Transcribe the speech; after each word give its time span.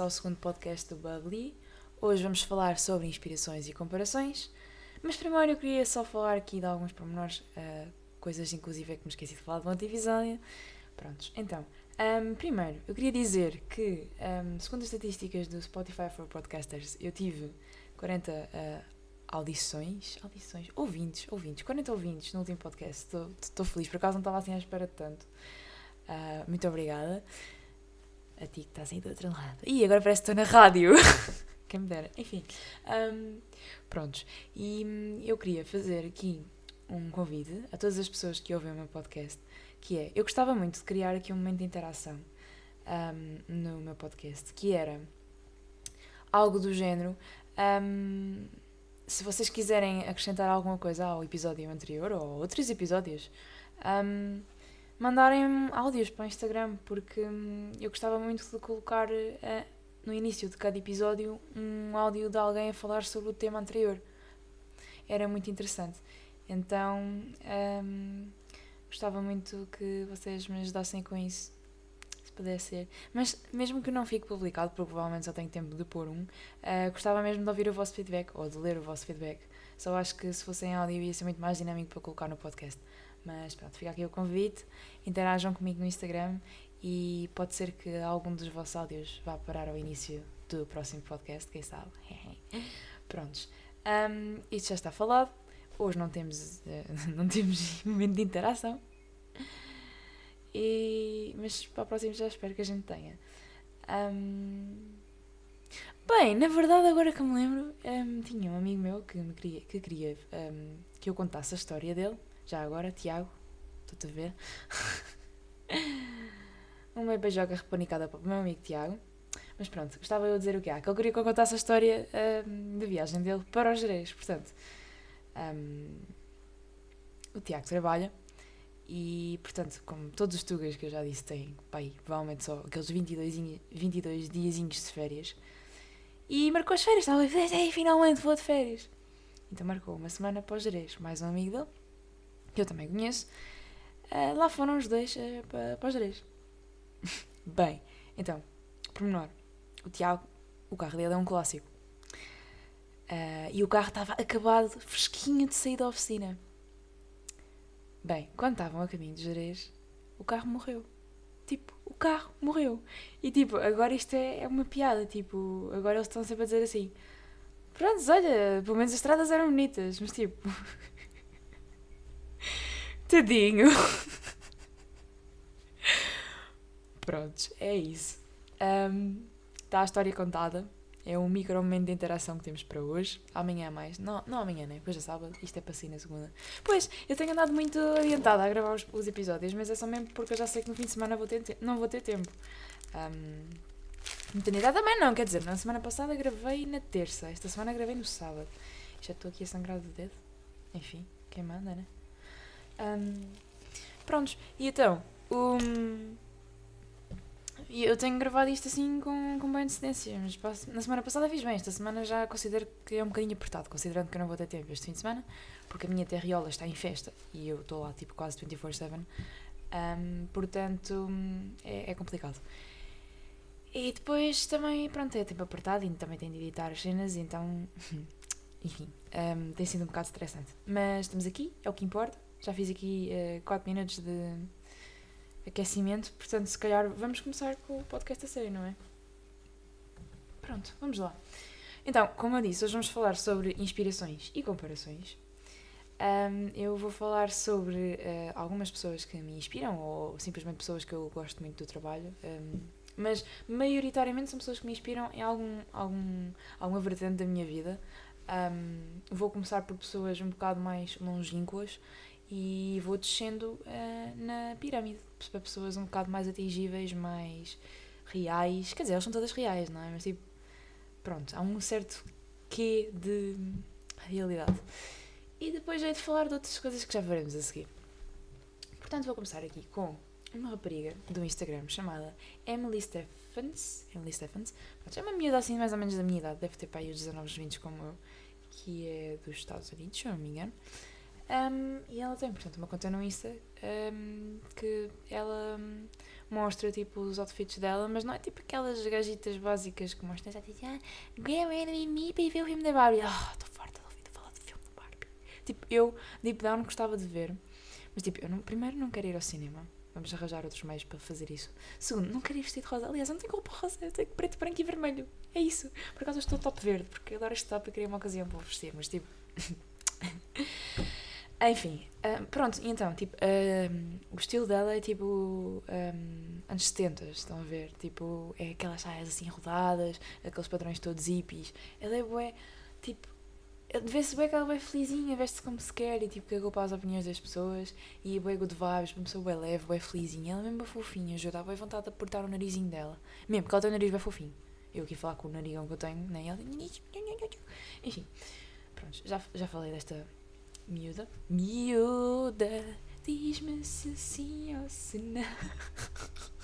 ao 0.00 0.08
segundo 0.08 0.36
podcast 0.36 0.88
do 0.88 0.96
Bubbly. 0.96 1.54
Hoje 2.00 2.22
vamos 2.22 2.42
falar 2.42 2.78
sobre 2.78 3.06
inspirações 3.06 3.68
e 3.68 3.72
comparações, 3.74 4.50
mas 5.02 5.14
primeiro 5.14 5.52
eu 5.52 5.56
queria 5.56 5.84
só 5.84 6.02
falar 6.02 6.38
aqui 6.38 6.58
de 6.58 6.64
alguns 6.64 6.90
pormenores, 6.90 7.40
uh, 7.40 7.92
coisas 8.18 8.50
inclusive 8.54 8.94
é 8.94 8.96
que 8.96 9.02
me 9.04 9.10
esqueci 9.10 9.34
de 9.34 9.42
falar 9.42 9.74
de 9.74 9.84
episódio. 9.84 10.40
Prontos, 10.96 11.30
então, 11.36 11.66
um, 11.98 12.34
primeiro 12.34 12.80
eu 12.88 12.94
queria 12.94 13.12
dizer 13.12 13.62
que, 13.68 14.08
um, 14.18 14.58
segundo 14.58 14.80
as 14.80 14.86
estatísticas 14.86 15.46
do 15.46 15.60
Spotify 15.60 16.08
for 16.08 16.26
Podcasters, 16.26 16.96
eu 16.98 17.12
tive 17.12 17.52
40 17.98 18.32
uh, 18.32 18.84
audições, 19.28 20.18
audições, 20.22 20.68
ouvintes, 20.74 21.26
ouvintes, 21.30 21.62
40 21.62 21.92
ouvintes 21.92 22.32
no 22.32 22.40
último 22.40 22.56
podcast. 22.56 23.14
Estou 23.42 23.66
feliz, 23.66 23.86
por 23.86 23.98
acaso 23.98 24.14
não 24.14 24.20
estava 24.20 24.38
assim 24.38 24.54
à 24.54 24.58
espera 24.58 24.86
de 24.86 24.94
tanto. 24.94 25.26
Uh, 26.08 26.48
muito 26.48 26.66
obrigada. 26.66 27.22
A 28.40 28.46
ti 28.46 28.62
que 28.62 28.68
estás 28.68 28.92
aí 28.92 29.00
do 29.00 29.10
outro 29.10 29.28
lado. 29.28 29.58
E 29.66 29.84
agora 29.84 30.00
parece 30.00 30.22
que 30.22 30.30
estou 30.30 30.44
na 30.44 30.50
rádio. 30.50 30.92
Quem 31.68 31.80
me 31.80 31.86
dera. 31.86 32.10
Enfim. 32.16 32.42
Um, 32.86 33.38
prontos. 33.88 34.26
E 34.56 34.82
hum, 34.84 35.20
eu 35.24 35.36
queria 35.36 35.64
fazer 35.64 36.06
aqui 36.06 36.44
um 36.88 37.10
convite 37.10 37.64
a 37.70 37.76
todas 37.76 37.98
as 37.98 38.08
pessoas 38.08 38.40
que 38.40 38.54
ouvem 38.54 38.72
o 38.72 38.74
meu 38.74 38.86
podcast, 38.86 39.38
que 39.80 39.98
é, 39.98 40.12
eu 40.14 40.24
gostava 40.24 40.54
muito 40.54 40.78
de 40.78 40.84
criar 40.84 41.14
aqui 41.14 41.32
um 41.32 41.36
momento 41.36 41.58
de 41.58 41.64
interação 41.64 42.18
um, 42.86 43.38
no 43.46 43.80
meu 43.80 43.94
podcast, 43.94 44.52
que 44.54 44.72
era 44.72 45.00
algo 46.32 46.58
do 46.58 46.72
género. 46.72 47.16
Um, 47.82 48.46
se 49.06 49.24
vocês 49.24 49.48
quiserem 49.48 50.00
acrescentar 50.08 50.48
alguma 50.48 50.78
coisa 50.78 51.04
ao 51.04 51.22
episódio 51.22 51.68
anterior 51.68 52.12
ou 52.12 52.40
outros 52.40 52.70
episódios, 52.70 53.30
um, 54.04 54.40
mandarem 55.00 55.68
áudios 55.72 56.10
para 56.10 56.24
o 56.24 56.28
Instagram, 56.28 56.76
porque 56.84 57.22
um, 57.22 57.72
eu 57.80 57.88
gostava 57.90 58.18
muito 58.18 58.44
de 58.44 58.58
colocar 58.58 59.08
uh, 59.10 59.64
no 60.04 60.12
início 60.12 60.48
de 60.48 60.56
cada 60.56 60.76
episódio 60.76 61.40
um 61.56 61.96
áudio 61.96 62.28
de 62.28 62.36
alguém 62.36 62.68
a 62.68 62.74
falar 62.74 63.02
sobre 63.02 63.30
o 63.30 63.32
tema 63.32 63.58
anterior. 63.58 64.00
Era 65.08 65.26
muito 65.26 65.50
interessante. 65.50 65.98
Então 66.46 66.98
um, 67.02 68.28
gostava 68.86 69.22
muito 69.22 69.66
que 69.72 70.06
vocês 70.08 70.46
me 70.46 70.60
ajudassem 70.60 71.02
com 71.02 71.16
isso 71.16 71.58
puder 72.40 72.58
ser. 72.58 72.88
Mas 73.12 73.40
mesmo 73.52 73.82
que 73.82 73.90
não 73.90 74.06
fique 74.06 74.26
publicado, 74.26 74.70
porque 74.70 74.90
provavelmente 74.90 75.26
só 75.26 75.32
tenho 75.32 75.48
tempo 75.48 75.76
de 75.76 75.84
pôr 75.84 76.08
um, 76.08 76.22
uh, 76.22 76.90
gostava 76.92 77.22
mesmo 77.22 77.42
de 77.42 77.48
ouvir 77.48 77.68
o 77.68 77.72
vosso 77.72 77.94
feedback 77.94 78.30
ou 78.34 78.48
de 78.48 78.58
ler 78.58 78.78
o 78.78 78.82
vosso 78.82 79.06
feedback. 79.06 79.40
Só 79.76 79.94
acho 79.96 80.16
que 80.16 80.32
se 80.32 80.44
fosse 80.44 80.66
em 80.66 80.74
áudio 80.74 81.02
ia 81.02 81.14
ser 81.14 81.24
muito 81.24 81.40
mais 81.40 81.58
dinâmico 81.58 81.90
para 81.90 82.00
colocar 82.00 82.28
no 82.28 82.36
podcast. 82.36 82.80
Mas 83.24 83.54
pronto, 83.54 83.76
fica 83.76 83.90
aqui 83.90 84.04
o 84.04 84.10
convite. 84.10 84.64
Interajam 85.06 85.52
comigo 85.52 85.80
no 85.80 85.86
Instagram 85.86 86.38
e 86.82 87.28
pode 87.34 87.54
ser 87.54 87.72
que 87.72 87.98
algum 87.98 88.34
dos 88.34 88.48
vossos 88.48 88.76
áudios 88.76 89.20
vá 89.24 89.36
parar 89.36 89.68
ao 89.68 89.76
início 89.76 90.22
do 90.48 90.66
próximo 90.66 91.02
podcast, 91.02 91.50
quem 91.50 91.62
sabe. 91.62 91.90
Prontos. 93.08 93.48
Um, 93.86 94.40
isto 94.50 94.70
já 94.70 94.74
está 94.74 94.90
falado. 94.90 95.30
Hoje 95.78 95.98
não 95.98 96.08
temos, 96.08 96.58
uh, 96.60 97.10
não 97.16 97.28
temos 97.28 97.82
momento 97.84 98.14
de 98.14 98.22
interação. 98.22 98.80
E, 100.52 101.34
mas 101.38 101.66
para 101.66 101.84
o 101.84 101.86
próximo 101.86 102.12
já 102.12 102.26
espero 102.26 102.54
que 102.54 102.62
a 102.62 102.64
gente 102.64 102.82
tenha. 102.82 103.18
Um, 104.12 104.76
bem, 106.06 106.34
na 106.34 106.48
verdade, 106.48 106.88
agora 106.88 107.12
que 107.12 107.22
me 107.22 107.34
lembro, 107.34 107.74
um, 107.84 108.20
tinha 108.22 108.50
um 108.50 108.56
amigo 108.56 108.82
meu 108.82 109.02
que 109.02 109.18
me 109.18 109.32
queria, 109.34 109.60
que, 109.62 109.80
queria 109.80 110.18
que 111.00 111.08
eu 111.08 111.14
contasse 111.14 111.54
a 111.54 111.56
história 111.56 111.94
dele. 111.94 112.16
Já 112.50 112.62
agora, 112.64 112.90
Tiago, 112.90 113.30
estou-te 113.82 114.08
a 114.08 114.10
ver. 114.10 114.34
Uma 116.96 117.16
beijoca 117.16 117.54
repanicada 117.54 118.08
para 118.08 118.18
o 118.18 118.22
meu 118.26 118.38
amigo 118.38 118.60
Tiago. 118.60 118.98
Mas 119.56 119.68
pronto, 119.68 119.96
gostava 119.96 120.26
eu 120.26 120.32
de 120.32 120.40
dizer 120.40 120.56
o 120.56 120.60
que 120.60 120.68
há. 120.68 120.80
Que 120.80 120.88
ele 120.88 120.96
queria 120.96 121.12
que 121.12 121.18
eu 121.20 121.22
contasse 121.22 121.54
a 121.54 121.56
história 121.56 122.08
um, 122.44 122.80
da 122.80 122.86
viagem 122.86 123.22
dele 123.22 123.44
para 123.52 123.72
os 123.72 123.78
Jerez. 123.78 124.12
Portanto, 124.12 124.52
um, 125.36 125.96
o 127.32 127.40
Tiago 127.40 127.64
trabalha 127.68 128.12
e, 128.88 129.38
portanto, 129.44 129.80
como 129.86 130.10
todos 130.10 130.34
os 130.34 130.42
tugas 130.42 130.74
que 130.74 130.86
eu 130.86 130.90
já 130.90 131.04
disse 131.04 131.22
têm, 131.22 131.56
pai, 131.70 131.92
provavelmente 132.04 132.42
só 132.42 132.64
aqueles 132.66 132.90
22, 132.90 133.60
22 133.70 134.28
diazinhos 134.28 134.74
de 134.74 134.92
férias. 134.92 135.36
E 136.28 136.50
marcou 136.50 136.74
as 136.74 136.82
férias, 136.82 137.04
estava 137.04 137.22
a 137.22 137.26
dizer, 137.26 137.70
finalmente 137.70 138.20
vou 138.20 138.34
de 138.34 138.42
férias. 138.42 138.90
Então 139.52 139.64
marcou 139.64 139.94
uma 139.94 140.08
semana 140.08 140.42
para 140.42 140.56
os 140.56 140.64
Jerez, 140.64 140.96
mais 140.98 141.22
um 141.22 141.28
amigo 141.28 141.52
dele, 141.52 141.79
que 142.54 142.60
eu 142.60 142.66
também 142.66 142.88
conheço. 142.88 143.28
Uh, 144.10 144.36
lá 144.36 144.48
foram 144.48 144.76
os 144.76 144.88
dois 144.88 145.14
uh, 145.16 145.76
para, 145.78 145.86
os 145.86 145.92
Jerez. 145.92 146.24
Bem, 147.46 147.82
então, 148.16 148.42
pormenor. 148.92 149.28
O 149.84 149.90
Tiago, 149.90 150.26
o 150.68 150.76
carro 150.76 150.96
dele 150.96 151.14
é 151.14 151.16
um 151.16 151.24
clássico. 151.24 151.66
Uh, 153.10 153.50
e 153.52 153.64
o 153.64 153.68
carro 153.68 153.88
estava 153.88 154.12
acabado, 154.12 154.68
fresquinho 154.68 155.46
de 155.46 155.54
sair 155.54 155.76
da 155.76 155.88
oficina. 155.88 156.38
Bem, 158.02 158.30
quando 158.36 158.52
estavam 158.52 158.80
a 158.80 158.88
caminho 158.88 159.14
de 159.14 159.22
Jerez, 159.22 159.72
o 160.18 160.24
carro 160.24 160.46
morreu. 160.46 160.84
Tipo, 161.46 161.74
o 161.84 161.92
carro 161.92 162.32
morreu. 162.40 162.82
E 163.22 163.30
tipo, 163.30 163.56
agora 163.56 163.92
isto 163.92 164.14
é, 164.14 164.40
é 164.40 164.48
uma 164.48 164.64
piada. 164.64 165.04
Tipo, 165.04 165.70
agora 165.74 165.96
eles 165.96 166.06
estão 166.06 166.22
sempre 166.22 166.44
a 166.44 166.46
dizer 166.46 166.62
assim: 166.62 166.92
Pronto, 167.74 168.00
olha, 168.10 168.62
pelo 168.64 168.76
menos 168.76 168.92
as 168.92 168.98
estradas 168.98 169.30
eram 169.30 169.46
bonitas, 169.46 170.00
mas 170.00 170.12
tipo. 170.12 170.48
Tadinho. 173.10 173.66
Prontos, 177.00 177.52
é 177.58 177.74
isso. 177.74 178.20
Está 178.52 179.78
um, 179.78 179.80
a 179.80 179.84
história 179.84 180.12
contada. 180.12 180.64
É 181.04 181.18
um 181.18 181.28
micro 181.28 181.56
momento 181.56 181.86
de 181.86 181.92
interação 181.92 182.38
que 182.38 182.44
temos 182.44 182.62
para 182.62 182.80
hoje. 182.80 183.20
Amanhã 183.34 183.66
é 183.66 183.70
mais. 183.70 183.98
Não, 183.98 184.22
não 184.28 184.38
amanhã, 184.38 184.64
né? 184.64 184.74
Depois 184.74 184.94
já 184.94 185.02
sábado. 185.02 185.32
Isto 185.42 185.56
é 185.56 185.60
para 185.60 185.74
si 185.74 185.88
na 185.88 185.98
segunda. 185.98 186.32
Pois, 186.62 186.88
eu 187.08 187.16
tenho 187.16 187.32
andado 187.32 187.52
muito 187.52 187.80
adiantada 187.98 188.44
a 188.44 188.48
gravar 188.48 188.74
os, 188.74 188.86
os, 188.92 189.08
episódios, 189.08 189.52
mas 189.54 189.68
é 189.70 189.74
só 189.74 189.88
mesmo 189.88 190.06
porque 190.14 190.34
eu 190.34 190.38
já 190.38 190.46
sei 190.46 190.62
que 190.62 190.68
no 190.68 190.76
fim 190.76 190.84
de 190.84 190.92
semana 190.92 191.16
vou 191.16 191.26
ter, 191.26 191.42
não 191.60 191.78
vou 191.78 191.88
ter 191.88 192.02
tempo. 192.02 192.30
Um, 192.94 193.48
maternidade 194.34 194.76
também 194.76 195.00
não, 195.00 195.14
quer 195.14 195.24
dizer, 195.24 195.42
na 195.42 195.56
semana 195.56 195.80
passada 195.80 196.14
gravei 196.14 196.64
na 196.64 196.78
terça, 196.78 197.28
esta 197.28 197.48
semana 197.48 197.72
gravei 197.72 197.96
no 197.96 198.04
sábado. 198.04 198.46
Já 199.00 199.12
estou 199.12 199.30
aqui 199.30 199.42
a 199.42 199.46
sangrar 199.48 199.80
do 199.80 199.88
dedo. 199.88 200.12
Enfim, 200.72 201.04
quem 201.28 201.42
manda, 201.42 201.74
né? 201.74 201.84
Um, 202.80 203.28
prontos, 204.06 204.38
e 204.58 204.68
então, 204.68 205.02
um, 205.30 206.16
eu 207.68 207.96
tenho 207.96 208.18
gravado 208.18 208.50
isto 208.50 208.66
assim 208.66 209.00
com, 209.00 209.38
com 209.38 209.52
bem 209.52 209.62
antecedência. 209.62 210.18
Mas 210.18 210.66
na 210.66 210.82
semana 210.82 211.02
passada 211.02 211.28
fiz 211.28 211.44
bem. 211.44 211.54
Esta 211.54 211.70
semana 211.70 212.04
já 212.04 212.26
considero 212.26 212.66
que 212.84 212.96
é 212.96 213.04
um 213.04 213.08
bocadinho 213.08 213.34
apertado, 213.34 213.70
considerando 213.70 214.08
que 214.08 214.16
eu 214.16 214.20
não 214.20 214.26
vou 214.26 214.36
ter 214.36 214.46
tempo 214.46 214.72
este 214.72 214.86
fim 214.86 214.92
de 214.92 214.98
semana, 214.98 215.24
porque 215.68 215.86
a 215.86 215.88
minha 215.88 216.04
terriola 216.04 216.48
está 216.48 216.66
em 216.66 216.74
festa 216.74 217.12
e 217.32 217.48
eu 217.48 217.60
estou 217.60 217.82
lá 217.82 217.92
tipo 217.92 218.14
quase 218.14 218.38
24-7. 218.38 218.98
Um, 219.72 220.26
portanto, 220.32 221.08
é, 221.62 221.92
é, 221.92 221.94
complicado. 221.94 222.40
E 223.72 223.92
depois 223.92 224.46
também, 224.46 224.90
pronto, 224.90 225.16
é 225.16 225.22
tempo 225.22 225.44
apertado 225.44 225.84
e 225.84 225.90
também 225.90 226.18
tenho 226.18 226.32
de 226.32 226.38
editar 226.38 226.72
as 226.72 226.82
cenas, 226.82 227.14
então. 227.14 227.68
Enfim, 228.62 228.92
um, 229.14 229.52
tem 229.52 229.64
sido 229.64 229.84
um 229.84 229.86
bocado 229.86 230.06
estressante. 230.08 230.52
Mas 230.66 231.06
estamos 231.06 231.24
aqui, 231.24 231.52
é 231.62 231.70
o 231.70 231.72
que 231.72 231.84
importa. 231.84 232.18
Já 232.40 232.52
fiz 232.52 232.70
aqui 232.70 233.10
4 233.44 233.70
uh, 233.70 233.74
minutos 233.74 233.98
de 233.98 234.48
aquecimento, 235.46 236.12
portanto, 236.12 236.46
se 236.46 236.58
calhar 236.58 236.88
vamos 236.90 237.20
começar 237.20 237.56
com 237.56 237.78
o 237.78 237.84
podcast 237.84 238.24
a 238.24 238.28
sério, 238.28 238.50
não 238.50 238.64
é? 238.64 238.74
Pronto, 240.40 240.74
vamos 240.80 240.98
lá. 240.98 241.14
Então, 241.84 242.06
como 242.16 242.36
eu 242.36 242.42
disse, 242.42 242.64
hoje 242.64 242.72
vamos 242.72 242.88
falar 242.88 243.16
sobre 243.16 243.54
inspirações 243.58 244.30
e 244.34 244.42
comparações. 244.42 245.18
Um, 246.00 246.48
eu 246.54 246.76
vou 246.78 246.90
falar 246.90 247.30
sobre 247.30 247.94
uh, 247.96 248.32
algumas 248.34 248.70
pessoas 248.70 249.04
que 249.04 249.18
me 249.18 249.36
inspiram 249.36 249.78
ou 249.78 250.18
simplesmente 250.18 250.56
pessoas 250.56 250.82
que 250.82 250.94
eu 250.94 251.10
gosto 251.14 251.42
muito 251.42 251.62
do 251.62 251.66
trabalho, 251.66 252.14
um, 252.24 252.58
mas 252.96 253.24
maioritariamente 253.46 254.30
são 254.30 254.38
pessoas 254.38 254.58
que 254.58 254.66
me 254.66 254.72
inspiram 254.72 255.10
em 255.12 255.20
algum, 255.20 255.60
algum, 255.72 256.32
alguma 256.58 256.80
vertente 256.80 257.16
da 257.16 257.26
minha 257.26 257.44
vida. 257.44 257.78
Um, 258.30 259.00
vou 259.10 259.30
começar 259.30 259.62
por 259.62 259.76
pessoas 259.76 260.20
um 260.20 260.30
bocado 260.30 260.60
mais 260.60 260.96
longínquas 261.00 261.78
e 262.30 262.80
vou 262.84 262.96
descendo 262.96 263.52
uh, 263.52 264.16
na 264.16 264.56
pirâmide 264.60 265.00
para 265.30 265.40
pessoas 265.40 265.76
um 265.76 265.84
bocado 265.84 266.10
mais 266.10 266.28
atingíveis, 266.28 266.92
mais 266.92 267.58
reais. 268.06 268.72
Quer 268.72 268.84
dizer, 268.84 268.92
elas 268.94 269.04
são 269.04 269.12
todas 269.12 269.32
reais, 269.32 269.68
não 269.68 269.82
é? 269.82 269.90
Mas 269.90 270.04
tipo, 270.04 270.20
pronto, 271.02 271.34
há 271.34 271.40
um 271.40 271.60
certo 271.60 272.04
quê 272.48 272.90
de 272.92 273.36
realidade. 274.06 274.58
E 275.40 275.50
depois 275.50 275.82
hei 275.82 275.92
de 275.92 275.98
falar 275.98 276.28
de 276.28 276.34
outras 276.34 276.58
coisas 276.58 276.84
que 276.84 276.92
já 276.92 277.00
veremos 277.00 277.34
a 277.34 277.42
seguir. 277.42 277.66
Portanto, 278.78 279.06
vou 279.06 279.14
começar 279.14 279.42
aqui 279.42 279.64
com 279.72 279.96
uma 280.34 280.50
rapariga 280.50 280.94
do 281.08 281.24
Instagram 281.24 281.66
chamada 281.66 282.14
Emily 282.46 282.80
Stephens. 282.80 283.86
Emily 283.94 284.12
Stephens. 284.12 284.54
É 284.94 285.02
uma 285.02 285.12
miúda 285.12 285.38
assim, 285.38 285.56
mais 285.56 285.72
ou 285.72 285.78
menos 285.78 285.94
da 285.94 286.02
minha 286.02 286.18
idade, 286.18 286.40
deve 286.40 286.56
ter 286.56 286.66
para 286.66 286.80
aí 286.80 286.90
os 286.90 286.98
19, 286.98 287.28
20 287.28 287.60
como 287.60 287.82
eu, 287.82 287.94
que 288.50 288.86
é 288.86 289.18
dos 289.24 289.36
Estados 289.36 289.72
Unidos, 289.72 289.98
se 289.98 290.06
eu 290.06 290.12
não 290.12 290.18
me 290.18 290.28
engano. 290.28 290.52
Um, 291.30 291.80
e 291.88 292.00
ela 292.00 292.16
tem, 292.16 292.32
portanto, 292.32 292.56
uma 292.56 292.66
conta 292.66 292.90
no 292.90 293.00
Insta 293.00 293.32
um, 293.62 294.40
que 294.56 294.90
ela 295.08 295.56
um, 295.60 295.86
mostra 296.28 296.72
tipo 296.72 297.00
os 297.00 297.20
outfits 297.20 297.58
dela, 297.58 297.88
mas 297.88 298.02
não 298.02 298.12
é 298.12 298.18
tipo 298.18 298.40
aquelas 298.40 298.84
gajitas 298.84 299.36
básicas 299.36 299.94
que 299.94 300.04
mostram 300.04 300.32
já 300.32 300.40
tipo, 300.40 300.58
ah, 300.66 300.78
get 301.16 301.88
me 301.88 302.12
para 302.12 302.28
ver 302.28 302.42
o 302.42 302.46
filme 302.46 302.64
da 302.64 302.72
Barbie. 302.72 303.02
Ah, 303.02 303.30
estou 303.32 303.48
farta 303.48 303.80
de 303.80 303.86
ouvir 303.86 304.02
falar 304.12 304.32
de 304.32 304.40
filme 304.40 304.62
da 304.64 304.82
Barbie. 304.82 305.06
Tipo, 305.44 305.66
eu, 305.70 305.94
Deep 306.20 306.42
Down, 306.42 306.64
gostava 306.64 306.96
de 306.96 307.06
ver, 307.06 307.36
mas 307.94 308.02
tipo, 308.02 308.20
eu 308.24 308.28
não, 308.28 308.38
primeiro 308.38 308.76
não 308.76 308.90
quero 308.90 309.06
ir 309.06 309.14
ao 309.14 309.20
cinema. 309.20 309.64
Vamos 309.94 310.12
arranjar 310.12 310.44
outros 310.44 310.62
meios 310.64 310.82
para 310.82 310.98
fazer 310.98 311.30
isso. 311.30 311.52
Segundo, 311.78 312.12
não 312.12 312.20
quero 312.20 312.38
ir 312.38 312.42
vestido 312.42 312.64
de 312.64 312.70
rosa. 312.70 312.88
Aliás, 312.88 313.08
eu 313.08 313.14
não 313.14 313.20
tenho 313.20 313.32
roupa 313.32 313.52
rosa, 313.52 313.76
eu 313.82 313.92
tenho 313.92 314.08
preto, 314.08 314.36
branco 314.38 314.60
e 314.60 314.64
vermelho. 314.64 315.06
É 315.34 315.40
isso. 315.40 315.70
Por 315.94 316.02
acaso 316.02 316.18
eu 316.18 316.20
estou 316.20 316.38
top 316.38 316.60
verde, 316.60 316.88
porque 316.88 317.14
adoro 317.14 317.32
este 317.32 317.48
top 317.48 317.68
e 317.68 317.72
queria 317.72 317.88
uma 317.88 317.98
ocasião 317.98 318.26
para 318.26 318.38
vestir, 318.38 318.72
mas 318.74 318.88
tipo. 318.88 319.06
Enfim, 321.42 321.86
uh, 322.04 322.26
pronto, 322.26 322.60
então, 322.62 322.94
tipo, 322.94 323.16
uh, 323.16 324.00
o 324.12 324.16
estilo 324.16 324.46
dela 324.46 324.76
é 324.76 324.80
tipo 324.80 325.62
um, 325.66 326.42
anos 326.48 326.68
70, 326.68 327.04
estão 327.06 327.40
a 327.40 327.42
ver? 327.42 327.72
Tipo, 327.78 328.34
é 328.38 328.50
aquelas 328.50 328.82
saias 328.82 329.08
assim 329.08 329.26
rodadas, 329.26 329.98
aqueles 330.22 330.48
padrões 330.48 330.78
todos 330.78 331.06
hippies. 331.06 331.54
Ela 331.80 331.96
é 331.96 332.02
bué, 332.02 332.34
tipo, 332.82 333.08
vê-se 333.84 334.14
bem 334.16 334.28
que 334.28 334.34
ela 334.34 334.54
é 334.54 334.58
felizinha, 334.58 335.16
veste-se 335.16 335.42
como 335.42 335.58
se 335.58 335.72
quer 335.72 336.02
e 336.02 336.08
tipo, 336.08 336.28
cagou 336.28 336.50
para 336.50 336.64
as 336.64 336.72
opiniões 336.72 337.06
das 337.06 337.18
pessoas 337.18 337.74
e 338.04 338.18
é 338.18 338.20
good 338.20 338.54
vibes, 338.54 338.94
uma 338.94 339.04
pessoa 339.04 339.24
bem 339.24 339.36
leve, 339.36 339.64
bem 339.66 339.80
felizinha. 339.80 340.34
Ela 340.34 340.42
é 340.42 340.50
mesmo 340.50 340.66
fofinha, 340.66 341.16
já 341.16 341.30
dá 341.30 341.42
bem 341.42 341.56
vontade 341.56 341.84
de 341.84 341.88
apertar 341.88 342.22
o 342.22 342.28
narizinho 342.28 342.68
dela. 342.68 343.00
Mesmo, 343.26 343.44
porque 343.44 343.54
ela 343.54 343.62
tem 343.62 343.70
o 343.70 343.72
nariz 343.72 343.90
bem 343.90 344.00
fofinho. 344.00 344.34
Eu 344.74 344.84
aqui 344.84 344.94
falar 344.94 345.14
com 345.16 345.26
o 345.28 345.30
narigão 345.30 345.66
que 345.66 345.72
eu 345.72 345.78
tenho, 345.78 346.06
nem 346.10 346.28
ela. 346.28 346.38
Enfim, 347.82 348.06
pronto, 348.74 349.00
já, 349.06 349.20
já 349.34 349.46
falei 349.48 349.72
desta 349.72 350.06
Miúda. 350.70 351.08
Miúda, 351.28 352.64
diz-me 353.04 353.64
se 353.64 353.96
sim 353.96 354.56
ou 354.56 354.68
se 354.68 354.98
não. 354.98 355.22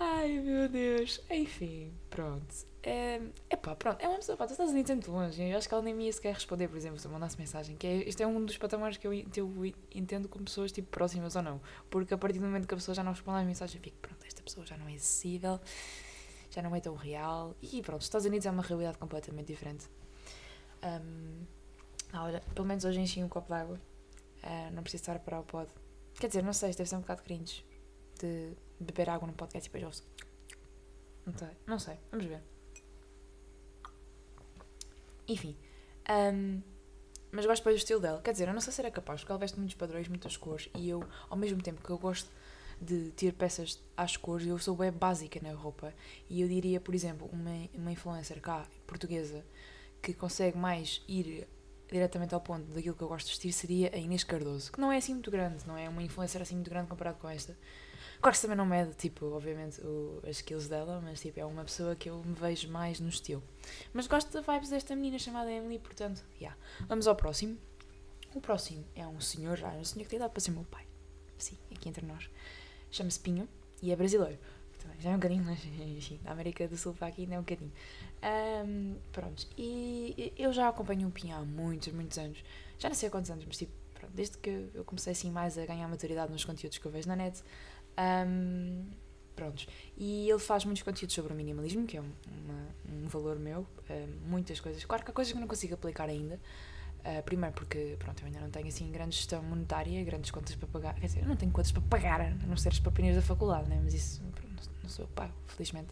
Ai 0.00 0.40
meu 0.40 0.68
Deus. 0.68 1.20
Enfim, 1.30 1.94
pronto. 2.10 2.52
É, 2.82 3.20
epá, 3.48 3.76
pronto. 3.76 4.02
É 4.02 4.08
uma 4.08 4.16
pessoa, 4.16 4.36
pá, 4.36 4.48
tu 4.48 4.50
estás 4.50 4.70
ali 4.70 4.84
muito 4.84 5.12
longe. 5.12 5.40
Eu 5.40 5.56
acho 5.56 5.68
que 5.68 5.74
ela 5.74 5.84
nem 5.84 5.94
me 5.94 6.06
ia 6.06 6.12
sequer 6.12 6.34
responder, 6.34 6.66
por 6.66 6.76
exemplo, 6.76 6.98
se 6.98 7.06
eu 7.06 7.12
mandasse 7.12 7.38
mensagem. 7.38 7.76
Que 7.76 7.86
é, 7.86 8.08
este 8.08 8.24
é 8.24 8.26
um 8.26 8.44
dos 8.44 8.58
patamares 8.58 8.96
que 8.96 9.06
eu, 9.06 9.12
eu 9.12 9.72
entendo 9.94 10.28
com 10.28 10.42
pessoas 10.42 10.72
tipo 10.72 10.88
próximas 10.88 11.36
ou 11.36 11.42
não. 11.42 11.60
Porque 11.88 12.12
a 12.12 12.18
partir 12.18 12.40
do 12.40 12.46
momento 12.46 12.66
que 12.66 12.74
a 12.74 12.76
pessoa 12.76 12.92
já 12.92 13.04
não 13.04 13.12
responde 13.12 13.38
às 13.38 13.46
mensagens, 13.46 13.76
eu 13.76 13.80
fico, 13.80 13.98
pronto, 13.98 14.26
esta 14.26 14.42
pessoa 14.42 14.66
já 14.66 14.76
não 14.76 14.88
é 14.88 14.94
acessível, 14.94 15.60
já 16.50 16.60
não 16.60 16.74
é 16.74 16.80
tão 16.80 16.96
real. 16.96 17.54
E 17.62 17.80
pronto, 17.82 18.00
os 18.00 18.06
Estados 18.06 18.26
Unidos 18.26 18.46
é 18.46 18.50
uma 18.50 18.64
realidade 18.64 18.98
completamente 18.98 19.46
diferente. 19.46 19.88
Um, 20.82 21.46
ah, 22.12 22.24
olha, 22.24 22.40
pelo 22.54 22.66
menos 22.66 22.84
hoje 22.84 23.00
enchi 23.00 23.22
um 23.22 23.28
copo 23.28 23.48
de 23.48 23.60
água. 23.60 23.80
Uh, 24.42 24.72
não 24.72 24.82
preciso 24.82 25.02
estar 25.02 25.16
a 25.16 25.18
parar 25.18 25.40
o 25.40 25.44
pod. 25.44 25.70
Quer 26.14 26.26
dizer, 26.26 26.42
não 26.42 26.52
sei, 26.52 26.70
deve 26.72 26.88
ser 26.88 26.96
um 26.96 27.00
bocado 27.00 27.22
cringe 27.22 27.64
de 28.20 28.52
beber 28.78 29.08
água 29.08 29.26
no 29.26 29.32
podcast 29.32 29.68
e 29.68 29.72
depois 29.72 29.84
ouço. 29.84 30.06
Não 31.24 31.36
sei, 31.36 31.56
não 31.66 31.78
sei, 31.78 31.96
vamos 32.10 32.26
ver. 32.26 32.42
Enfim. 35.26 35.56
Um, 36.10 36.60
mas 37.30 37.46
gosto 37.46 37.64
bem 37.64 37.72
do 37.72 37.78
estilo 37.78 38.00
dela. 38.00 38.20
Quer 38.20 38.32
dizer, 38.32 38.48
eu 38.48 38.52
não 38.52 38.60
sei 38.60 38.72
se 38.72 38.80
era 38.80 38.90
capaz, 38.90 39.20
porque 39.20 39.32
ela 39.32 39.38
veste 39.38 39.58
muitos 39.58 39.76
padrões, 39.76 40.08
muitas 40.08 40.36
cores, 40.36 40.68
e 40.74 40.90
eu, 40.90 41.02
ao 41.30 41.36
mesmo 41.36 41.62
tempo 41.62 41.82
que 41.82 41.90
eu 41.90 41.96
gosto 41.96 42.28
de 42.80 43.10
ter 43.12 43.32
peças 43.32 43.80
às 43.96 44.16
cores, 44.16 44.46
eu 44.46 44.58
sou 44.58 44.76
bem 44.76 44.90
básica 44.90 45.40
na 45.40 45.54
roupa. 45.54 45.94
E 46.28 46.42
eu 46.42 46.48
diria, 46.48 46.80
por 46.80 46.94
exemplo, 46.94 47.30
uma, 47.32 47.68
uma 47.72 47.92
influencer 47.92 48.40
cá, 48.40 48.66
portuguesa, 48.86 49.44
que 50.02 50.12
consegue 50.12 50.58
mais 50.58 51.02
ir 51.08 51.48
diretamente 51.92 52.34
ao 52.34 52.40
ponto 52.40 52.64
daquilo 52.72 52.96
que 52.96 53.02
eu 53.02 53.08
gosto 53.08 53.26
de 53.26 53.32
vestir 53.32 53.52
seria 53.52 53.94
a 53.94 53.98
Inês 53.98 54.24
Cardoso, 54.24 54.72
que 54.72 54.80
não 54.80 54.90
é 54.90 54.96
assim 54.96 55.12
muito 55.12 55.30
grande, 55.30 55.66
não 55.66 55.76
é 55.76 55.88
uma 55.88 56.02
influencer 56.02 56.40
assim 56.40 56.54
muito 56.54 56.70
grande 56.70 56.88
comparado 56.88 57.18
com 57.18 57.28
esta. 57.28 57.56
Claro 58.20 58.36
que 58.36 58.40
também 58.40 58.56
não 58.56 58.64
mede, 58.64 58.94
tipo, 58.94 59.26
obviamente, 59.32 59.80
o, 59.80 60.20
as 60.22 60.36
skills 60.36 60.68
dela, 60.68 61.00
mas 61.02 61.20
tipo, 61.20 61.38
é 61.38 61.44
uma 61.44 61.64
pessoa 61.64 61.94
que 61.96 62.08
eu 62.08 62.22
me 62.24 62.34
vejo 62.34 62.68
mais 62.70 63.00
no 63.00 63.08
estilo. 63.08 63.42
Mas 63.92 64.06
gosto 64.06 64.32
da 64.32 64.40
vibes 64.40 64.70
desta 64.70 64.94
menina 64.94 65.18
chamada 65.18 65.50
Emily, 65.50 65.78
portanto, 65.78 66.22
yeah. 66.40 66.56
Vamos 66.88 67.06
ao 67.06 67.16
próximo. 67.16 67.58
O 68.34 68.40
próximo 68.40 68.84
é 68.94 69.06
um 69.06 69.20
senhor, 69.20 69.56
já 69.56 69.72
é 69.72 69.78
um 69.78 69.84
senhor 69.84 70.04
que 70.04 70.10
tem 70.10 70.16
idade 70.18 70.32
para 70.32 70.40
ser 70.40 70.52
meu 70.52 70.64
pai. 70.64 70.86
Sim, 71.36 71.58
aqui 71.74 71.88
entre 71.88 72.06
nós. 72.06 72.30
Chama-se 72.90 73.18
Pinho 73.18 73.48
e 73.82 73.90
é 73.90 73.96
brasileiro. 73.96 74.38
Já 75.00 75.10
é 75.10 75.12
um 75.12 75.16
bocadinho, 75.16 75.44
mas 75.44 75.64
enfim, 75.64 76.20
da 76.24 76.32
América 76.32 76.66
do 76.68 76.76
Sul 76.76 76.94
para 76.94 77.08
aqui 77.08 77.22
ainda 77.22 77.34
é 77.34 77.38
um 77.38 77.42
bocadinho. 77.42 77.72
Um, 78.66 78.96
pronto, 79.10 79.46
e 79.56 80.32
eu 80.36 80.52
já 80.52 80.68
acompanho 80.68 81.08
o 81.08 81.10
Pinho 81.10 81.36
há 81.36 81.44
muitos, 81.44 81.92
muitos 81.92 82.18
anos. 82.18 82.42
Já 82.78 82.88
não 82.88 82.94
sei 82.94 83.08
há 83.08 83.10
quantos 83.10 83.30
anos, 83.30 83.44
mas 83.44 83.56
tipo, 83.56 83.72
pronto, 83.94 84.12
desde 84.14 84.38
que 84.38 84.68
eu 84.74 84.84
comecei 84.84 85.12
assim 85.12 85.30
mais 85.30 85.58
a 85.58 85.66
ganhar 85.66 85.88
maturidade 85.88 86.32
nos 86.32 86.44
conteúdos 86.44 86.78
que 86.78 86.86
eu 86.86 86.92
vejo 86.92 87.08
na 87.08 87.16
net. 87.16 87.42
Um, 87.98 88.86
prontos. 89.34 89.66
E 89.96 90.28
ele 90.28 90.38
faz 90.38 90.64
muitos 90.64 90.82
conteúdos 90.82 91.14
sobre 91.14 91.32
o 91.32 91.36
minimalismo, 91.36 91.86
que 91.86 91.96
é 91.96 92.00
um, 92.00 92.12
uma, 92.44 92.68
um 93.04 93.08
valor 93.08 93.38
meu. 93.38 93.66
Muitas 94.26 94.60
coisas. 94.60 94.84
Claro 94.84 95.04
que 95.04 95.10
há 95.10 95.14
coisas 95.14 95.32
que 95.32 95.36
eu 95.36 95.40
não 95.40 95.48
consigo 95.48 95.74
aplicar 95.74 96.08
ainda. 96.08 96.38
Uh, 97.04 97.20
primeiro 97.24 97.52
porque, 97.52 97.96
pronto, 97.98 98.20
eu 98.22 98.26
ainda 98.26 98.38
não 98.38 98.50
tenho 98.50 98.68
assim 98.68 98.88
grande 98.92 99.16
gestão 99.16 99.42
monetária, 99.42 100.04
grandes 100.04 100.30
contas 100.30 100.54
para 100.54 100.68
pagar. 100.68 100.94
Quer 100.94 101.06
dizer, 101.06 101.20
eu 101.22 101.26
não 101.26 101.34
tenho 101.34 101.50
contas 101.50 101.72
para 101.72 101.82
pagar, 101.82 102.20
a 102.20 102.46
não 102.46 102.56
ser 102.56 102.68
as 102.68 102.78
papinhas 102.78 103.16
da 103.16 103.22
faculdade, 103.22 103.68
né? 103.68 103.80
mas 103.82 103.92
isso 103.92 104.22
não 104.22 104.30
sou 104.92 105.06
pago, 105.08 105.34
felizmente. 105.46 105.90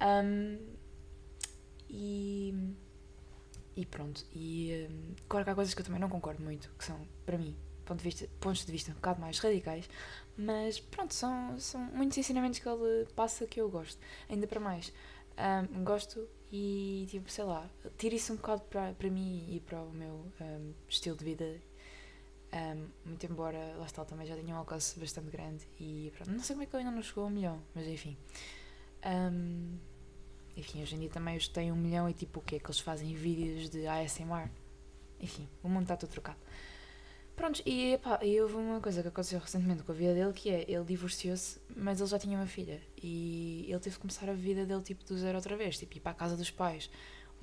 Um, 0.00 0.58
e, 1.88 2.54
e 3.76 3.86
pronto. 3.86 4.24
E 4.34 4.88
um, 4.90 5.14
claro 5.28 5.44
que 5.44 5.50
há 5.50 5.54
coisas 5.54 5.74
que 5.74 5.80
eu 5.80 5.84
também 5.86 6.00
não 6.00 6.08
concordo 6.08 6.42
muito, 6.42 6.70
que 6.78 6.84
são, 6.84 7.06
para 7.24 7.38
mim, 7.38 7.54
ponto 7.84 7.98
de 7.98 8.04
vista, 8.04 8.28
pontos 8.40 8.64
de 8.64 8.72
vista 8.72 8.90
um 8.90 8.94
bocado 8.94 9.20
mais 9.20 9.38
radicais, 9.38 9.88
mas 10.36 10.80
pronto, 10.80 11.14
são, 11.14 11.58
são 11.58 11.80
muitos 11.80 12.18
ensinamentos 12.18 12.58
que 12.58 12.68
ele 12.68 13.06
passa 13.14 13.46
que 13.46 13.60
eu 13.60 13.70
gosto. 13.70 13.98
Ainda 14.28 14.46
para 14.46 14.60
mais, 14.60 14.92
um, 15.74 15.84
gosto 15.84 16.28
e, 16.52 17.06
tipo, 17.08 17.30
sei 17.30 17.44
lá, 17.44 17.68
tiro 17.96 18.14
isso 18.14 18.32
um 18.32 18.36
bocado 18.36 18.62
para, 18.62 18.92
para 18.94 19.10
mim 19.10 19.46
e 19.48 19.60
para 19.60 19.80
o 19.80 19.90
meu 19.92 20.26
um, 20.40 20.72
estilo 20.88 21.16
de 21.16 21.24
vida. 21.24 21.60
Um, 22.52 22.86
muito 23.04 23.26
embora, 23.26 23.74
lá 23.76 23.86
está, 23.86 24.04
também 24.04 24.26
já 24.26 24.34
tenha 24.36 24.54
um 24.54 24.58
alcance 24.58 24.98
bastante 24.98 25.30
grande 25.30 25.66
e 25.80 26.12
pronto, 26.16 26.30
não 26.30 26.38
sei 26.38 26.54
como 26.54 26.62
é 26.62 26.66
que 26.66 26.76
ele 26.76 26.84
ainda 26.84 26.94
não 26.94 27.02
chegou 27.02 27.24
a 27.24 27.26
um 27.26 27.30
milhão, 27.30 27.60
mas 27.74 27.86
enfim. 27.86 28.16
Um, 29.04 29.78
enfim, 30.56 30.82
hoje 30.82 30.94
em 30.94 31.00
dia 31.00 31.10
também 31.10 31.36
os 31.36 31.48
têm 31.48 31.70
um 31.70 31.76
milhão 31.76 32.08
e 32.08 32.14
tipo 32.14 32.40
o 32.40 32.42
quê? 32.42 32.58
Que 32.58 32.66
eles 32.66 32.80
fazem 32.80 33.14
vídeos 33.14 33.68
de 33.68 33.86
ASMR. 33.86 34.50
Enfim, 35.20 35.48
o 35.62 35.68
mundo 35.68 35.82
está 35.82 35.96
todo 35.96 36.10
trocado. 36.10 36.38
Pronto, 37.36 37.62
e, 37.66 37.92
epá, 37.92 38.18
e 38.24 38.40
houve 38.40 38.54
uma 38.54 38.80
coisa 38.80 39.02
que 39.02 39.08
aconteceu 39.08 39.38
recentemente 39.38 39.82
com 39.82 39.92
a 39.92 39.94
vida 39.94 40.14
dele, 40.14 40.32
que 40.32 40.48
é, 40.48 40.64
ele 40.70 40.84
divorciou-se, 40.84 41.60
mas 41.76 42.00
ele 42.00 42.08
já 42.08 42.18
tinha 42.18 42.38
uma 42.38 42.46
filha, 42.46 42.80
e 42.96 43.66
ele 43.68 43.78
teve 43.78 43.96
que 43.96 44.00
começar 44.00 44.30
a 44.30 44.32
vida 44.32 44.64
dele, 44.64 44.80
tipo, 44.80 45.04
do 45.04 45.18
zero 45.18 45.36
outra 45.36 45.54
vez, 45.54 45.76
tipo, 45.76 45.98
ir 45.98 46.00
para 46.00 46.12
a 46.12 46.14
casa 46.14 46.34
dos 46.34 46.50
pais. 46.50 46.88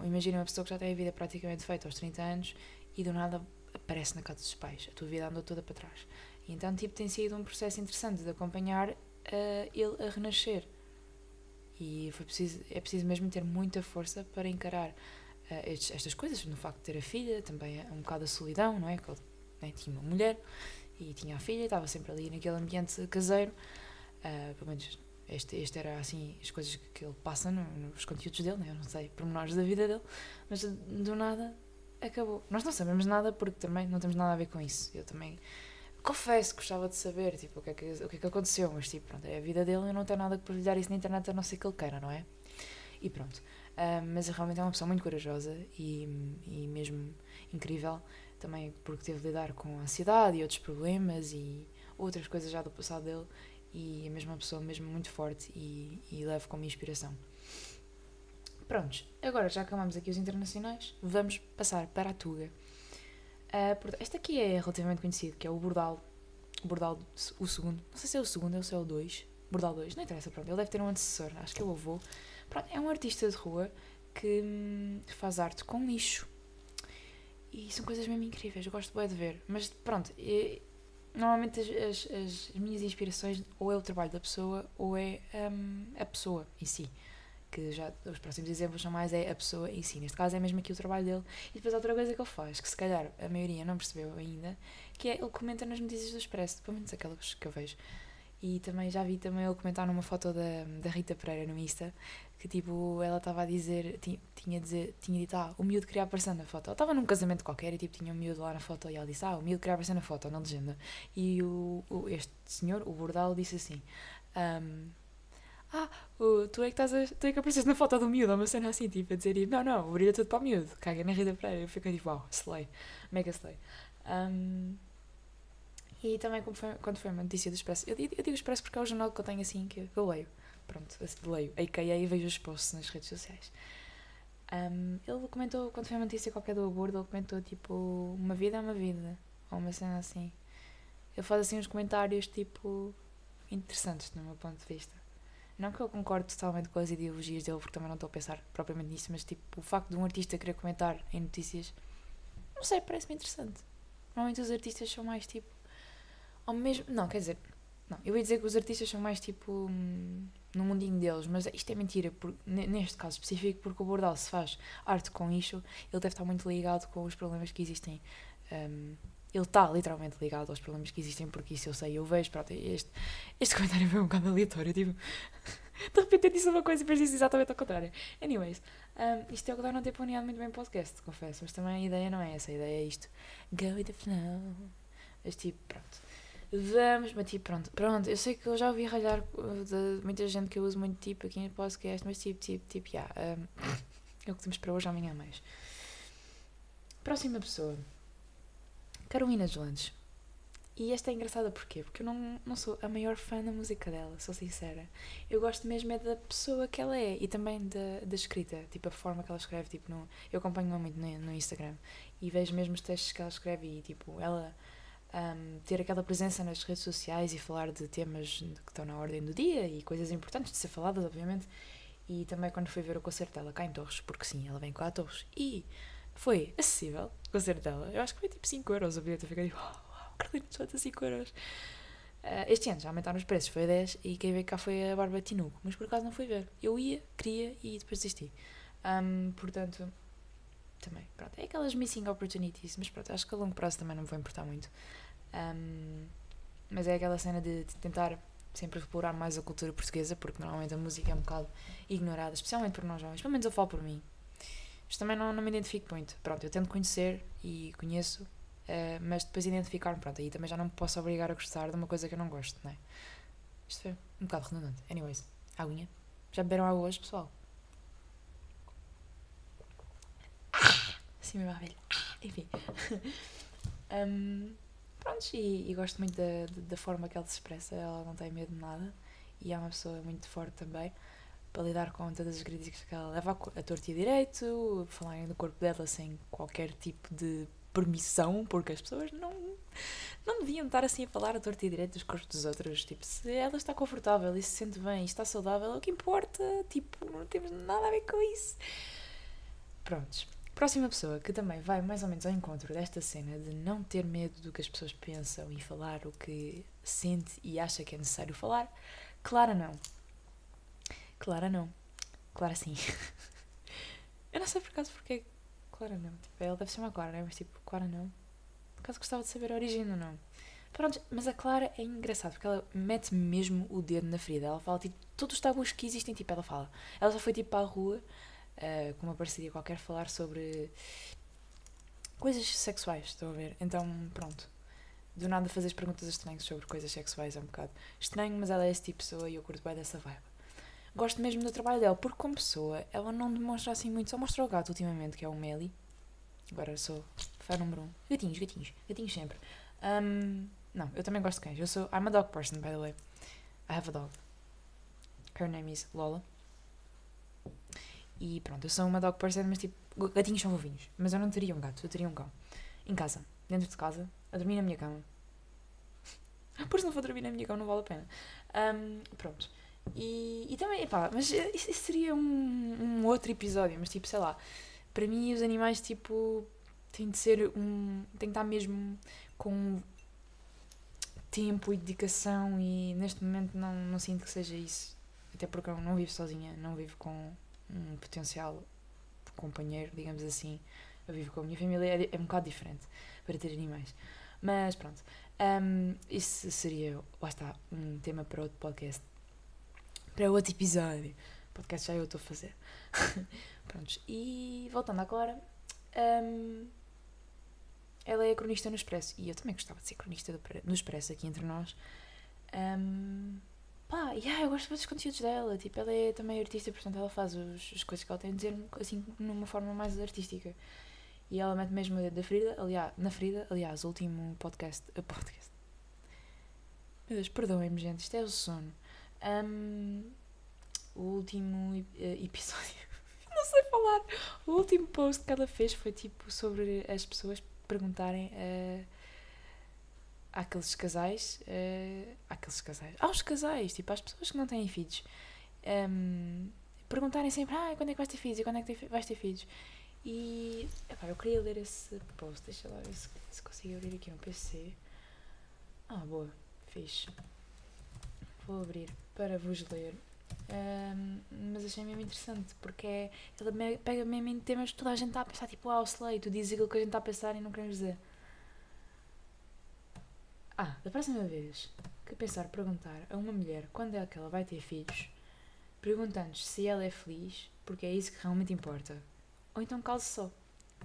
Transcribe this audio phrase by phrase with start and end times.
[0.04, 2.56] Imagina uma pessoa que já tem a vida praticamente feita aos 30 anos,
[2.98, 3.40] e do nada
[3.84, 6.08] aparece na casa dos pais, a tua vida andou toda para trás.
[6.48, 8.96] E então, tipo, tem sido um processo interessante de acompanhar uh,
[9.74, 10.68] ele a renascer.
[11.80, 14.94] E foi preciso, é preciso mesmo ter muita força para encarar uh,
[15.66, 18.80] estes, estas coisas, no facto de ter a filha, também é um bocado a solidão,
[18.80, 18.98] não é?
[18.98, 19.20] Que ele
[19.62, 19.72] né?
[19.76, 20.40] tinha uma mulher
[21.00, 23.52] e tinha a filha, estava sempre ali naquele ambiente caseiro.
[24.20, 24.98] Uh, pelo menos
[25.28, 28.70] este, este era assim as coisas que ele passa no, nos conteúdos dele, né?
[28.70, 30.02] eu não sei pormenores da vida dele,
[30.50, 31.56] mas do nada
[32.08, 32.44] acabou.
[32.50, 34.92] Nós não sabemos nada porque também não temos nada a ver com isso.
[34.94, 35.40] Eu também
[36.02, 38.72] confesso que gostava de saber tipo, o, que é que, o que é que aconteceu,
[38.74, 40.98] mas tipo, pronto, é a vida dele, eu não tenho nada que partilhar isso na
[40.98, 42.26] internet a não ser que ele queira, não é?
[43.02, 43.38] E pronto.
[43.74, 46.04] Uh, mas realmente é uma pessoa muito corajosa e,
[46.46, 47.14] e mesmo
[47.52, 48.00] incrível
[48.40, 51.66] também porque teve de lidar com ansiedade e outros problemas e
[51.98, 53.26] outras coisas já do passado dele
[53.74, 57.16] e a mesma pessoa mesmo muito forte e, e levo como inspiração.
[58.74, 62.46] Prontos, agora já acabamos aqui os internacionais, vamos passar para a Tuga.
[62.46, 66.04] Uh, este aqui é relativamente conhecido, que é o Bordal,
[66.64, 66.98] Bordal,
[67.40, 69.96] o segundo, não sei se é o segundo ou se é o dois, Bordal 2,
[69.96, 72.00] não interessa, pronto, ele deve ter um antecessor, acho que é o avô.
[72.50, 73.72] Pronto, é um artista de rua
[74.12, 76.28] que hum, faz arte com lixo.
[77.52, 79.44] E são coisas mesmo incríveis, eu gosto bem de ver.
[79.48, 80.12] Mas pronto,
[81.14, 85.86] normalmente as, as, as, minhas inspirações ou é o trabalho da pessoa ou é um,
[85.96, 86.90] a pessoa em si.
[87.54, 90.00] Que já os próximos exemplos são mais é a pessoa em si.
[90.00, 91.24] Neste caso é mesmo aqui o trabalho dele.
[91.52, 94.58] E depois outra coisa que ele faz, que se calhar a maioria não percebeu ainda,
[94.98, 97.76] que é ele comenta nas notícias do Expresso, pelo menos aquelas que eu vejo.
[98.42, 101.94] E também já vi também ele comentar numa foto da, da Rita Pereira no Insta
[102.44, 106.04] que tipo, ela estava a dizer, tinha, tinha, dizer, tinha dito, ah, o miúdo queria
[106.04, 106.68] aparecer na foto.
[106.68, 109.06] Ela estava num casamento qualquer e tipo, tinha um miúdo lá na foto e ela
[109.06, 110.78] disse, ah, o miúdo queria aparecer na foto, na legenda.
[111.16, 113.82] E o, o, este senhor, o Bordal, disse assim,
[114.36, 114.90] um,
[115.74, 115.90] ah,
[116.20, 118.48] o, tu é que estás a, tu é que apareces na foto do miúdo, uma
[118.48, 121.34] cena assim, tipo, a dizer, não, não, brilha tudo para o miúdo, caga na Rita
[121.34, 121.64] Pereira.
[121.64, 122.70] Eu fiquei tipo, uau, slay,
[123.12, 123.58] mega slay.
[124.08, 124.76] Um,
[126.04, 128.78] e também quando foi, quando foi uma notícia do Expresso, eu, eu, digo Expresso porque
[128.78, 130.28] é o jornal que eu tenho assim, que eu leio
[130.68, 131.98] pronto, leio, a.k.a.
[131.98, 133.52] e vejo os posts nas redes sociais.
[134.52, 138.58] Um, ele comentou, quando foi uma notícia qualquer do aborto, ele comentou tipo, uma vida
[138.58, 139.18] é uma vida,
[139.52, 140.32] ou uma cena assim.
[141.16, 142.94] Ele faz assim uns comentários tipo,
[143.52, 145.03] interessantes do meu ponto de vista.
[145.58, 148.44] Não que eu concorde totalmente com as ideologias dele, porque também não estou a pensar
[148.54, 151.74] propriamente nisso, mas tipo, o facto de um artista querer comentar em notícias,
[152.56, 153.62] não sei, parece-me interessante.
[154.16, 155.48] Normalmente os artistas são mais tipo,
[156.46, 157.38] ao mesmo, não, quer dizer,
[157.90, 161.48] não, eu ia dizer que os artistas são mais tipo hum, no mundinho deles, mas
[161.54, 165.58] isto é mentira, por, neste caso específico, porque o Bordal se faz arte com isso,
[165.92, 168.02] ele deve estar muito ligado com os problemas que existem.
[168.52, 168.96] Um,
[169.34, 172.30] ele está literalmente ligado aos problemas que existem, porque isso eu sei, eu vejo.
[172.30, 172.90] Pronto, este,
[173.40, 174.72] este comentário foi um bocado aleatório.
[174.74, 174.94] Tipo,
[175.94, 177.92] de repente eu disse uma coisa e depois disse exatamente ao contrário.
[178.22, 178.62] Anyways,
[178.96, 181.76] um, isto é o que dá não ter planeado muito bem podcast, confesso, mas também
[181.76, 183.10] a ideia não é essa, a ideia é isto.
[183.52, 184.56] Go with the flow.
[185.24, 186.02] Mas tipo, pronto.
[186.52, 190.28] Vamos, mas tipo, pronto, pronto, eu sei que eu já ouvi ralhar uh, de muita
[190.28, 193.42] gente que eu uso muito tipo aqui no podcast, mas tipo, tipo, tipo, já, yeah,
[193.42, 193.48] um,
[194.30, 195.42] é o que temos para hoje, amanhã mais.
[197.04, 197.76] Próxima pessoa,
[199.14, 199.94] Carolina Deslandes.
[200.76, 201.84] E esta é engraçada porquê?
[201.84, 204.90] Porque eu não, não sou a maior fã da música dela, sou sincera.
[205.30, 208.88] Eu gosto mesmo é da pessoa que ela é e também da, da escrita, tipo
[208.88, 209.70] a forma que ela escreve.
[209.70, 211.76] Tipo, no, eu acompanho-a muito no, no Instagram
[212.20, 214.52] e vejo mesmo os textos que ela escreve e tipo, ela
[215.14, 219.24] um, ter aquela presença nas redes sociais e falar de temas que estão na ordem
[219.24, 221.48] do dia e coisas importantes de ser faladas, obviamente.
[222.10, 224.74] E também quando fui ver o concerto dela cá em Torres, porque sim, ela vem
[224.74, 225.64] cá a Torres e
[226.16, 227.90] foi acessível concerto dela.
[227.92, 229.24] Eu acho que foi tipo 5 euros o bilhete.
[229.24, 231.30] Eu fiquei tipo, uau, Carolina, só 5 euros.
[232.24, 234.96] Uh, este ano já aumentaram os preços, foi 10 e quem veio cá foi a
[234.96, 236.48] Bárbara Tinuco, mas por acaso não fui ver.
[236.62, 238.32] Eu ia, queria e depois desisti.
[238.86, 239.92] Um, portanto,
[240.80, 244.04] também, pronto, é aquelas missing opportunities, mas pronto, acho que a longo prazo também não
[244.04, 244.70] me vou importar muito.
[245.34, 246.06] Um,
[246.70, 248.18] mas é aquela cena de, de, tentar
[248.54, 251.50] sempre explorar mais a cultura portuguesa, porque normalmente a música é um bocado
[251.90, 253.22] ignorada, especialmente por nós jovens.
[253.22, 254.02] Pelo menos eu falo por mim.
[254.94, 256.16] Mas também não, não me identifico muito.
[256.22, 260.66] Pronto, eu tento conhecer e conheço, uh, mas depois identificar-me, pronto, aí também já não
[260.66, 262.78] me posso obrigar a gostar de uma coisa que eu não gosto, não é?
[263.68, 264.84] Isto foi um bocado redundante.
[264.92, 265.26] Anyways,
[265.58, 265.90] aguinha.
[266.32, 267.32] Já beberam água hoje, pessoal?
[271.20, 271.60] Assim mesmo à.
[272.22, 272.48] Enfim.
[274.08, 274.54] um,
[275.00, 278.30] Pronto, e, e, gosto muito da, da forma que ela se expressa, ela não tem
[278.30, 278.94] medo de nada
[279.42, 280.94] e é uma pessoa muito forte também
[281.54, 284.88] para lidar com todas as críticas que ela leva a, a torto e a direito,
[284.90, 289.34] falarem do corpo dela sem qualquer tipo de permissão, porque as pessoas não,
[290.26, 292.84] não deviam estar assim a falar a torto e direito dos corpos dos outros.
[292.84, 296.44] Tipo, se ela está confortável e se sente bem e está saudável, o que importa.
[296.70, 298.58] Tipo, não temos nada a ver com isso.
[299.84, 300.28] Prontos.
[300.56, 304.06] Próxima pessoa que também vai mais ou menos ao encontro desta cena de não ter
[304.06, 307.98] medo do que as pessoas pensam e falar o que sente e acha que é
[307.98, 308.72] necessário falar,
[309.24, 309.72] Clara não.
[311.24, 311.74] Clara não.
[312.34, 312.76] Clara sim.
[314.34, 315.24] Eu não sei por acaso porque
[315.72, 316.12] Clara não.
[316.18, 317.24] Tipo, ela deve ser uma Clara, né?
[317.24, 318.12] Mas tipo, Clara não.
[318.76, 320.20] Por acaso gostava de saber a origem ou não.
[320.74, 324.48] Pronto, mas a Clara é engraçada porque ela mete mesmo o dedo na ferida.
[324.48, 326.70] Ela fala tipo, todos os tabus que existem, tipo, ela fala.
[327.00, 328.04] Ela já foi tipo para a rua
[328.58, 330.74] uh, com uma parceria qualquer, falar sobre
[332.20, 333.56] coisas sexuais, estão a ver?
[333.62, 334.50] Então, pronto.
[335.16, 338.70] Do nada fazer perguntas estranhas sobre coisas sexuais é um bocado estranho, mas ela é
[338.70, 340.33] esse tipo de pessoa e eu curto bem dessa vibe.
[340.96, 344.44] Gosto mesmo do trabalho dela, porque como pessoa, ela não demonstra assim muito, só mostra
[344.44, 345.72] o gato ultimamente, que é o Meli.
[346.52, 347.04] Agora sou
[347.40, 347.90] fã número um.
[348.10, 349.38] Gatinhos, gatinhos, gatinhos sempre.
[349.82, 351.60] Um, não, eu também gosto de cães.
[351.60, 351.86] Eu sou.
[351.86, 352.96] I'm a dog person, by the way.
[353.70, 354.12] I have a dog.
[355.40, 356.24] Her name is Lola.
[358.20, 359.76] E pronto, eu sou uma dog person, mas tipo,
[360.10, 360.90] gatinhos são fofinhos.
[360.98, 362.32] Mas eu não teria um gato, eu teria um cão.
[362.86, 365.04] Em casa, dentro de casa, a dormir na minha cama.
[366.70, 368.08] Por se não for dormir na minha cama, não vale a pena.
[368.76, 369.50] Um, pronto.
[369.96, 374.20] E, e também, epá, mas isso, isso seria um, um outro episódio, mas tipo, sei
[374.20, 374.38] lá,
[374.94, 376.48] para mim os animais, tipo,
[376.92, 378.04] tem de ser um.
[378.18, 378.98] tem que estar mesmo
[379.38, 379.82] com
[381.30, 384.96] tempo e dedicação e neste momento não, não sinto que seja isso.
[385.34, 387.34] Até porque eu não vivo sozinha, não vivo com
[387.70, 388.64] um potencial
[389.36, 390.60] companheiro, digamos assim.
[391.08, 392.88] Eu vivo com a minha família, é, é um bocado diferente
[393.26, 393.94] para ter animais.
[394.42, 395.04] Mas pronto,
[395.40, 399.02] um, isso seria, lá está, um tema para outro podcast.
[400.16, 401.16] Para outro episódio.
[401.56, 402.56] Podcast já eu estou a fazer.
[403.68, 405.42] Prontos, e voltando agora,
[406.24, 406.68] um,
[408.06, 411.26] ela é cronista no Expresso e eu também gostava de ser cronista no Expresso aqui
[411.26, 411.76] entre nós.
[412.54, 413.40] Um,
[413.88, 415.58] pá, yeah, eu gosto dos conteúdos dela.
[415.58, 418.36] Tipo, ela é também artista, portanto ela faz os, as coisas que ela tem a
[418.36, 420.54] dizer assim, numa forma mais artística.
[421.32, 424.84] E ela mete mesmo o da Frida, aliás, na Frida, aliás, o último podcast.
[424.92, 425.52] Uh, podcast.
[427.10, 428.72] Meu Deus, perdoem-me, gente, isto é o sono.
[429.24, 430.12] Um,
[430.96, 432.76] o último uh, episódio.
[433.34, 434.02] não sei falar.
[434.46, 438.86] O último post que ela fez foi tipo sobre as pessoas perguntarem uh,
[440.32, 445.04] àqueles casais, uh, àqueles casais, aos casais, tipo às pessoas que não têm filhos,
[445.90, 446.50] um,
[446.90, 449.16] perguntarem sempre, ah, quando é que vais ter filhos e quando é que vais ter
[449.16, 449.48] filhos?
[450.06, 454.12] E epá, eu queria ler esse post, deixa lá ver se, se consigo abrir aqui
[454.12, 454.74] no PC.
[455.88, 456.30] Ah, boa,
[456.68, 457.08] fixe.
[458.46, 459.96] Vou abrir para vos ler.
[460.50, 461.20] Um,
[461.52, 463.52] mas achei mesmo interessante porque é, ela
[463.84, 466.20] pega mesmo em temas que toda a gente está a pensar, tipo, ah, o Slay,
[466.20, 467.98] tu dizes aquilo que a gente está a pensar e não queremos dizer.
[470.58, 471.72] Ah, da próxima vez
[472.06, 475.10] que pensar perguntar a uma mulher quando é que ela vai ter filhos,
[475.82, 479.02] perguntando se ela é feliz, porque é isso que realmente importa.
[479.56, 480.32] Ou então calce só.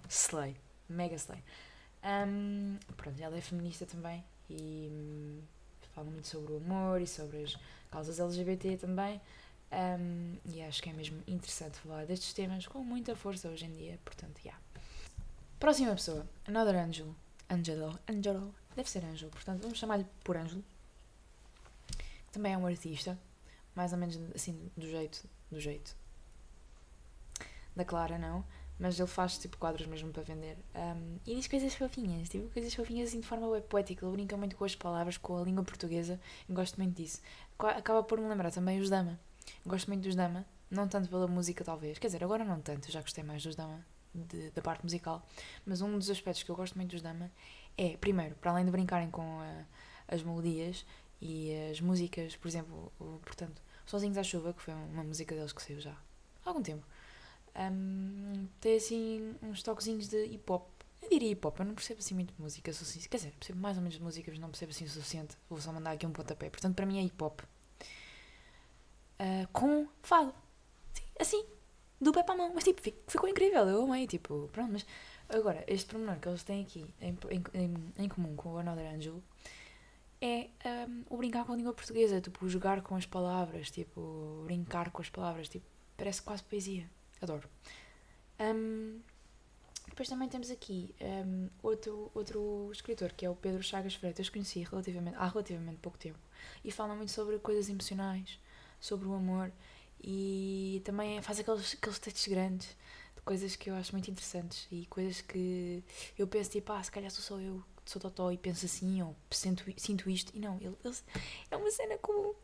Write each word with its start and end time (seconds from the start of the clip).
Slay. 0.09 0.57
Mega 0.89 1.17
slay. 1.17 1.43
Um, 2.03 2.79
pronto, 2.97 3.21
ela 3.21 3.37
é 3.37 3.41
feminista 3.41 3.85
também 3.85 4.25
e 4.49 5.43
hum, 5.99 6.05
fala 6.05 6.11
muito 6.11 6.29
sobre 6.29 6.53
o 6.53 6.57
amor 6.57 7.01
e 7.01 7.07
sobre 7.07 7.43
as 7.43 7.57
causas 7.91 8.21
LGBT 8.21 8.77
também. 8.77 9.21
Um, 9.71 10.37
e 10.47 10.63
acho 10.63 10.83
que 10.83 10.89
é 10.89 10.93
mesmo 10.93 11.23
interessante 11.27 11.79
falar 11.79 12.07
destes 12.07 12.33
temas 12.33 12.67
com 12.67 12.79
muita 12.83 13.15
força 13.15 13.49
hoje 13.49 13.67
em 13.67 13.73
dia. 13.73 13.99
Portanto, 14.05 14.41
yeah. 14.45 14.61
Próxima 15.59 15.93
pessoa, 15.93 16.27
Another 16.47 16.77
Angel. 16.77 17.15
Angelo. 17.51 17.99
Angelo. 18.09 18.55
Deve 18.75 18.89
ser 18.89 19.05
Angelo, 19.05 19.31
portanto, 19.31 19.63
vamos 19.63 19.79
chamar-lhe 19.79 20.07
por 20.23 20.37
Angelo. 20.37 20.65
Também 22.31 22.53
é 22.53 22.59
um 22.59 22.67
artista, 22.67 23.19
mais 23.75 23.93
ou 23.93 23.99
menos 23.99 24.19
assim, 24.35 24.71
do 24.77 24.89
jeito. 24.89 25.29
Do 25.51 25.61
jeito. 25.61 25.97
Da 27.75 27.85
Clara, 27.85 28.19
não. 28.19 28.45
Mas 28.79 28.99
ele 28.99 29.09
faz 29.09 29.39
tipo 29.39 29.59
quadros 29.59 29.87
mesmo 29.87 30.13
para 30.13 30.23
vender. 30.23 30.57
Um, 30.75 31.19
e 31.27 31.35
diz 31.35 31.49
coisas 31.49 31.75
fofinhas, 31.75 32.29
tipo 32.29 32.49
coisas 32.51 32.73
fofinhas 32.73 33.09
assim 33.09 33.21
de 33.21 33.27
forma 33.27 33.49
web 33.49 33.67
poética. 33.67 34.07
Ele 34.07 34.13
brinca 34.13 34.37
muito 34.37 34.57
com 34.57 34.65
as 34.65 34.75
palavras, 34.75 35.17
com 35.17 35.37
a 35.37 35.43
língua 35.43 35.65
portuguesa. 35.65 36.21
E 36.49 36.53
gosto 36.53 36.77
muito 36.77 36.97
disso. 36.97 37.21
Acaba 37.59 38.03
por 38.03 38.21
me 38.21 38.29
lembrar 38.29 38.53
também 38.53 38.81
os 38.81 38.89
Dama 38.89 39.19
Gosto 39.65 39.89
muito 39.89 40.03
dos 40.03 40.15
Dama, 40.15 40.45
não 40.71 40.89
tanto 40.89 41.09
pela 41.09 41.27
música, 41.27 41.65
talvez. 41.65 41.99
Quer 41.99 42.09
dizer, 42.09 42.25
agora 42.25 42.45
não 42.45 42.61
tanto, 42.61 42.91
já 42.91 43.01
gostei 43.01 43.25
mais 43.25 43.43
dos 43.43 43.55
Dama, 43.55 43.85
de, 44.15 44.51
da 44.51 44.63
parte 44.63 44.83
musical. 44.83 45.27
Mas 45.65 45.81
um 45.81 45.99
dos 45.99 46.11
aspectos 46.11 46.43
que 46.43 46.51
eu 46.51 46.57
gosto 46.57 46.77
muito 46.77 46.91
dos 46.91 47.03
Dama 47.03 47.31
é, 47.77 47.97
primeiro, 47.97 48.35
para 48.37 48.51
além 48.53 48.65
de 48.65 48.71
brincarem 48.71 49.11
com 49.11 49.41
a, 49.41 49.65
as 50.09 50.23
melodias 50.23 50.85
e 51.21 51.53
as 51.71 51.81
músicas, 51.81 52.37
por 52.37 52.49
exemplo, 52.49 52.93
o, 52.99 53.19
portanto, 53.25 53.61
Sozinhos 53.87 54.19
à 54.19 54.23
Chuva, 54.23 54.53
que 54.53 54.63
foi 54.63 54.75
uma 54.75 55.05
música 55.05 55.35
deles 55.35 55.53
que 55.53 55.63
saiu 55.63 55.81
já 55.81 55.93
há 56.45 56.49
algum 56.49 56.63
tempo, 56.63 56.87
um, 57.59 58.47
tem 58.61 58.77
assim 58.77 59.35
uns 59.43 59.63
toquezinhos 59.63 60.09
de 60.09 60.25
hip 60.27 60.51
hop. 60.51 60.69
Eu 61.03 61.11
diria 61.11 61.31
hip 61.31 61.47
hop, 61.47 61.59
eu 61.59 61.65
não 61.65 61.75
percebo 61.75 62.01
assim 62.01 62.15
muito 62.15 62.35
de 62.35 62.41
música, 62.41 62.71
assim, 62.71 63.01
quer 63.01 63.17
dizer, 63.17 63.33
percebo 63.33 63.61
mais 63.61 63.77
ou 63.77 63.83
menos 63.83 63.97
de 63.97 64.03
música, 64.03 64.31
mas 64.31 64.41
não 64.41 64.51
percebo 64.51 64.71
assim 64.71 64.85
o 64.85 64.89
suficiente. 64.89 65.37
Vou 65.49 65.61
só 65.61 65.73
mandar 65.73 65.93
aqui 65.93 66.07
um 66.07 66.13
pontapé. 66.13 66.51
Portanto, 66.51 66.75
para 66.75 66.87
mim 66.87 66.99
é 66.99 67.03
hip 67.03 67.23
hop 67.23 67.41
uh, 69.19 69.49
com 69.53 69.87
fado. 70.03 70.35
Sim, 70.93 71.05
assim, 71.19 71.45
do 72.01 72.13
pé 72.13 72.23
para 72.23 72.35
a 72.35 72.39
mão. 72.39 72.53
Mas 72.55 72.65
tipo, 72.65 72.81
ficou 73.07 73.29
incrível, 73.29 73.69
eu 73.69 73.83
amei, 73.85 74.07
tipo, 74.07 74.49
pronto, 74.53 74.73
mas 74.73 74.87
agora, 75.29 75.65
este 75.67 75.87
pormenor 75.91 76.19
que 76.19 76.29
eles 76.29 76.43
têm 76.43 76.63
aqui 76.63 76.87
em, 77.01 77.19
em, 77.55 77.93
em 77.97 78.09
comum 78.09 78.35
com 78.37 78.55
o 78.55 78.59
Another 78.59 78.95
Angel 78.95 79.23
é 80.21 80.49
um, 80.89 81.05
o 81.11 81.17
brincar 81.17 81.45
com 81.45 81.53
a 81.53 81.57
língua 81.57 81.73
portuguesa, 81.73 82.21
tipo, 82.21 82.49
jogar 82.49 82.83
com 82.83 82.97
as 82.97 83.07
palavras, 83.07 83.71
tipo, 83.71 84.43
brincar 84.45 84.91
com 84.91 85.01
as 85.01 85.09
palavras, 85.09 85.49
tipo, 85.49 85.65
parece 85.97 86.23
quase 86.23 86.43
poesia. 86.43 86.89
Adoro. 87.21 87.49
Um, 88.41 89.01
depois 89.89 90.09
também 90.09 90.29
temos 90.29 90.51
aqui 90.51 90.95
um, 91.01 91.49
outro, 91.63 92.11
outro 92.15 92.71
escritor, 92.73 93.13
que 93.13 93.27
é 93.27 93.31
o 93.31 93.35
Pedro 93.35 93.63
Chagas 93.63 93.95
Freitas, 93.95 94.29
conheci 94.29 94.63
relativamente, 94.63 95.17
há 95.17 95.27
relativamente 95.27 95.79
pouco 95.79 95.99
tempo, 95.99 96.19
e 96.65 96.71
fala 96.71 96.95
muito 96.95 97.11
sobre 97.11 97.39
coisas 97.39 97.69
emocionais, 97.69 98.39
sobre 98.81 99.09
o 99.09 99.15
amor 99.15 99.51
e 100.01 100.81
também 100.85 101.21
faz 101.23 101.41
aqueles, 101.41 101.75
aqueles 101.75 101.99
textos 101.99 102.29
grandes 102.29 102.69
de 103.17 103.23
coisas 103.23 103.57
que 103.57 103.71
eu 103.71 103.75
acho 103.75 103.93
muito 103.93 104.11
interessantes 104.11 104.69
e 104.71 104.87
coisas 104.87 105.21
que 105.21 105.83
eu 106.17 106.27
penso 106.29 106.51
tipo, 106.51 106.73
ah, 106.73 106.83
se 106.83 106.91
calhar 106.91 107.11
sou 107.11 107.23
só 107.23 107.43
eu 107.43 107.63
que 107.85 107.91
sou 107.91 108.01
totó 108.01 108.31
e 108.31 108.39
penso 108.39 108.67
assim 108.67 109.03
ou 109.03 109.17
sinto, 109.31 109.65
sinto 109.77 110.09
isto 110.09 110.31
e 110.37 110.39
não, 110.39 110.57
ele, 110.59 110.77
ele 110.85 110.97
é 111.51 111.57
uma 111.57 111.71
cena 111.71 111.99
comum. 111.99 112.35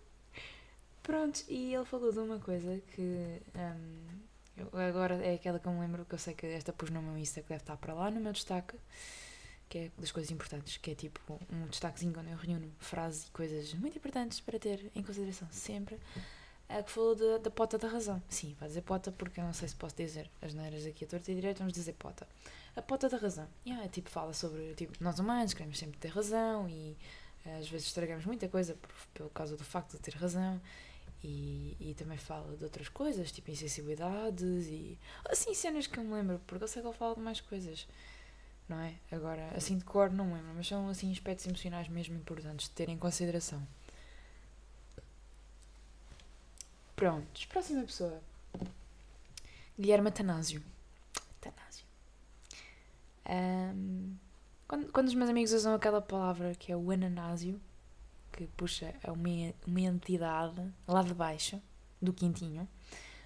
Pronto, 1.03 1.45
e 1.49 1.75
ele 1.75 1.85
falou 1.85 2.11
de 2.11 2.19
uma 2.19 2.41
coisa 2.41 2.81
que 2.95 3.43
um, 3.55 4.21
agora 4.89 5.17
é 5.25 5.35
aquela 5.35 5.59
que 5.59 5.67
eu 5.67 5.73
me 5.73 5.81
lembro 5.81 6.05
que 6.05 6.15
eu 6.15 6.19
sei 6.19 6.35
que 6.35 6.47
esta 6.47 6.73
pus 6.73 6.91
no 6.91 7.03
meu 7.03 7.19
Insta 7.19 7.43
que 7.43 7.49
deve 7.49 7.63
estar 7.63 7.77
para 7.77 7.95
lá 7.95 8.11
no 8.11 8.21
meu 8.21 8.33
destaque 8.33 8.77
que 9.69 9.79
é 9.79 9.91
das 9.99 10.13
coisas 10.13 10.31
importantes, 10.31 10.77
que 10.77 10.91
é 10.91 10.95
tipo 10.95 11.41
um 11.53 11.67
destaquezinho 11.67 12.13
quando 12.13 12.29
eu 12.29 12.37
reúno 12.37 12.71
frases 12.79 13.27
e 13.27 13.31
coisas 13.31 13.75
muito 13.75 13.99
importantes 13.99 14.41
para 14.41 14.59
ter 14.59 14.91
em 14.95 15.03
consideração 15.03 15.49
sempre. 15.51 15.99
A 16.69 16.83
que 16.83 16.91
falou 16.91 17.15
da, 17.15 17.39
da 17.39 17.51
pota 17.51 17.77
da 17.77 17.89
razão. 17.89 18.23
Sim, 18.29 18.57
vai 18.59 18.69
dizer 18.69 18.83
pota 18.83 19.13
porque 19.13 19.39
eu 19.39 19.45
não 19.45 19.53
sei 19.53 19.69
se 19.69 19.77
posso 19.77 19.95
dizer 19.97 20.31
as 20.41 20.55
neiras 20.55 20.87
aqui 20.87 21.05
a 21.05 21.09
torta 21.09 21.31
e 21.31 21.35
direito, 21.35 21.59
vamos 21.59 21.73
dizer 21.73 21.93
pota. 21.95 22.27
A 22.75 22.81
pota 22.81 23.09
da 23.09 23.17
razão. 23.17 23.47
Yeah, 23.67 23.87
tipo, 23.89 24.09
fala 24.09 24.33
sobre 24.33 24.75
tipo, 24.75 24.93
nós 25.01 25.19
humanos 25.19 25.53
queremos 25.53 25.79
sempre 25.79 25.99
ter 25.99 26.09
razão 26.09 26.69
e 26.69 26.97
eh, 27.45 27.59
às 27.59 27.69
vezes 27.69 27.89
estragamos 27.89 28.25
muita 28.25 28.49
coisa 28.49 28.75
por, 28.75 28.91
por 29.13 29.31
causa 29.31 29.57
do 29.57 29.65
facto 29.65 29.93
de 29.93 29.99
ter 29.99 30.15
razão. 30.15 30.61
E, 31.27 31.75
e 31.81 31.95
também 31.95 32.19
fala 32.19 32.55
de 32.55 32.65
outras 32.65 32.89
coisas, 32.91 33.33
tipo 33.33 33.51
insensibilidades 33.51 34.67
e 34.67 34.99
assim 35.25 35.55
cenas 35.55 35.87
que 35.87 35.99
eu 35.99 36.05
me 36.05 36.13
lembro, 36.13 36.39
porque 36.47 36.63
eu 36.63 36.69
sei 36.69 36.83
que 36.83 36.89
ele 36.89 36.97
fala 36.97 37.15
de 37.15 37.21
mais 37.23 37.41
coisas 37.41 37.87
não 38.69 38.79
é? 38.81 38.95
Agora, 39.11 39.51
assim 39.57 39.77
de 39.77 39.85
cor 39.85 40.11
não 40.11 40.33
lembro, 40.33 40.53
mas 40.55 40.67
são 40.67 40.89
assim 40.89 41.11
aspectos 41.13 41.47
emocionais 41.47 41.89
mesmo 41.89 42.17
importantes 42.17 42.69
de 42.69 42.75
ter 42.75 42.89
em 42.89 42.97
consideração. 42.97 43.67
Prontos, 46.97 47.45
próxima 47.47 47.83
pessoa. 47.83 48.21
Guilherme 49.79 50.09
Atanásio. 50.09 50.63
Atanásio. 51.41 51.85
Um, 53.29 54.15
quando, 54.67 54.93
quando 54.93 55.09
os 55.09 55.15
meus 55.15 55.29
amigos 55.29 55.53
usam 55.53 55.75
aquela 55.75 56.01
palavra 56.01 56.55
que 56.55 56.73
é 56.73 56.77
o 56.77 56.91
ananásio, 56.91 57.61
que 58.35 58.49
puxa 58.49 58.95
a 59.05 59.13
uma, 59.13 59.55
uma 59.67 59.81
entidade 59.81 60.61
lá 60.89 61.03
de 61.03 61.15
baixo 61.15 61.63
do 62.03 62.13
quintinho, 62.13 62.69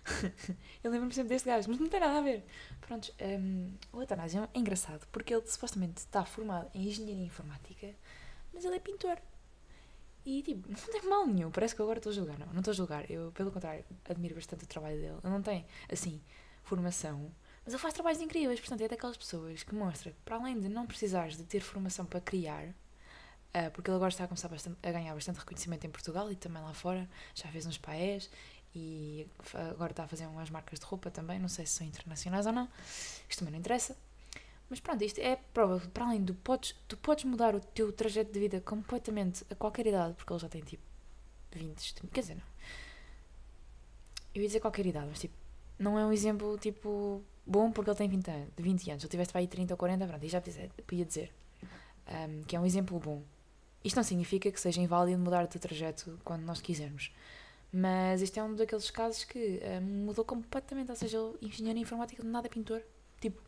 eu 0.84 0.90
lembro-me 0.90 1.12
sempre 1.12 1.30
desse 1.30 1.46
gajo, 1.46 1.68
mas 1.68 1.80
não 1.80 1.88
tem 1.88 2.00
nada 2.00 2.18
a 2.18 2.22
ver. 2.22 2.44
Pronto, 2.80 3.12
um, 3.20 3.72
o 3.92 4.00
Atanásio 4.00 4.48
é 4.52 4.58
engraçado 4.58 5.06
porque 5.10 5.34
ele 5.34 5.46
supostamente 5.46 5.98
está 5.98 6.24
formado 6.24 6.70
em 6.74 6.86
engenharia 6.86 7.24
informática, 7.24 7.88
mas 8.52 8.64
ele 8.64 8.76
é 8.76 8.80
pintor. 8.80 9.18
E 10.24 10.42
tipo, 10.42 10.68
não 10.68 10.76
tem 10.76 11.08
mal 11.08 11.26
nenhum, 11.26 11.50
parece 11.50 11.74
que 11.74 11.80
agora 11.80 11.98
estou 11.98 12.10
a 12.10 12.14
julgar. 12.14 12.38
Não, 12.38 12.46
não 12.48 12.58
estou 12.58 12.72
a 12.72 12.74
julgar. 12.74 13.10
Eu, 13.10 13.32
pelo 13.32 13.50
contrário, 13.50 13.84
admiro 14.04 14.34
bastante 14.34 14.64
o 14.64 14.66
trabalho 14.66 14.96
dele. 14.96 15.16
Ele 15.24 15.32
não 15.32 15.40
tem, 15.42 15.64
assim, 15.90 16.20
formação, 16.62 17.32
Mas 17.64 17.72
ele 17.72 17.82
faz 17.82 17.94
trabalhos 17.94 18.20
incríveis, 18.20 18.60
portanto, 18.60 18.82
é 18.82 18.88
daquelas 18.88 19.16
pessoas 19.16 19.62
que 19.62 19.74
mostra 19.74 20.10
que, 20.10 20.20
para 20.24 20.36
além 20.36 20.60
de 20.60 20.68
não 20.68 20.86
precisares 20.86 21.36
de 21.36 21.44
ter 21.44 21.60
formação 21.60 22.04
para 22.04 22.20
criar, 22.20 22.74
uh, 23.54 23.70
porque 23.72 23.90
ele 23.90 23.96
agora 23.96 24.10
está 24.10 24.24
a 24.24 24.28
começar 24.28 24.48
bastante, 24.48 24.76
a 24.82 24.92
ganhar 24.92 25.14
bastante 25.14 25.38
reconhecimento 25.38 25.86
em 25.86 25.90
Portugal 25.90 26.30
e 26.30 26.36
também 26.36 26.62
lá 26.62 26.72
fora, 26.74 27.08
já 27.34 27.48
fez 27.48 27.66
uns 27.66 27.78
paés 27.78 28.30
e 28.74 29.26
agora 29.72 29.92
está 29.92 30.04
a 30.04 30.08
fazer 30.08 30.26
umas 30.26 30.50
marcas 30.50 30.78
de 30.78 30.84
roupa 30.84 31.10
também, 31.10 31.38
não 31.38 31.48
sei 31.48 31.66
se 31.66 31.74
são 31.74 31.86
internacionais 31.86 32.46
ou 32.46 32.52
não, 32.52 32.68
isto 33.28 33.40
também 33.40 33.52
não 33.52 33.58
interessa. 33.58 33.96
Mas 34.70 34.80
pronto, 34.80 35.02
isto 35.02 35.18
é 35.18 35.36
prova, 35.54 35.80
para 35.88 36.04
além 36.04 36.22
do 36.22 36.34
podes, 36.34 36.74
tu 36.86 36.96
podes 36.96 37.24
mudar 37.24 37.54
o 37.54 37.60
teu 37.60 37.90
trajeto 37.90 38.30
de 38.32 38.38
vida 38.38 38.60
completamente 38.60 39.44
a 39.50 39.54
qualquer 39.54 39.86
idade, 39.86 40.14
porque 40.14 40.30
ele 40.30 40.40
já 40.40 40.48
tem 40.48 40.60
tipo 40.60 40.82
20, 41.52 41.94
quer 42.12 42.20
dizer, 42.20 42.34
não. 42.34 42.42
Eu 44.34 44.42
ia 44.42 44.46
dizer 44.46 44.60
qualquer 44.60 44.84
idade, 44.84 45.06
mas 45.08 45.18
tipo, 45.18 45.34
não 45.78 45.98
é 45.98 46.04
um 46.04 46.12
exemplo 46.12 46.58
tipo 46.58 47.22
bom 47.46 47.72
porque 47.72 47.90
ele 47.90 47.96
tem 47.96 48.08
20 48.08 48.30
anos. 48.30 48.48
20 48.56 48.90
anos. 48.90 49.02
Se 49.02 49.06
eu 49.06 49.10
tivesse 49.10 49.32
para 49.32 49.40
aí 49.40 49.46
30 49.48 49.72
ou 49.72 49.78
40, 49.78 50.06
pronto, 50.06 50.24
e 50.24 50.28
já 50.28 50.40
podia 50.40 51.04
dizer 51.04 51.32
um, 52.06 52.42
que 52.42 52.54
é 52.54 52.60
um 52.60 52.66
exemplo 52.66 52.98
bom. 52.98 53.22
Isto 53.84 53.96
não 53.96 54.02
significa 54.02 54.50
que 54.50 54.60
seja 54.60 54.80
inválido 54.80 55.18
mudar 55.20 55.46
teu 55.46 55.60
trajeto 55.60 56.18
quando 56.24 56.42
nós 56.42 56.60
quisermos. 56.60 57.12
Mas 57.72 58.22
este 58.22 58.38
é 58.38 58.42
um 58.42 58.54
daqueles 58.54 58.90
casos 58.90 59.24
que 59.24 59.60
um, 59.80 60.06
mudou 60.06 60.24
completamente. 60.24 60.90
Ou 60.90 60.96
seja, 60.96 61.18
ele, 61.18 61.38
engenheiro 61.42 61.78
informática, 61.78 62.22
de 62.22 62.28
nada 62.28 62.46
é 62.46 62.50
pintor. 62.50 62.82
Tipo, 63.20 63.40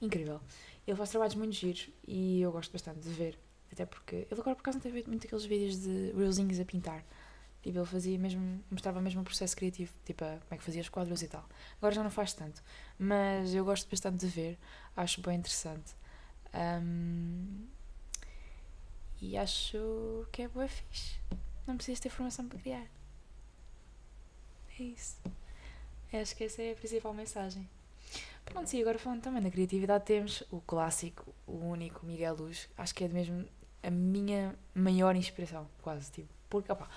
incrível. 0.00 0.40
Ele 0.86 0.96
faz 0.96 1.10
trabalhos 1.10 1.34
muito 1.34 1.52
giros 1.52 1.90
e 2.06 2.40
eu 2.40 2.50
gosto 2.50 2.72
bastante 2.72 3.00
de 3.00 3.10
ver. 3.10 3.38
Até 3.72 3.86
porque 3.86 4.26
ele 4.30 4.40
agora 4.40 4.56
por 4.56 4.62
acaso 4.62 4.78
não 4.78 4.82
tem 4.82 5.04
muito 5.06 5.26
aqueles 5.26 5.44
vídeos 5.44 5.78
de 5.80 6.12
reelzinhos 6.12 6.58
a 6.58 6.64
pintar. 6.64 7.04
Tipo, 7.62 7.78
ele 7.78 7.86
fazia 7.86 8.18
mesmo, 8.18 8.64
mostrava 8.70 9.00
mesmo 9.02 9.20
o 9.20 9.24
processo 9.24 9.54
criativo, 9.54 9.92
tipo, 10.04 10.24
como 10.24 10.40
é 10.50 10.56
que 10.56 10.64
fazia 10.64 10.80
os 10.80 10.88
quadros 10.88 11.22
e 11.22 11.28
tal. 11.28 11.46
Agora 11.76 11.94
já 11.94 12.02
não 12.02 12.10
faz 12.10 12.32
tanto, 12.32 12.62
mas 12.98 13.54
eu 13.54 13.64
gosto 13.64 13.88
bastante 13.88 14.18
de 14.18 14.26
ver, 14.26 14.58
acho 14.96 15.20
bem 15.20 15.36
interessante. 15.36 15.94
Um, 16.54 17.66
e 19.20 19.36
acho 19.36 20.26
que 20.32 20.42
é 20.42 20.48
boa 20.48 20.68
fixe. 20.68 21.18
Não 21.66 21.76
precisas 21.76 22.00
ter 22.00 22.08
formação 22.08 22.48
para 22.48 22.58
criar. 22.58 22.86
É 24.78 24.82
isso. 24.82 25.18
Acho 26.12 26.34
que 26.34 26.44
essa 26.44 26.62
é 26.62 26.72
a 26.72 26.74
principal 26.74 27.14
mensagem. 27.14 27.68
Pronto, 28.44 28.68
sim, 28.68 28.80
agora 28.80 28.98
falando 28.98 29.22
também 29.22 29.42
da 29.42 29.50
criatividade, 29.50 30.04
temos 30.04 30.42
o 30.50 30.60
clássico, 30.60 31.32
o 31.46 31.56
único 31.56 32.04
Miguel 32.04 32.34
Luz. 32.34 32.68
Acho 32.76 32.94
que 32.94 33.04
é 33.04 33.08
mesmo 33.08 33.46
a 33.82 33.90
minha 33.90 34.58
maior 34.74 35.14
inspiração, 35.14 35.68
quase, 35.82 36.10
tipo, 36.10 36.28
porque, 36.48 36.72
opá, 36.72 36.88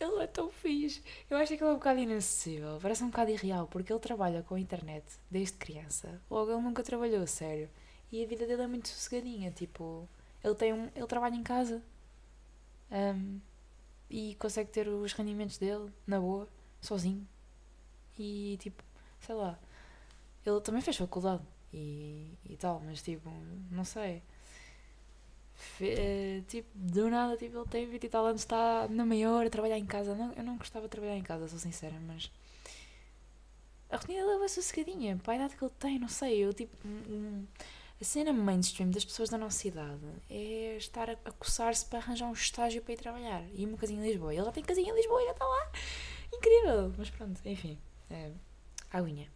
ele 0.00 0.22
é 0.22 0.26
tão 0.26 0.50
fixe. 0.50 1.02
Eu 1.30 1.36
acho 1.36 1.56
que 1.56 1.62
ele 1.62 1.70
é 1.70 1.72
um 1.72 1.76
bocado 1.76 2.00
inacessível. 2.00 2.78
Parece 2.82 3.04
um 3.04 3.10
bocado 3.10 3.30
irreal, 3.30 3.68
porque 3.68 3.92
ele 3.92 4.00
trabalha 4.00 4.42
com 4.42 4.56
a 4.56 4.60
internet 4.60 5.04
desde 5.30 5.56
criança. 5.56 6.20
Logo, 6.28 6.50
ele 6.50 6.60
nunca 6.60 6.82
trabalhou 6.82 7.22
a 7.22 7.26
sério. 7.26 7.70
E 8.10 8.22
a 8.24 8.26
vida 8.26 8.46
dele 8.46 8.62
é 8.62 8.66
muito 8.66 8.88
sossegadinha. 8.88 9.52
Tipo, 9.52 10.08
ele, 10.42 10.54
tem 10.54 10.72
um, 10.72 10.88
ele 10.94 11.06
trabalha 11.06 11.34
em 11.34 11.42
casa. 11.42 11.82
Um, 12.90 13.40
e 14.10 14.34
consegue 14.36 14.70
ter 14.70 14.88
os 14.88 15.12
rendimentos 15.14 15.56
dele, 15.58 15.90
na 16.06 16.20
boa, 16.20 16.48
sozinho. 16.80 17.26
E, 18.18 18.58
tipo, 18.60 18.82
sei 19.20 19.34
lá. 19.34 19.58
Ele 20.44 20.60
também 20.60 20.82
fez 20.82 20.96
faculdade 20.96 21.42
e, 21.72 22.26
e 22.48 22.56
tal, 22.56 22.80
mas, 22.84 23.00
tipo, 23.02 23.30
não 23.70 23.84
sei. 23.84 24.22
Eh, 25.80 26.42
tipo, 26.48 26.68
do 26.74 27.08
nada, 27.10 27.36
tipo, 27.36 27.58
ele 27.58 27.68
tem 27.68 27.86
20 27.86 28.04
e 28.04 28.08
tal 28.08 28.26
anos, 28.26 28.42
está 28.42 28.86
na 28.88 29.06
maior 29.06 29.46
a 29.46 29.50
trabalhar 29.50 29.78
em 29.78 29.86
casa. 29.86 30.14
Não, 30.14 30.32
eu 30.32 30.42
não 30.44 30.56
gostava 30.56 30.86
de 30.86 30.90
trabalhar 30.90 31.16
em 31.16 31.22
casa, 31.22 31.48
sou 31.48 31.58
sincera, 31.58 31.96
mas. 32.06 32.30
A 33.90 33.96
rotina 33.96 34.24
dele 34.26 34.44
é 34.44 34.48
sossegadinha, 34.48 35.18
para 35.22 35.34
a 35.34 35.36
idade 35.36 35.56
que 35.56 35.64
ele 35.64 35.72
tem, 35.78 35.98
não 35.98 36.08
sei. 36.08 36.38
Eu, 36.44 36.52
tipo, 36.52 36.74
um, 36.86 37.46
a 38.02 38.04
cena 38.04 38.32
mainstream 38.32 38.90
das 38.90 39.04
pessoas 39.04 39.28
da 39.28 39.38
nossa 39.38 39.68
idade 39.68 40.04
é 40.28 40.76
estar 40.76 41.08
a, 41.08 41.16
coçar-se 41.38 41.86
para 41.86 42.00
arranjar 42.00 42.26
um 42.26 42.32
estágio 42.32 42.82
para 42.82 42.94
ir 42.94 42.96
trabalhar. 42.96 43.44
E 43.54 43.64
uma 43.64 43.78
casinha 43.78 44.04
em 44.04 44.10
Lisboa. 44.10 44.34
Ele 44.34 44.44
já 44.44 44.50
tem 44.50 44.64
casinha 44.64 44.90
em 44.90 44.96
Lisboa 44.96 45.22
e 45.22 45.26
já 45.26 45.30
está 45.30 45.44
lá. 45.44 45.72
Incrível! 46.34 46.92
Mas 46.98 47.10
pronto, 47.10 47.40
enfim. 47.44 47.78
É, 48.10 48.32
aguinha. 48.90 49.30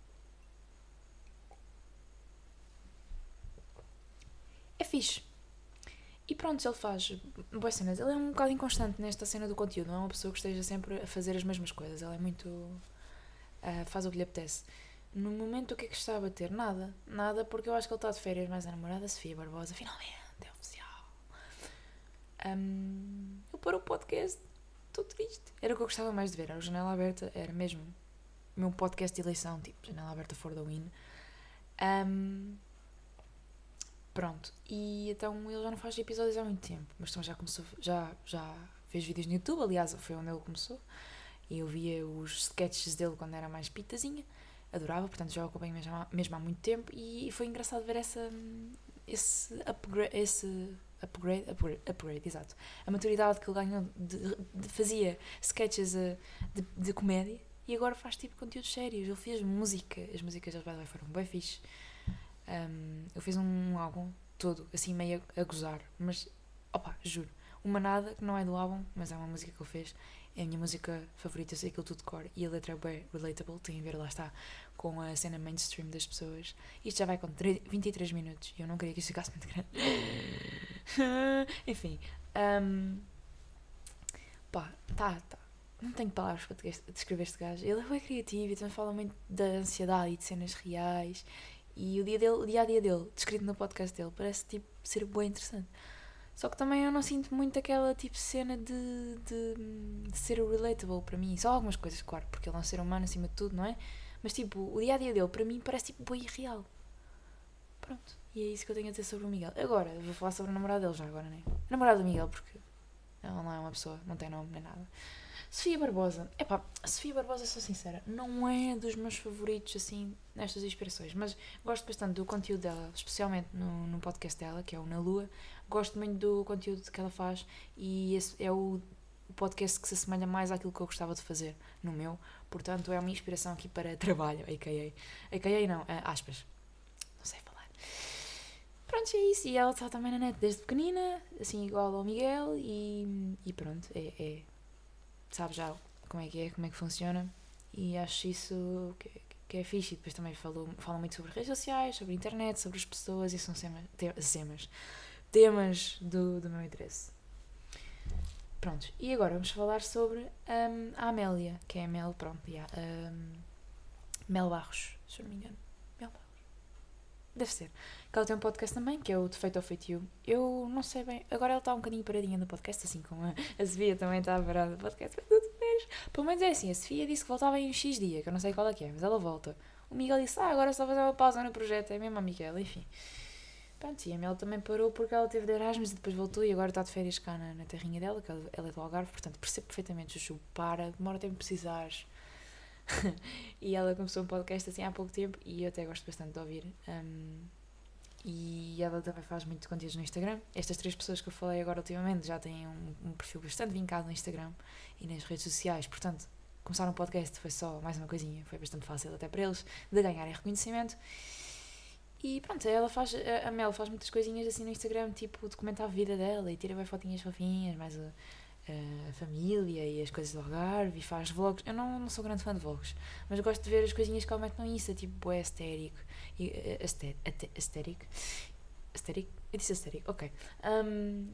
É 4.80 4.82
fixe. 4.84 5.22
E 6.28 6.34
pronto, 6.34 6.66
ele 6.66 6.74
faz 6.74 7.12
boas 7.52 7.76
cenas. 7.76 8.00
Ele 8.00 8.10
é 8.10 8.16
um 8.16 8.30
bocado 8.30 8.50
inconstante 8.50 9.00
nesta 9.00 9.24
cena 9.24 9.46
do 9.46 9.54
conteúdo, 9.54 9.86
não 9.86 9.94
é 9.94 9.98
uma 9.98 10.08
pessoa 10.08 10.32
que 10.32 10.40
esteja 10.40 10.64
sempre 10.64 10.96
a 11.02 11.06
fazer 11.06 11.36
as 11.36 11.44
mesmas 11.44 11.70
coisas. 11.70 12.02
Ele 12.02 12.16
é 12.16 12.18
muito. 12.18 12.48
Uh, 12.48 13.86
faz 13.86 14.06
o 14.06 14.10
que 14.10 14.16
lhe 14.16 14.24
apetece. 14.24 14.64
No 15.16 15.30
momento, 15.30 15.72
o 15.72 15.76
que 15.76 15.86
é 15.86 15.88
que 15.88 15.96
está 15.96 16.18
a 16.18 16.20
bater? 16.20 16.50
Nada. 16.50 16.94
Nada, 17.06 17.42
porque 17.42 17.70
eu 17.70 17.74
acho 17.74 17.88
que 17.88 17.94
ele 17.94 17.98
está 17.98 18.10
de 18.10 18.20
férias, 18.20 18.50
mas 18.50 18.66
a 18.66 18.70
namorada 18.70 19.08
Sofia 19.08 19.34
Barbosa, 19.34 19.72
finalmente, 19.74 20.12
é 20.44 20.50
oficial. 20.52 20.88
Um, 22.44 23.38
eu 23.50 23.58
paro 23.58 23.78
o 23.78 23.80
podcast, 23.80 24.38
estou 24.88 25.04
triste. 25.04 25.54
Era 25.62 25.72
o 25.72 25.76
que 25.76 25.82
eu 25.82 25.86
gostava 25.86 26.12
mais 26.12 26.32
de 26.32 26.36
ver, 26.36 26.50
era 26.50 26.58
o 26.58 26.60
Janela 26.60 26.92
Aberta, 26.92 27.32
era 27.34 27.50
mesmo 27.50 27.80
o 28.54 28.60
meu 28.60 28.70
podcast 28.70 29.14
de 29.14 29.22
eleição, 29.22 29.58
tipo, 29.60 29.86
Janela 29.86 30.10
Aberta 30.10 30.34
for 30.34 30.52
the 30.52 30.60
win. 30.60 30.92
Um, 31.82 32.56
Pronto, 34.12 34.50
e 34.66 35.10
então 35.10 35.50
ele 35.50 35.62
já 35.62 35.70
não 35.70 35.76
faz 35.76 35.98
episódios 35.98 36.38
há 36.38 36.42
muito 36.42 36.66
tempo, 36.66 36.86
mas 36.98 37.10
então 37.10 37.22
já 37.22 37.34
começou, 37.34 37.62
já, 37.78 38.10
já 38.24 38.54
fez 38.88 39.04
vídeos 39.04 39.26
no 39.26 39.34
YouTube, 39.34 39.62
aliás, 39.62 39.94
foi 39.98 40.16
onde 40.16 40.30
ele 40.30 40.40
começou, 40.40 40.80
e 41.50 41.58
eu 41.58 41.66
via 41.66 42.06
os 42.06 42.44
sketches 42.44 42.94
dele 42.94 43.14
quando 43.14 43.34
era 43.34 43.46
mais 43.46 43.68
pitazinha, 43.68 44.24
adorava, 44.76 45.08
portanto 45.08 45.32
já 45.32 45.44
o 45.44 45.48
acompanho 45.48 45.74
mesmo 45.74 45.94
há, 45.94 46.06
mesmo 46.12 46.36
há 46.36 46.38
muito 46.38 46.60
tempo, 46.60 46.92
e 46.94 47.30
foi 47.32 47.46
engraçado 47.46 47.84
ver 47.84 47.96
essa, 47.96 48.30
esse 49.06 49.54
upgrade, 49.66 50.16
esse 50.16 50.74
upgrade, 51.02 51.50
upgrade, 51.50 51.80
upgrade 51.86 52.22
exato, 52.24 52.56
a 52.86 52.90
maturidade 52.90 53.40
que 53.40 53.48
ele 53.48 53.54
ganhou, 53.54 53.86
de, 53.96 54.36
de 54.54 54.68
fazia 54.68 55.18
sketches 55.40 55.94
eh, 55.94 56.16
de, 56.54 56.64
de 56.76 56.92
comédia, 56.92 57.40
e 57.68 57.74
agora 57.74 57.94
faz 57.94 58.16
tipo 58.16 58.36
conteúdos 58.36 58.72
sérios, 58.72 59.06
ele 59.06 59.16
fez 59.16 59.42
música, 59.42 60.00
as 60.14 60.22
músicas 60.22 60.54
dele 60.54 60.86
foram 60.86 61.06
bem 61.08 61.26
fixe, 61.26 61.60
um, 62.48 63.04
eu 63.14 63.20
fiz 63.20 63.36
um 63.36 63.78
álbum 63.78 64.12
todo, 64.38 64.68
assim 64.72 64.94
meio 64.94 65.22
a, 65.36 65.40
a 65.40 65.44
gozar, 65.44 65.80
mas 65.98 66.28
opa, 66.72 66.96
juro, 67.02 67.28
uma 67.64 67.80
nada 67.80 68.14
que 68.14 68.24
não 68.24 68.38
é 68.38 68.44
do 68.44 68.54
álbum, 68.54 68.84
mas 68.94 69.10
é 69.10 69.16
uma 69.16 69.26
música 69.26 69.50
que 69.50 69.60
ele 69.60 69.68
fez, 69.68 69.94
é 70.36 70.42
a 70.42 70.44
minha 70.44 70.58
música 70.58 71.02
favorita, 71.16 71.54
eu 71.54 71.58
sei 71.58 71.70
aquilo 71.70 71.82
tudo 71.82 71.98
de 71.98 72.04
cor 72.04 72.24
e 72.36 72.46
a 72.46 72.50
letra 72.50 72.74
é 72.74 72.76
bem 72.76 73.06
relatable, 73.12 73.58
tem 73.60 73.80
a 73.80 73.82
ver, 73.82 73.96
lá 73.96 74.06
está, 74.06 74.32
com 74.76 75.00
a 75.00 75.14
cena 75.16 75.38
mainstream 75.38 75.88
das 75.88 76.06
pessoas. 76.06 76.54
Isto 76.84 76.98
já 76.98 77.06
vai 77.06 77.18
com 77.18 77.28
3, 77.28 77.60
23 77.68 78.12
minutos 78.12 78.54
e 78.58 78.62
eu 78.62 78.68
não 78.68 78.76
queria 78.76 78.94
que 78.94 79.00
isto 79.00 79.08
ficasse 79.08 79.30
muito 79.30 79.48
grande. 79.48 79.68
Enfim, 81.66 81.98
um, 82.62 83.00
pá, 84.52 84.72
tá, 84.96 85.20
tá. 85.28 85.38
Não 85.80 85.92
tenho 85.92 86.10
palavras 86.10 86.46
para 86.46 86.56
descrever 86.92 87.24
este 87.24 87.38
gajo. 87.38 87.64
Ele 87.64 87.80
é 87.94 88.00
criativo 88.00 88.52
e 88.52 88.56
também 88.56 88.72
fala 88.72 88.92
muito 88.92 89.14
da 89.28 89.44
ansiedade 89.44 90.14
e 90.14 90.16
de 90.16 90.24
cenas 90.24 90.54
reais 90.54 91.24
e 91.76 92.00
o 92.00 92.04
dia, 92.04 92.18
dele, 92.18 92.32
o 92.32 92.46
dia 92.46 92.62
a 92.62 92.64
dia 92.64 92.80
dele, 92.80 93.10
descrito 93.14 93.44
no 93.44 93.54
podcast 93.54 93.94
dele, 93.94 94.10
parece 94.16 94.46
tipo 94.46 94.66
ser 94.82 95.04
bem 95.04 95.28
interessante. 95.28 95.68
Só 96.34 96.48
que 96.48 96.56
também 96.56 96.84
eu 96.84 96.90
não 96.90 97.02
sinto 97.02 97.34
muito 97.34 97.58
aquela 97.58 97.94
tipo 97.94 98.16
cena 98.16 98.56
de, 98.56 98.64
de, 99.24 100.10
de, 100.10 100.18
ser 100.18 100.38
relatable 100.38 101.02
para 101.02 101.18
mim. 101.18 101.36
Só 101.36 101.50
algumas 101.50 101.76
coisas, 101.76 102.00
claro, 102.00 102.26
porque 102.30 102.48
ele 102.48 102.56
é 102.56 102.60
um 102.60 102.62
ser 102.62 102.80
humano 102.80 103.04
acima 103.04 103.28
de 103.28 103.34
tudo, 103.34 103.54
não 103.56 103.64
é? 103.64 103.76
Mas 104.26 104.32
tipo, 104.32 104.72
o 104.74 104.80
dia 104.80 104.96
a 104.96 104.98
dia 104.98 105.14
dele 105.14 105.28
para 105.28 105.44
mim 105.44 105.60
parece 105.64 105.84
tipo 105.84 106.12
bem 106.12 106.20
irreal. 106.20 106.64
Pronto. 107.80 108.18
E 108.34 108.42
é 108.42 108.46
isso 108.46 108.66
que 108.66 108.72
eu 108.72 108.74
tenho 108.74 108.88
a 108.88 108.90
dizer 108.90 109.04
sobre 109.04 109.24
o 109.24 109.28
Miguel. 109.28 109.52
Agora, 109.56 109.88
vou 110.00 110.12
falar 110.12 110.32
sobre 110.32 110.50
o 110.50 110.52
namorado 110.52 110.80
dele 110.80 110.94
já 110.94 111.04
agora, 111.04 111.28
né? 111.28 111.44
namorado 111.70 112.00
do 112.00 112.04
Miguel, 112.04 112.26
porque 112.26 112.58
ela 113.22 113.40
não 113.40 113.52
é 113.52 113.60
uma 113.60 113.70
pessoa, 113.70 114.00
não 114.04 114.16
tem 114.16 114.28
nome 114.28 114.50
nem 114.50 114.60
nada. 114.60 114.84
Sofia 115.48 115.78
Barbosa. 115.78 116.28
Epá, 116.40 116.60
Sofia 116.84 117.14
Barbosa, 117.14 117.46
sou 117.46 117.62
sincera, 117.62 118.02
não 118.04 118.48
é 118.48 118.74
dos 118.74 118.96
meus 118.96 119.16
favoritos, 119.16 119.76
assim, 119.76 120.12
nestas 120.34 120.64
inspirações, 120.64 121.14
mas 121.14 121.36
gosto 121.64 121.86
bastante 121.86 122.14
do 122.14 122.24
conteúdo 122.24 122.62
dela, 122.62 122.90
especialmente 122.92 123.46
no, 123.52 123.86
no 123.86 124.00
podcast 124.00 124.40
dela, 124.40 124.60
que 124.60 124.74
é 124.74 124.80
o 124.80 124.86
Na 124.86 124.98
Lua. 124.98 125.30
Gosto 125.70 125.96
muito 125.98 126.18
do 126.18 126.44
conteúdo 126.44 126.82
que 126.90 126.98
ela 126.98 127.10
faz 127.10 127.46
e 127.76 128.16
esse 128.16 128.34
é 128.42 128.50
o 128.50 128.80
podcast 129.36 129.78
que 129.78 129.86
se 129.86 129.94
assemelha 129.94 130.26
mais 130.26 130.50
àquilo 130.50 130.72
que 130.72 130.80
eu 130.80 130.86
gostava 130.86 131.14
de 131.14 131.22
fazer 131.22 131.54
no 131.82 131.92
meu, 131.92 132.18
portanto 132.50 132.92
é 132.92 132.98
uma 132.98 133.10
inspiração 133.10 133.52
aqui 133.52 133.68
para 133.68 133.96
trabalho, 133.98 134.40
a.k.a. 134.42 135.36
a.k.a. 135.36 135.66
não, 135.66 135.84
aspas. 136.04 136.44
Não 137.18 137.24
sei 137.24 137.40
falar. 137.40 137.68
Pronto, 138.86 139.16
é 139.16 139.30
isso. 139.30 139.48
E 139.48 139.56
ela 139.56 139.70
está 139.70 139.88
também 139.88 140.12
na 140.12 140.18
net 140.18 140.38
desde 140.40 140.62
pequenina, 140.62 141.20
assim, 141.40 141.66
igual 141.66 141.94
ao 141.94 142.04
Miguel, 142.04 142.54
e, 142.56 143.36
e 143.44 143.52
pronto, 143.52 143.88
é, 143.94 144.12
é 144.18 144.42
sabe 145.30 145.54
já 145.54 145.74
como 146.08 146.22
é 146.22 146.28
que 146.28 146.40
é, 146.40 146.50
como 146.50 146.66
é 146.66 146.70
que 146.70 146.76
funciona 146.76 147.28
e 147.76 147.96
acho 147.98 148.28
isso 148.28 148.96
que, 148.98 149.10
que 149.48 149.56
é 149.58 149.64
fixe. 149.64 149.94
E 149.94 149.96
depois 149.96 150.14
também 150.14 150.34
falou, 150.34 150.68
fala 150.78 150.98
muito 150.98 151.14
sobre 151.14 151.32
redes 151.32 151.48
sociais, 151.48 151.96
sobre 151.96 152.14
internet, 152.14 152.58
sobre 152.58 152.78
as 152.78 152.84
pessoas 152.84 153.32
e 153.32 153.38
são 153.38 153.54
temas, 153.54 153.84
temas, 154.32 154.70
temas 155.30 155.98
do, 156.00 156.40
do 156.40 156.48
meu 156.48 156.62
interesse. 156.62 157.15
Pronto, 158.66 158.92
e 158.98 159.14
agora 159.14 159.34
vamos 159.34 159.52
falar 159.52 159.80
sobre 159.80 160.18
um, 160.18 160.90
a 160.96 161.10
Amélia, 161.10 161.54
que 161.68 161.78
é 161.78 161.84
a 161.84 161.88
Mel, 161.88 162.12
pronto, 162.18 162.40
yeah, 162.50 162.68
um, 162.76 163.34
Mel 164.28 164.50
Barros, 164.50 164.98
se 165.06 165.22
não 165.22 165.28
me 165.28 165.36
engano. 165.36 165.56
Mel 166.00 166.10
Barros. 166.10 166.42
Deve 167.36 167.52
ser. 167.52 167.70
Que 168.10 168.18
ela 168.18 168.26
tem 168.26 168.34
um 168.34 168.40
podcast 168.40 168.74
também, 168.74 169.00
que 169.00 169.12
é 169.12 169.16
o 169.16 169.28
Defeito 169.28 169.54
ao 169.54 169.62
Feitio. 169.62 170.02
Eu 170.26 170.68
não 170.68 170.82
sei 170.82 171.04
bem. 171.04 171.24
Agora 171.30 171.52
ela 171.52 171.60
está 171.60 171.72
um 171.74 171.76
bocadinho 171.76 172.02
paradinha 172.02 172.36
no 172.36 172.44
podcast, 172.44 172.84
assim 172.84 173.02
como 173.02 173.26
a, 173.26 173.34
a 173.56 173.64
Sofia 173.64 173.94
também 173.94 174.18
está 174.18 174.42
parada 174.42 174.72
no 174.72 174.78
podcast. 174.78 175.16
Pelo 176.12 176.26
menos 176.26 176.42
é 176.42 176.50
assim, 176.50 176.68
a 176.68 176.74
Sofia 176.74 177.06
disse 177.06 177.22
que 177.22 177.28
voltava 177.28 177.60
em 177.60 177.70
um 177.70 177.72
X 177.72 178.00
dia, 178.00 178.20
que 178.20 178.28
eu 178.28 178.32
não 178.32 178.40
sei 178.40 178.52
qual 178.52 178.66
é 178.66 178.74
que 178.74 178.82
é, 178.82 178.90
mas 178.90 179.04
ela 179.04 179.16
volta. 179.16 179.56
O 179.88 179.94
Miguel 179.94 180.20
disse, 180.20 180.40
ah, 180.40 180.50
agora 180.50 180.72
só 180.72 180.84
fazer 180.88 180.98
uma 180.98 181.14
pausa 181.14 181.40
no 181.44 181.52
projeto, 181.52 181.92
é 181.92 182.00
mesmo 182.00 182.18
a 182.18 182.20
Miguel, 182.20 182.58
enfim. 182.58 182.84
Pronto, 183.78 184.06
e 184.06 184.12
a 184.12 184.18
Mel 184.18 184.34
também 184.36 184.58
parou 184.58 184.90
porque 184.90 185.14
ela 185.14 185.28
teve 185.28 185.46
de 185.46 185.52
Erasmus 185.52 185.92
e 185.92 185.94
depois 185.96 186.16
voltou 186.16 186.42
e 186.42 186.50
agora 186.50 186.70
está 186.70 186.82
de 186.82 186.90
férias 186.90 187.18
cá 187.18 187.36
na, 187.36 187.54
na 187.54 187.64
terrinha 187.66 188.00
dela, 188.00 188.22
que 188.22 188.30
ela 188.30 188.68
é 188.68 188.72
do 188.72 188.80
Algarve, 188.80 189.12
portanto 189.12 189.38
percebo 189.38 189.66
perfeitamente, 189.66 190.18
Chuchu, 190.18 190.40
para, 190.54 190.90
demora 190.92 191.18
tempo 191.18 191.34
precisares. 191.34 192.06
e 193.60 193.74
ela 193.76 193.94
começou 193.94 194.22
um 194.22 194.26
podcast 194.26 194.70
assim 194.70 194.82
há 194.82 194.90
pouco 194.90 195.12
tempo 195.12 195.38
e 195.44 195.64
eu 195.64 195.68
até 195.68 195.84
gosto 195.84 196.06
bastante 196.06 196.32
de 196.32 196.38
ouvir. 196.38 196.64
Um, 196.88 197.40
e 198.24 198.82
ela 198.82 199.00
também 199.00 199.22
faz 199.22 199.44
muito 199.44 199.68
conteúdos 199.68 199.94
no 199.94 200.02
Instagram. 200.02 200.40
Estas 200.54 200.76
três 200.76 200.94
pessoas 200.94 201.20
que 201.20 201.28
eu 201.28 201.32
falei 201.32 201.60
agora 201.60 201.78
ultimamente 201.78 202.26
já 202.26 202.38
têm 202.38 202.66
um, 202.66 202.94
um, 203.04 203.12
perfil 203.12 203.40
bastante 203.40 203.72
vincado 203.72 204.06
no 204.06 204.12
Instagram 204.12 204.52
e 205.00 205.06
nas 205.06 205.22
redes 205.22 205.44
sociais, 205.44 205.86
portanto, 205.86 206.28
começar 206.64 206.88
um 206.88 206.92
podcast 206.92 207.38
foi 207.38 207.52
só 207.52 207.80
mais 207.80 207.98
uma 207.98 208.08
coisinha, 208.08 208.44
foi 208.46 208.58
bastante 208.58 208.84
fácil 208.84 209.14
até 209.14 209.28
para 209.28 209.42
eles 209.42 209.64
de 209.92 210.02
ganharem 210.02 210.32
reconhecimento. 210.32 210.96
E 212.26 212.40
pronto, 212.40 212.66
ela 212.68 212.88
faz, 212.88 213.14
a 213.44 213.52
Mel 213.52 213.72
faz 213.72 213.88
muitas 213.88 214.10
coisinhas 214.10 214.48
assim 214.48 214.64
no 214.64 214.70
Instagram, 214.70 215.12
tipo 215.12 215.48
documentar 215.48 215.86
a 215.86 215.88
vida 215.88 216.16
dela 216.16 216.50
e 216.50 216.56
tira 216.56 216.74
bem 216.74 216.84
fotinhas 216.84 217.20
fofinhas, 217.20 217.76
mais 217.76 217.96
a, 217.96 218.10
a, 218.68 219.12
família 219.12 219.88
e 219.88 220.02
as 220.02 220.10
coisas 220.10 220.32
do 220.34 220.40
Algarve 220.40 220.98
e 220.98 221.02
faz 221.02 221.30
vlogs. 221.30 221.64
Eu 221.64 221.72
não, 221.72 222.00
não 222.00 222.08
sou 222.10 222.24
grande 222.24 222.42
fã 222.42 222.52
de 222.52 222.58
vlogs, 222.58 222.96
mas 223.30 223.38
gosto 223.38 223.62
de 223.62 223.70
ver 223.70 223.84
as 223.84 223.92
coisinhas 223.92 224.24
que 224.24 224.32
ela 224.32 224.42
mete 224.42 224.58
no 224.58 224.66
Insta, 224.66 224.92
tipo 224.92 225.30
é 225.30 225.40
estérico 225.40 226.00
e 226.36 226.52
estérico. 227.54 228.04
Estérico? 228.92 229.30
Eu 229.52 229.58
disse 229.60 229.74
estérico, 229.74 230.10
ok. 230.10 230.32
Um, 230.64 231.28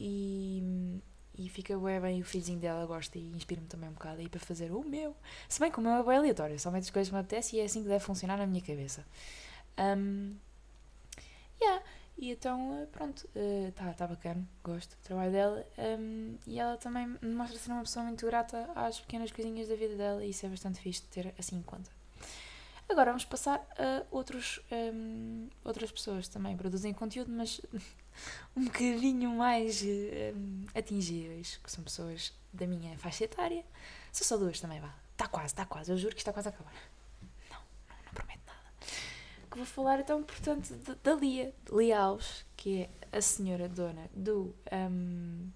e, 0.00 1.02
e 1.36 1.46
fica 1.50 1.76
bem, 1.76 2.00
bem 2.00 2.22
o 2.22 2.24
filhozinho 2.24 2.58
dela 2.58 2.86
gosta 2.86 3.18
e 3.18 3.32
inspira-me 3.36 3.66
também 3.66 3.90
um 3.90 3.92
bocado 3.92 4.20
aí 4.20 4.30
para 4.30 4.40
fazer 4.40 4.72
o 4.72 4.82
meu. 4.82 5.14
Se 5.46 5.60
bem 5.60 5.70
que 5.70 5.78
o 5.78 5.82
meu 5.82 6.10
é 6.10 6.16
aleatório, 6.16 6.58
somente 6.58 6.84
as 6.84 6.90
coisas 6.90 7.10
que 7.10 7.14
me 7.14 7.20
apetece 7.20 7.56
e 7.56 7.60
é 7.60 7.64
assim 7.64 7.82
que 7.82 7.88
deve 7.88 8.02
funcionar 8.02 8.38
na 8.38 8.46
minha 8.46 8.62
cabeça. 8.62 9.04
Um, 9.78 10.36
yeah. 11.60 11.82
E 12.18 12.32
então, 12.32 12.82
eh, 12.82 12.86
pronto, 12.86 13.28
está 13.68 13.90
uh, 13.90 13.94
tá 13.94 14.06
bacana, 14.08 14.44
gosto 14.64 14.90
do 14.96 15.02
trabalho 15.02 15.30
dela. 15.30 15.66
Um, 15.78 16.36
e 16.48 16.58
ela 16.58 16.76
também 16.76 17.06
mostra 17.22 17.56
ser 17.56 17.70
uma 17.70 17.82
pessoa 17.82 18.04
muito 18.04 18.26
grata 18.26 18.68
às 18.74 19.00
pequenas 19.00 19.30
coisinhas 19.30 19.68
da 19.68 19.76
vida 19.76 19.94
dela 19.94 20.24
e 20.24 20.30
isso 20.30 20.44
é 20.44 20.48
bastante 20.48 20.80
fixe 20.80 21.02
de 21.02 21.08
ter 21.08 21.34
assim 21.38 21.56
em 21.56 21.62
conta. 21.62 21.88
Agora 22.88 23.10
vamos 23.10 23.24
passar 23.24 23.64
a 23.78 24.04
outros, 24.10 24.60
um, 24.72 25.48
outras 25.62 25.92
pessoas 25.92 26.26
também 26.26 26.56
produzem 26.56 26.92
conteúdo, 26.92 27.30
mas 27.30 27.60
um 28.56 28.64
bocadinho 28.64 29.30
mais 29.30 29.82
um, 29.82 30.66
atingíveis, 30.74 31.60
que 31.62 31.70
são 31.70 31.84
pessoas 31.84 32.32
da 32.52 32.66
minha 32.66 32.98
faixa 32.98 33.24
etária. 33.24 33.64
São 34.10 34.26
só 34.26 34.36
duas 34.36 34.58
também, 34.58 34.80
vá. 34.80 34.92
Está 35.12 35.28
quase, 35.28 35.46
está 35.46 35.66
quase, 35.66 35.92
eu 35.92 35.98
juro 35.98 36.14
que 36.14 36.20
está 36.20 36.32
quase 36.32 36.48
a 36.48 36.50
acabar 36.50 36.72
que 38.14 38.47
vou 39.58 39.66
falar 39.66 40.00
então, 40.00 40.22
portanto, 40.22 40.72
da 41.02 41.14
Lia, 41.14 41.52
Lia 41.70 41.98
Alves, 41.98 42.44
que 42.56 42.82
é 42.82 42.90
a 43.16 43.20
senhora 43.20 43.68
dona 43.68 44.08
do 44.14 44.54
um, 44.72 45.50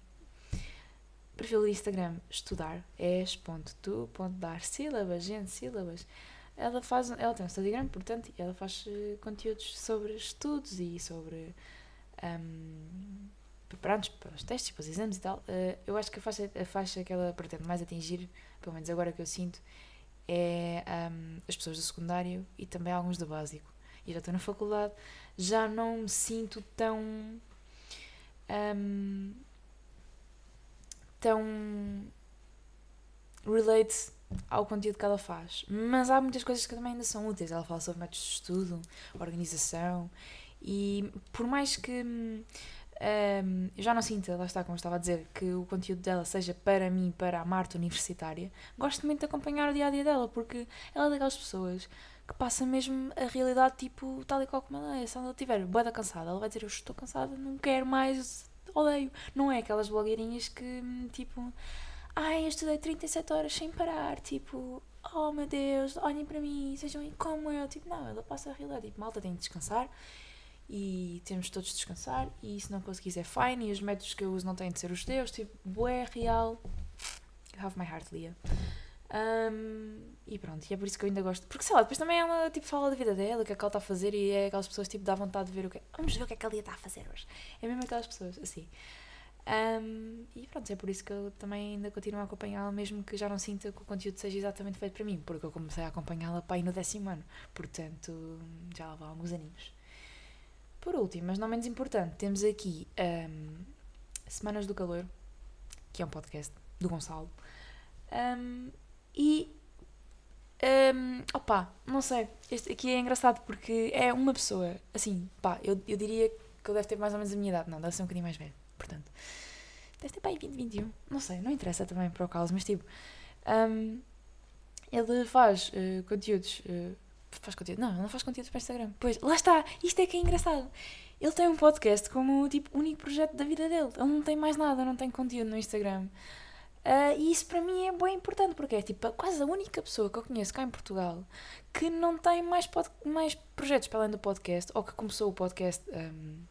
perfil 1.37 1.61
do 1.61 1.67
Instagram 1.67 2.17
estudar, 2.29 2.83
es.tu.dar 2.99 4.61
sílabas, 4.61 5.23
gente, 5.23 5.49
sílabas. 5.49 6.05
Ela 6.55 6.81
faz, 6.81 7.11
ela 7.11 7.33
tem 7.33 7.45
um 7.45 7.47
Instagram, 7.47 7.87
portanto, 7.87 8.31
e 8.37 8.41
ela 8.41 8.53
faz 8.53 8.85
uh, 8.85 9.17
conteúdos 9.21 9.79
sobre 9.79 10.13
estudos 10.13 10.79
e 10.79 10.99
sobre 10.99 11.55
um, 12.21 13.29
preparados 13.69 14.09
para 14.09 14.35
os 14.35 14.43
testes, 14.43 14.71
para 14.71 14.81
os 14.81 14.87
exames 14.87 15.17
e 15.17 15.21
tal. 15.21 15.37
Uh, 15.37 15.77
eu 15.87 15.97
acho 15.97 16.11
que 16.11 16.19
a 16.19 16.21
faixa, 16.21 16.51
a 16.59 16.65
faixa 16.65 17.03
que 17.03 17.13
ela 17.13 17.33
pretende 17.33 17.65
mais 17.65 17.81
atingir, 17.81 18.29
pelo 18.61 18.73
menos 18.73 18.89
agora 18.89 19.13
que 19.13 19.21
eu 19.21 19.25
sinto, 19.25 19.59
é 20.27 20.83
um, 21.11 21.39
as 21.47 21.55
pessoas 21.55 21.77
do 21.77 21.83
secundário 21.83 22.45
e 22.57 22.65
também 22.65 22.93
alguns 22.93 23.17
do 23.17 23.25
básico 23.25 23.72
e 24.05 24.13
já 24.13 24.19
estou 24.19 24.33
na 24.33 24.39
faculdade, 24.39 24.93
já 25.37 25.67
não 25.67 25.99
me 25.99 26.09
sinto 26.09 26.63
tão. 26.75 26.99
Um, 28.49 29.33
tão. 31.19 31.41
relate 33.45 34.11
ao 34.49 34.65
conteúdo 34.65 34.97
que 34.97 35.05
ela 35.05 35.17
faz. 35.17 35.65
Mas 35.69 36.09
há 36.09 36.19
muitas 36.19 36.43
coisas 36.43 36.65
que 36.65 36.75
também 36.75 36.93
ainda 36.93 37.03
são 37.03 37.27
úteis. 37.27 37.51
Ela 37.51 37.63
fala 37.63 37.79
sobre 37.79 37.99
métodos 37.99 38.23
de 38.23 38.33
estudo, 38.33 38.81
organização 39.19 40.09
e 40.63 41.11
por 41.31 41.45
mais 41.45 41.75
que. 41.75 42.03
Um, 43.01 43.69
eu 43.75 43.83
já 43.83 43.93
não 43.93 44.01
sinto, 44.01 44.31
lá 44.31 44.45
está, 44.45 44.63
como 44.63 44.75
eu 44.75 44.77
estava 44.77 44.95
a 44.95 44.99
dizer, 44.99 45.27
que 45.33 45.51
o 45.53 45.65
conteúdo 45.65 46.01
dela 46.01 46.23
seja 46.23 46.53
para 46.53 46.89
mim, 46.89 47.13
para 47.17 47.41
a 47.41 47.45
Marta 47.45 47.77
universitária, 47.77 48.49
gosto 48.77 49.05
muito 49.05 49.19
de 49.19 49.25
acompanhar 49.25 49.69
o 49.69 49.73
dia 49.73 49.87
a 49.87 49.89
dia 49.89 50.05
dela, 50.05 50.29
porque 50.29 50.65
ela 50.95 51.07
é 51.07 51.09
daquelas 51.09 51.35
pessoas 51.35 51.89
que 52.27 52.33
passa 52.35 52.65
mesmo 52.65 53.11
a 53.15 53.25
realidade 53.25 53.75
tipo 53.77 54.23
tal 54.25 54.41
e 54.41 54.47
qual 54.47 54.61
como 54.61 54.77
ela 54.79 54.97
é. 54.99 55.05
Se 55.05 55.17
ela 55.17 55.31
estiver 55.31 55.65
boa 55.65 55.91
cansada, 55.91 56.29
ela 56.29 56.39
vai 56.39 56.49
dizer 56.49 56.63
eu 56.63 56.67
estou 56.67 56.95
cansada, 56.95 57.35
não 57.35 57.57
quero 57.57 57.85
mais, 57.85 58.49
odeio. 58.73 59.11
Não 59.35 59.51
é 59.51 59.59
aquelas 59.59 59.89
blogueirinhas 59.89 60.47
que 60.47 60.81
tipo, 61.11 61.51
ai, 62.15 62.43
eu 62.43 62.47
estudei 62.47 62.77
37 62.77 63.33
horas 63.33 63.53
sem 63.53 63.71
parar, 63.71 64.19
tipo, 64.19 64.81
oh 65.13 65.31
meu 65.31 65.45
Deus, 65.47 65.97
olhem 65.97 66.25
para 66.25 66.39
mim, 66.39 66.75
sejam 66.77 67.09
como 67.17 67.51
eu. 67.51 67.67
Tipo, 67.67 67.89
não, 67.89 68.07
ela 68.07 68.23
passa 68.23 68.51
a 68.51 68.53
realidade, 68.53 68.87
tipo, 68.87 68.99
malta 68.99 69.21
tem 69.21 69.33
de 69.33 69.39
descansar 69.39 69.89
e 70.69 71.21
temos 71.25 71.49
todos 71.49 71.69
de 71.69 71.75
descansar 71.75 72.29
e 72.41 72.59
se 72.59 72.71
não 72.71 72.81
conseguires 72.81 73.17
é 73.17 73.23
fine 73.23 73.67
e 73.67 73.71
os 73.71 73.81
métodos 73.81 74.13
que 74.13 74.23
eu 74.23 74.33
uso 74.33 74.45
não 74.45 74.55
têm 74.55 74.71
de 74.71 74.79
ser 74.79 74.91
os 74.91 75.03
teus, 75.03 75.29
tipo, 75.31 75.51
boé, 75.63 76.05
real. 76.11 76.61
Have 77.57 77.77
my 77.77 77.85
heart, 77.85 78.11
Lia. 78.11 78.35
Um, 79.13 79.99
e 80.25 80.39
pronto, 80.39 80.65
e 80.67 80.73
é 80.73 80.77
por 80.77 80.87
isso 80.87 80.97
que 80.97 81.05
eu 81.05 81.07
ainda 81.07 81.21
gosto. 81.21 81.45
Porque 81.47 81.63
sei 81.63 81.75
lá, 81.75 81.83
depois 81.83 81.97
também 81.97 82.17
ela 82.19 82.49
tipo, 82.49 82.65
fala 82.65 82.89
da 82.89 82.95
vida 82.95 83.13
dela, 83.13 83.43
o 83.43 83.45
que 83.45 83.53
é 83.53 83.55
que 83.55 83.63
ela 83.63 83.69
está 83.69 83.77
a 83.77 83.81
fazer, 83.81 84.13
e 84.13 84.31
é 84.31 84.47
aquelas 84.47 84.67
pessoas 84.67 84.87
tipo, 84.87 85.03
dá 85.03 85.13
vontade 85.13 85.51
de 85.51 85.55
ver 85.55 85.67
o 85.67 85.69
que 85.69 85.77
é. 85.77 85.81
Vamos 85.95 86.15
ver 86.15 86.23
o 86.23 86.27
que 86.27 86.33
é 86.33 86.35
que 86.35 86.45
ela 86.45 86.55
está 86.55 86.73
a 86.73 86.77
fazer 86.77 87.05
hoje. 87.11 87.27
É 87.61 87.67
mesmo 87.67 87.83
aquelas 87.83 88.07
pessoas, 88.07 88.39
assim. 88.39 88.67
Um, 89.45 90.25
e 90.35 90.47
pronto, 90.47 90.71
é 90.71 90.75
por 90.75 90.89
isso 90.89 91.03
que 91.03 91.11
eu 91.11 91.31
também 91.37 91.73
ainda 91.75 91.91
continuo 91.91 92.21
a 92.21 92.23
acompanhá-la, 92.23 92.71
mesmo 92.71 93.03
que 93.03 93.17
já 93.17 93.27
não 93.27 93.37
sinta 93.37 93.71
que 93.71 93.81
o 93.81 93.85
conteúdo 93.85 94.17
seja 94.17 94.37
exatamente 94.37 94.79
feito 94.79 94.93
para 94.93 95.03
mim, 95.03 95.21
porque 95.25 95.45
eu 95.45 95.51
comecei 95.51 95.83
a 95.83 95.87
acompanhá-la 95.87 96.41
para 96.41 96.55
aí 96.55 96.63
no 96.63 96.71
décimo 96.71 97.09
ano, 97.09 97.23
portanto 97.53 98.39
já 98.73 98.87
lá 98.87 98.95
vão 98.95 99.09
alguns 99.09 99.33
aninhos. 99.33 99.73
Por 100.79 100.95
último, 100.95 101.27
mas 101.27 101.37
não 101.37 101.47
menos 101.47 101.65
importante, 101.65 102.15
temos 102.15 102.43
aqui 102.43 102.87
um, 102.97 103.65
Semanas 104.27 104.65
do 104.65 104.73
Calor, 104.73 105.05
que 105.91 106.01
é 106.01 106.05
um 106.05 106.09
podcast 106.09 106.53
do 106.79 106.87
Gonçalo. 106.87 107.29
Um, 108.11 108.71
e. 109.15 109.49
Um, 110.95 111.21
opa, 111.33 111.73
não 111.85 112.01
sei. 112.01 112.27
Este 112.49 112.71
aqui 112.71 112.89
é 112.89 112.97
engraçado 112.97 113.41
porque 113.41 113.91
é 113.93 114.13
uma 114.13 114.33
pessoa, 114.33 114.77
assim, 114.93 115.29
pá, 115.41 115.59
eu, 115.61 115.81
eu 115.85 115.97
diria 115.97 116.29
que 116.29 116.71
ele 116.71 116.75
deve 116.75 116.87
ter 116.87 116.97
mais 116.97 117.11
ou 117.11 117.19
menos 117.19 117.33
a 117.33 117.35
minha 117.35 117.49
idade. 117.49 117.69
Não, 117.69 117.81
deve 117.81 117.93
ser 117.93 118.01
um 118.01 118.05
bocadinho 118.05 118.23
mais 118.23 118.37
velho. 118.37 118.53
Portanto, 118.77 119.11
deve 120.01 120.13
ter 120.13 120.21
pá, 120.21 120.29
20, 120.29 120.47
21. 120.47 120.89
Não 121.09 121.19
sei, 121.19 121.41
não 121.41 121.51
interessa 121.51 121.85
também 121.85 122.09
para 122.09 122.25
o 122.25 122.29
Carlos, 122.29 122.51
mas 122.51 122.63
tipo. 122.63 122.85
Um, 123.45 123.99
ele 124.91 125.25
faz 125.25 125.69
uh, 125.69 126.03
conteúdos. 126.07 126.59
Uh, 126.59 126.95
faz 127.31 127.55
conteúdo? 127.55 127.79
Não, 127.79 127.91
ele 127.91 128.01
não 128.01 128.09
faz 128.09 128.23
conteúdos 128.23 128.49
para 128.49 128.59
Instagram. 128.59 128.91
Pois, 128.99 129.19
lá 129.19 129.35
está, 129.35 129.65
isto 129.83 129.99
é 129.99 130.05
que 130.05 130.15
é 130.15 130.19
engraçado. 130.19 130.69
Ele 131.19 131.31
tem 131.31 131.47
um 131.47 131.55
podcast 131.55 132.09
como 132.09 132.47
tipo 132.47 132.77
único 132.77 133.01
projeto 133.01 133.35
da 133.35 133.43
vida 133.43 133.67
dele. 133.67 133.89
Ele 133.95 134.07
não 134.07 134.21
tem 134.21 134.35
mais 134.35 134.55
nada, 134.55 134.85
não 134.85 134.95
tem 134.95 135.09
conteúdo 135.09 135.49
no 135.49 135.57
Instagram. 135.57 136.07
Uh, 136.85 137.17
e 137.17 137.31
isso 137.31 137.45
para 137.45 137.61
mim 137.61 137.87
é 137.87 137.91
bem 137.93 138.15
importante, 138.15 138.55
porque 138.55 138.75
é 138.75 138.81
tipo 138.81 139.09
quase 139.13 139.41
a 139.41 139.45
única 139.45 139.81
pessoa 139.81 140.09
que 140.09 140.19
eu 140.19 140.23
conheço 140.23 140.53
cá 140.53 140.63
em 140.63 140.69
Portugal 140.69 141.23
que 141.71 141.89
não 141.89 142.17
tem 142.17 142.43
mais, 142.43 142.69
mais 143.05 143.35
projetos 143.55 143.87
para 143.87 143.99
além 144.01 144.11
do 144.11 144.17
podcast, 144.17 144.69
ou 144.75 144.83
que 144.83 144.91
começou 144.91 145.29
o 145.29 145.33
podcast 145.33 145.81
um, 145.91 146.43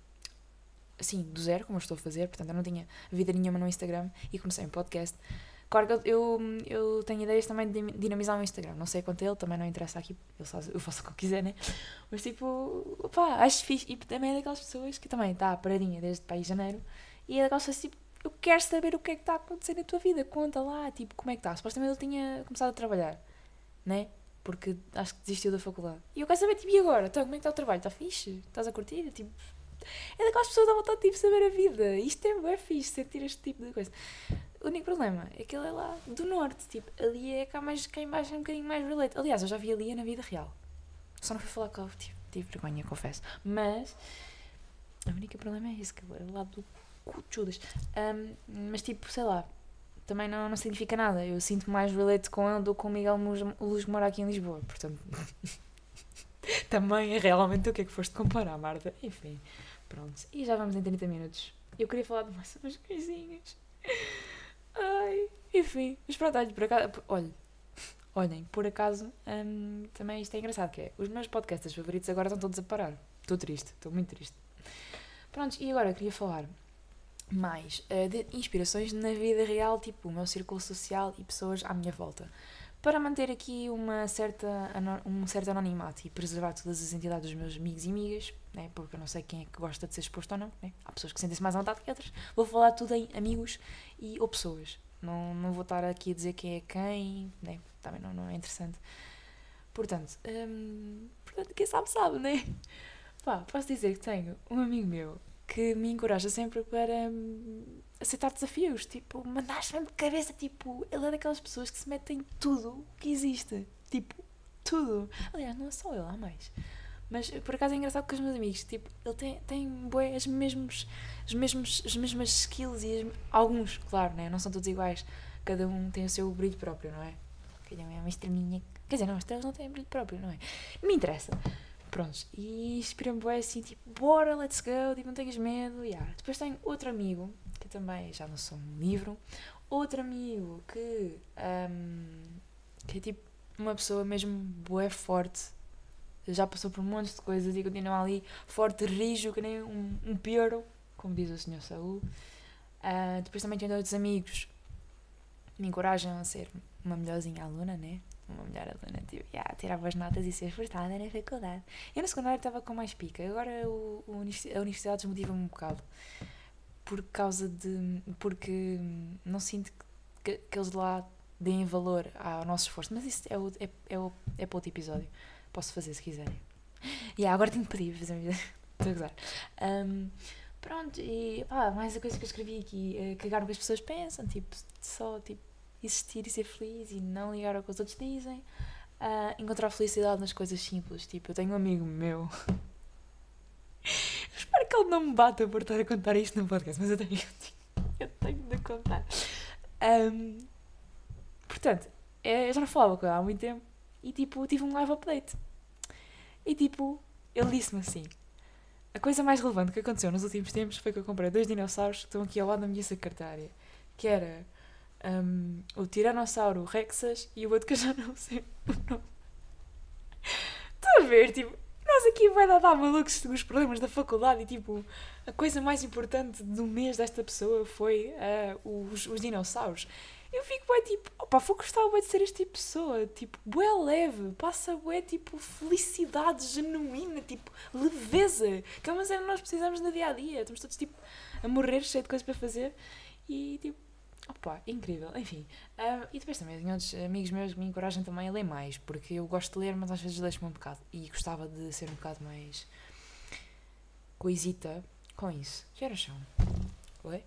assim, 0.99 1.23
do 1.23 1.41
zero, 1.41 1.67
como 1.67 1.77
eu 1.77 1.81
estou 1.81 1.97
a 1.97 1.99
fazer, 1.99 2.29
portanto 2.29 2.49
eu 2.49 2.55
não 2.55 2.63
tinha 2.63 2.89
vida 3.11 3.33
nenhuma 3.33 3.59
no 3.59 3.69
Instagram 3.69 4.09
e 4.33 4.39
comecei 4.39 4.65
um 4.65 4.71
podcast. 4.71 5.19
Claro 5.69 5.87
que 5.87 6.09
eu, 6.09 6.39
eu 6.67 7.03
tenho 7.05 7.23
ideias 7.23 7.47
também 7.47 7.71
de 7.71 7.93
dinamizar 7.93 8.39
o 8.39 8.43
Instagram, 8.43 8.75
não 8.75 8.85
sei 8.87 9.01
quanto 9.01 9.23
ele, 9.23 9.37
também 9.37 9.57
não 9.59 9.67
interessa 9.67 9.99
aqui, 9.99 10.17
eu, 10.39 10.45
só, 10.45 10.61
eu 10.61 10.81
faço 10.81 11.01
o 11.01 11.05
que 11.05 11.11
eu 11.11 11.15
quiser, 11.15 11.43
né? 11.43 11.55
Mas 12.11 12.23
tipo, 12.23 13.09
pá, 13.13 13.37
acho 13.37 13.65
fixe. 13.65 13.87
E 13.89 13.97
também 13.97 14.33
é 14.33 14.35
daquelas 14.37 14.61
pessoas 14.61 14.99
que 14.99 15.09
também 15.09 15.33
está 15.33 15.57
paradinha 15.57 16.01
desde 16.01 16.23
para 16.23 16.43
janeiro 16.43 16.83
e 17.29 17.39
é 17.39 17.43
daquelas 17.43 17.65
pessoas 17.65 17.81
tipo 17.81 17.97
eu 18.25 18.31
quero 18.41 18.63
saber 18.63 18.95
o 18.95 18.99
que 18.99 19.11
é 19.11 19.15
que 19.17 19.23
está 19.23 19.35
a 19.35 19.37
acontecer 19.37 19.75
na 19.75 19.85
tua 19.85 19.99
vida, 19.99 20.25
conta 20.25 20.61
lá, 20.61 20.91
tipo, 20.91 21.15
como 21.15 21.31
é 21.31 21.35
que 21.35 21.41
está. 21.41 21.55
Supostamente 21.57 21.91
ele 21.91 21.99
tinha 21.99 22.45
começado 22.47 22.71
a 22.71 22.73
trabalhar, 22.73 23.21
né? 23.85 24.09
Porque 24.45 24.77
acho 24.95 25.15
que 25.15 25.21
desistiu 25.23 25.53
da 25.53 25.59
faculdade. 25.59 26.01
E 26.15 26.21
eu 26.21 26.27
quero 26.27 26.39
saber, 26.39 26.55
tipo, 26.57 26.73
e 26.73 26.79
agora? 26.79 27.07
Então, 27.07 27.23
como 27.23 27.35
é 27.35 27.39
que 27.39 27.41
está 27.41 27.51
o 27.51 27.53
trabalho? 27.53 27.79
Está 27.79 27.91
fixe? 27.91 28.43
Estás 28.49 28.67
a 28.67 28.73
curtir? 28.73 29.11
Tipo, 29.11 29.31
é 30.19 30.25
daquelas 30.25 30.49
pessoas 30.49 30.67
que 30.67 30.73
dá 30.73 30.79
vontade 30.79 31.01
de 31.01 31.03
tipo, 31.09 31.19
saber 31.19 31.47
a 31.47 31.49
vida. 31.49 31.97
Isto 31.97 32.27
é 32.27 32.41
bem 32.41 32.57
fixe, 32.57 32.91
sentir 32.93 33.23
este 33.23 33.43
tipo 33.43 33.65
de 33.65 33.73
coisa. 33.73 33.91
o 34.61 34.67
único 34.67 34.85
problema 34.85 35.29
é 35.37 35.45
que 35.45 35.57
ele 35.57 35.67
é 35.67 35.73
lá 35.73 35.97
do 36.07 36.25
norte. 36.25 36.67
Tipo, 36.69 36.91
ali 37.03 37.35
é 37.35 37.47
cá 37.47 37.61
mais, 37.61 37.87
cá 37.87 38.01
em 38.01 38.09
baixo 38.09 38.35
é 38.35 38.37
um 38.37 38.41
bocadinho 38.41 38.67
mais 38.67 38.87
relate. 38.87 39.19
Aliás, 39.19 39.43
eu 39.43 39.49
já 39.49 39.57
vi 39.57 39.73
ali 39.73 39.95
na 39.95 40.05
vida 40.05 40.23
real. 40.23 40.53
Só 41.21 41.35
não 41.35 41.41
fui 41.41 41.51
falar 41.51 41.69
com 41.69 41.83
ele, 41.83 41.91
tive, 41.99 42.17
tive 42.33 42.49
vergonha, 42.51 42.85
confesso. 42.85 43.23
Mas, 43.45 43.97
o 45.07 45.11
único 45.11 45.39
problema 45.39 45.69
é 45.69 45.73
isso, 45.73 45.95
que 45.95 46.05
ele 46.05 46.31
é 46.31 46.33
lá 46.33 46.43
do 46.43 46.65
cu 47.05 47.25
Judas. 47.31 47.61
Um, 47.97 48.35
mas 48.71 48.83
tipo, 48.83 49.11
sei 49.11 49.25
lá, 49.25 49.45
também 50.07 50.29
não, 50.29 50.49
não 50.49 50.57
significa 50.57 50.97
nada. 50.97 51.25
Eu 51.25 51.41
sinto 51.41 51.71
mais 51.71 51.93
relate 51.93 52.31
com 52.31 52.49
ele 52.49 52.63
do 52.63 52.75
que 52.75 52.81
com 52.81 52.89
o 52.89 52.91
Miguel 52.91 53.19
Luz 53.61 53.85
mora 53.87 54.07
aqui 54.07 54.23
em 54.23 54.27
Lisboa. 54.27 54.61
Portanto, 54.67 54.99
também 56.69 57.15
é 57.15 57.19
realmente 57.19 57.69
o 57.69 57.73
que 57.73 57.83
é 57.83 57.85
que 57.85 57.93
foste 57.93 58.15
comparar, 58.15 58.59
Marta. 58.59 58.95
Enfim, 59.03 59.41
pronto. 59.89 60.23
E 60.33 60.45
já 60.45 60.57
vamos 60.57 60.75
em 60.75 60.83
30 60.83 61.07
minutos. 61.07 61.53
Eu 61.79 61.89
queria 61.89 62.05
falar 62.05 62.23
de 62.23 62.33
mais 62.33 62.57
umas 62.63 62.77
coisinhas. 62.77 63.57
Ai, 64.75 65.29
enfim. 65.55 65.97
Mas 66.07 66.17
pronto, 66.17 66.37
olha, 66.39 66.53
por 66.53 66.65
acaso. 66.65 66.93
Olha, 67.09 67.31
olhem, 68.15 68.45
por 68.53 68.67
acaso, 68.67 69.13
também 69.95 70.21
isto 70.21 70.35
é 70.35 70.39
engraçado, 70.39 70.71
que 70.71 70.83
é, 70.83 70.93
os 70.99 71.09
meus 71.09 71.27
podcasts 71.27 71.73
favoritos 71.75 72.09
agora 72.09 72.29
estão 72.29 72.39
todos 72.39 72.59
a 72.59 72.63
parar. 72.63 72.95
Estou 73.21 73.39
triste, 73.39 73.69
estou 73.69 73.93
muito 73.93 74.09
triste. 74.09 74.35
Pronto, 75.31 75.57
e 75.61 75.71
agora 75.71 75.95
queria 75.95 76.13
falar 76.13 76.45
mais 77.33 77.81
uh, 77.91 78.09
de 78.09 78.27
inspirações 78.37 78.93
na 78.93 79.13
vida 79.13 79.45
real, 79.45 79.81
tipo 79.81 80.09
o 80.09 80.13
meu 80.13 80.27
círculo 80.27 80.61
social 80.61 81.15
e 81.19 81.25
pessoas 81.25 81.65
à 81.65 81.73
minha 81.75 81.93
volta. 81.93 82.31
Para 82.83 82.99
manter 82.99 83.31
aqui 83.31 83.71
uma 83.71 84.09
certa, 84.09 84.49
um 85.07 85.25
certo 85.25 85.51
anonimato 85.53 86.05
e 86.05 86.11
preservar 86.11 86.53
todas 86.53 86.83
as 86.83 86.93
entidades 86.93 87.31
dos 87.31 87.39
meus 87.39 87.57
amigos 87.57 87.85
e 87.85 87.91
amigas, 87.91 88.35
né? 88.53 88.73
porque 88.75 88.97
eu 88.97 89.01
não 89.01 89.07
sei 89.07 89.23
quem 89.23 89.43
é 89.43 89.45
que 89.45 89.57
gosta 89.57 89.87
de 89.87 89.95
ser 89.95 90.01
exposto 90.01 90.33
ou 90.33 90.39
não, 90.39 90.53
né? 90.61 90.73
há 90.85 90.91
pessoas 90.91 91.13
que 91.13 91.21
sentem-se 91.21 91.41
mais 91.41 91.55
à 91.55 91.61
vontade 91.61 91.81
que 91.81 91.89
outras, 91.89 92.13
vou 92.35 92.45
falar 92.45 92.73
tudo 92.73 92.93
em 92.93 93.09
amigos 93.15 93.61
e 94.01 94.19
ou 94.19 94.27
pessoas. 94.27 94.81
Não, 95.01 95.33
não 95.33 95.53
vou 95.53 95.63
estar 95.63 95.85
aqui 95.85 96.11
a 96.11 96.15
dizer 96.15 96.33
quem 96.33 96.57
é 96.57 96.61
quem, 96.61 97.33
né? 97.41 97.61
também 97.81 98.01
não, 98.01 98.13
não 98.13 98.29
é 98.29 98.35
interessante. 98.35 98.79
Portanto, 99.73 100.19
hum, 100.27 101.09
portanto, 101.25 101.55
quem 101.55 101.67
sabe 101.67 101.89
sabe, 101.89 102.19
né? 102.19 102.45
Pá, 103.25 103.45
posso 103.51 103.69
dizer 103.69 103.93
que 103.95 104.01
tenho 104.01 104.37
um 104.51 104.59
amigo 104.59 104.89
meu 104.89 105.21
que 105.53 105.75
me 105.75 105.91
encoraja 105.91 106.31
sempre 106.31 106.63
para 106.63 107.11
hum, 107.11 107.63
aceitar 108.01 108.33
desafios, 108.33 108.87
tipo, 108.87 109.23
mandar-se 109.29 109.75
mesmo 109.75 109.89
de 109.89 109.93
cabeça, 109.93 110.33
tipo, 110.33 110.87
ele 110.91 111.05
é 111.05 111.11
daquelas 111.11 111.41
pessoas 111.41 111.71
que 111.71 111.77
se 111.77 111.87
metem 111.91 112.19
em 112.21 112.23
tudo 112.41 112.83
que 112.97 113.13
existe, 113.13 113.69
tipo, 113.91 114.15
tudo. 114.65 115.11
Aliás, 115.31 115.59
não 115.59 115.67
é 115.67 115.71
só 115.71 115.93
ele, 115.93 116.07
há 116.09 116.17
mais. 116.17 116.51
Mas 117.11 117.29
por 117.29 117.55
acaso 117.55 117.75
é 117.75 117.77
engraçado 117.77 118.07
com 118.09 118.15
os 118.15 118.21
meus 118.21 118.35
amigos, 118.35 118.65
tipo, 118.65 118.89
ele 119.05 119.15
tem, 119.15 119.41
tem 119.47 119.69
bué, 119.69 120.17
as, 120.17 120.27
mesmos, 120.27 120.89
as, 121.27 121.35
mesmos, 121.35 121.83
as 121.85 121.97
mesmas 121.97 122.31
skills 122.31 122.83
e 122.83 123.03
as, 123.03 123.13
alguns, 123.31 123.77
claro, 123.91 124.15
né? 124.15 124.31
não 124.31 124.39
são 124.39 124.51
todos 124.51 124.67
iguais, 124.67 125.05
cada 125.45 125.69
um 125.69 125.91
tem 125.91 126.07
o 126.07 126.09
seu 126.09 126.31
brilho 126.31 126.57
próprio, 126.57 126.91
não 126.93 127.03
é? 127.03 127.13
Cada 127.69 127.83
um 127.83 127.93
é 127.95 127.99
uma 127.99 128.09
estrelinha. 128.09 128.63
Quer 128.89 128.97
dizer, 128.97 129.07
não, 129.07 129.17
as 129.17 129.21
estrelas 129.21 129.45
não 129.45 129.53
têm 129.53 129.71
brilho 129.71 129.87
próprio, 129.89 130.19
não 130.19 130.31
é? 130.31 130.39
Não 130.81 130.89
me 130.89 130.95
interessa. 130.95 131.31
Prontos, 131.93 132.27
e 132.33 132.79
inspira-me 132.79 133.21
bem 133.21 133.39
assim, 133.39 133.61
tipo, 133.61 133.89
bora, 133.91 134.35
let's 134.35 134.61
go, 134.61 134.95
tipo, 134.97 135.07
não 135.07 135.15
tenhas 135.15 135.37
medo, 135.37 135.85
yeah. 135.85 136.11
Depois 136.17 136.39
tenho 136.39 136.59
outro 136.65 136.89
amigo, 136.89 137.33
que 137.61 137.69
também 137.69 138.13
já 138.13 138.27
não 138.27 138.37
sou 138.37 138.59
um 138.59 138.79
livro, 138.81 139.17
outro 139.69 140.01
amigo 140.01 140.65
que, 140.67 141.17
um, 141.71 142.07
que 142.87 142.99
é 142.99 143.01
tipo 143.01 143.21
uma 143.59 143.75
pessoa 143.75 144.05
mesmo 144.05 144.37
boa, 144.67 144.89
forte, 144.89 145.51
já 146.27 146.47
passou 146.47 146.71
por 146.71 146.81
um 146.81 146.85
monte 146.85 147.15
de 147.15 147.21
coisas 147.21 147.55
e 147.55 147.63
continua 147.63 148.01
ali 148.01 148.25
forte, 148.47 148.87
rijo, 148.87 149.33
que 149.33 149.41
nem 149.43 149.63
um, 149.63 149.99
um 150.07 150.17
pioro, 150.17 150.65
como 150.97 151.15
diz 151.15 151.31
o 151.31 151.39
Senhor 151.39 151.61
Saúl. 151.61 152.03
Uh, 152.83 153.23
depois 153.23 153.43
também 153.43 153.59
tenho 153.59 153.73
outros 153.77 153.95
amigos 153.95 154.49
me 155.63 155.69
encorajam 155.69 156.19
a 156.19 156.25
ser 156.25 156.49
uma 156.85 156.97
melhorzinha 156.97 157.45
aluna, 157.45 157.77
né? 157.77 158.01
Uma 158.29 158.45
melhor 158.45 158.69
aluna, 158.69 159.03
tipo, 159.09 159.25
yeah, 159.35 159.55
tirava 159.57 159.89
as 159.89 159.95
notas 159.95 160.25
e 160.25 160.33
ser 160.33 160.47
esforçada 160.47 160.99
na 160.99 161.11
faculdade. 161.11 161.63
Eu 161.95 162.03
no 162.03 162.09
secundário 162.09 162.37
estava 162.37 162.61
com 162.61 162.75
mais 162.75 162.95
pica, 162.95 163.25
agora 163.25 163.69
o, 163.69 164.05
o, 164.07 164.13
a 164.15 164.61
universidade 164.61 164.99
desmotiva-me 164.99 165.41
um 165.41 165.47
bocado. 165.47 165.83
Por 166.85 167.03
causa 167.05 167.49
de. 167.49 168.03
porque 168.19 168.79
não 169.25 169.39
sinto 169.39 169.73
que, 170.25 170.39
que 170.39 170.59
eles 170.59 170.73
lá 170.73 171.07
deem 171.39 171.65
valor 171.65 172.07
ao 172.15 172.45
nosso 172.45 172.69
esforço. 172.69 172.93
Mas 172.95 173.05
isso 173.05 173.23
é, 173.31 173.39
o, 173.39 173.53
é, 173.61 173.69
é, 173.89 173.99
o, 173.99 174.13
é 174.37 174.47
para 174.47 174.57
outro 174.57 174.71
episódio. 174.71 175.09
Posso 175.53 175.73
fazer 175.73 175.95
se 175.95 176.03
quiserem. 176.03 176.39
E 177.17 177.23
yeah, 177.23 177.35
agora 177.35 177.51
tenho 177.51 177.65
que 177.65 177.71
pedir, 177.71 177.95
fazer 177.95 178.15
Estou 178.83 178.91
a 178.91 178.93
gozar. 178.93 179.13
Um, 179.61 180.11
pronto, 180.61 181.01
e 181.01 181.45
pá, 181.49 181.71
mais 181.71 181.97
a 181.97 182.01
coisa 182.01 182.19
que 182.19 182.25
eu 182.25 182.27
escrevi 182.27 182.59
aqui, 182.59 182.97
é 182.97 183.15
cagar 183.15 183.41
no 183.41 183.47
que 183.47 183.53
as 183.53 183.59
pessoas 183.59 183.81
pensam, 183.81 184.27
tipo, 184.27 184.57
só 184.81 185.21
tipo 185.21 185.41
existir 185.83 186.27
e 186.27 186.31
ser 186.31 186.45
feliz 186.45 186.91
e 186.91 187.01
não 187.01 187.35
ligar 187.35 187.57
ao 187.57 187.63
que 187.63 187.71
os 187.71 187.81
outros 187.81 187.97
dizem. 187.99 188.43
Uh, 189.01 189.35
encontrar 189.43 189.71
felicidade 189.71 190.21
nas 190.21 190.33
coisas 190.33 190.61
simples. 190.61 191.07
Tipo, 191.07 191.31
eu 191.31 191.35
tenho 191.35 191.53
um 191.53 191.57
amigo 191.57 191.85
meu. 191.85 192.29
espero 193.83 194.67
que 194.69 194.77
ele 194.77 194.89
não 194.89 195.01
me 195.01 195.15
bata 195.15 195.47
por 195.47 195.63
estar 195.63 195.79
a 195.79 195.85
contar 195.85 196.17
isto 196.17 196.39
no 196.39 196.47
podcast, 196.47 196.81
mas 196.81 196.91
eu 196.91 196.97
tenho, 196.97 197.21
eu 197.99 198.09
tenho 198.21 198.39
de 198.39 198.59
contar. 198.59 199.05
Um, 199.83 200.39
portanto, 201.49 201.89
é, 202.23 202.49
eu 202.49 202.53
já 202.53 202.61
não 202.61 202.67
falava 202.69 202.97
com 202.97 203.07
ele 203.07 203.15
há 203.15 203.23
muito 203.23 203.41
tempo 203.41 203.61
e 204.03 204.13
tipo, 204.13 204.47
tive 204.47 204.65
um 204.65 204.73
live 204.73 204.93
update. 204.93 205.35
E 206.45 206.55
tipo, 206.55 207.01
ele 207.35 207.51
disse-me 207.51 207.81
assim: 207.81 208.05
A 208.95 209.01
coisa 209.01 209.23
mais 209.23 209.41
relevante 209.41 209.73
que 209.73 209.81
aconteceu 209.81 210.11
nos 210.11 210.25
últimos 210.25 210.53
tempos 210.53 210.77
foi 210.77 210.93
que 210.93 210.99
eu 210.99 211.05
comprei 211.05 211.31
dois 211.31 211.47
dinossauros 211.47 212.01
que 212.01 212.07
estão 212.07 212.23
aqui 212.23 212.41
ao 212.41 212.49
lado 212.49 212.61
da 212.61 212.67
minha 212.67 212.83
secretária. 212.83 213.51
Que 213.97 214.09
era 214.09 214.45
um, 215.05 215.63
o 215.77 215.87
Tiranossauro 215.87 216.65
Rexas 216.65 217.29
e 217.35 217.47
o 217.47 217.53
outro 217.53 217.67
que 217.67 217.75
eu 217.75 217.79
já 217.79 217.95
não 217.95 218.15
sei 218.17 218.39
o 218.39 218.91
nome. 218.91 219.05
Estou 220.75 221.05
a 221.05 221.07
ver, 221.07 221.33
tipo, 221.33 221.57
nós 221.87 222.07
aqui 222.07 222.29
vai 222.31 222.47
dar, 222.47 222.61
malucos 222.75 223.25
os 223.25 223.43
problemas 223.43 223.81
da 223.81 223.89
faculdade 223.89 224.43
e 224.43 224.47
tipo, 224.47 224.85
a 225.27 225.33
coisa 225.33 225.61
mais 225.61 225.83
importante 225.83 226.43
do 226.43 226.65
mês 226.67 226.97
desta 226.97 227.23
pessoa 227.23 227.65
foi 227.65 228.13
uh, 228.65 228.89
os, 228.93 229.07
os 229.07 229.21
dinossauros. 229.21 229.87
Eu 230.33 230.43
fico 230.45 230.65
bem 230.67 230.83
tipo, 230.85 231.11
opa, 231.19 231.39
vou 231.39 231.57
gostar 231.57 231.87
bem 231.91 232.01
de 232.01 232.07
ser 232.07 232.23
este 232.23 232.37
tipo 232.39 232.53
de 232.53 232.59
pessoa, 232.59 233.07
tipo, 233.07 233.39
bué 233.45 233.71
leve, 233.85 234.33
passa 234.33 234.75
bué, 234.75 235.03
tipo, 235.03 235.37
felicidade 235.37 236.47
genuína, 236.47 237.21
tipo, 237.21 237.53
leveza, 237.75 238.63
que 238.83 238.89
é 238.89 238.93
uma 238.93 239.05
cena 239.05 239.21
que 239.21 239.29
nós 239.29 239.41
precisamos 239.41 239.81
no 239.81 239.93
dia 239.93 240.07
a 240.07 240.13
dia, 240.15 240.41
estamos 240.41 240.61
todos 240.61 240.77
tipo 240.77 240.97
a 241.43 241.49
morrer 241.49 241.83
cheio 241.83 242.03
de 242.03 242.09
coisas 242.09 242.25
para 242.25 242.35
fazer 242.35 242.73
e 243.29 243.59
tipo, 243.61 243.79
Opa, 244.29 244.63
incrível. 244.67 245.11
Enfim. 245.17 245.47
Uh, 245.79 246.09
e 246.13 246.19
depois 246.19 246.39
também 246.39 246.57
tenho 246.57 246.71
outros 246.71 246.95
amigos 246.95 247.31
meus 247.31 247.55
que 247.55 247.59
me 247.59 247.67
encorajam 247.67 248.03
também 248.03 248.29
a 248.29 248.33
ler 248.33 248.45
mais, 248.45 248.79
porque 248.79 249.15
eu 249.15 249.27
gosto 249.27 249.55
de 249.55 249.67
ler, 249.67 249.77
mas 249.77 249.91
às 249.91 250.01
vezes 250.01 250.21
deixo-me 250.21 250.49
um 250.49 250.53
bocado. 250.53 250.81
E 250.93 251.09
gostava 251.09 251.49
de 251.49 251.73
ser 251.73 251.89
um 251.91 251.95
bocado 251.95 252.23
mais 252.25 252.67
coisita 254.19 254.85
com 255.17 255.31
isso. 255.31 255.67
Que 255.75 255.85
horas 255.85 256.03
são? 256.03 256.17
Oi? 257.05 257.23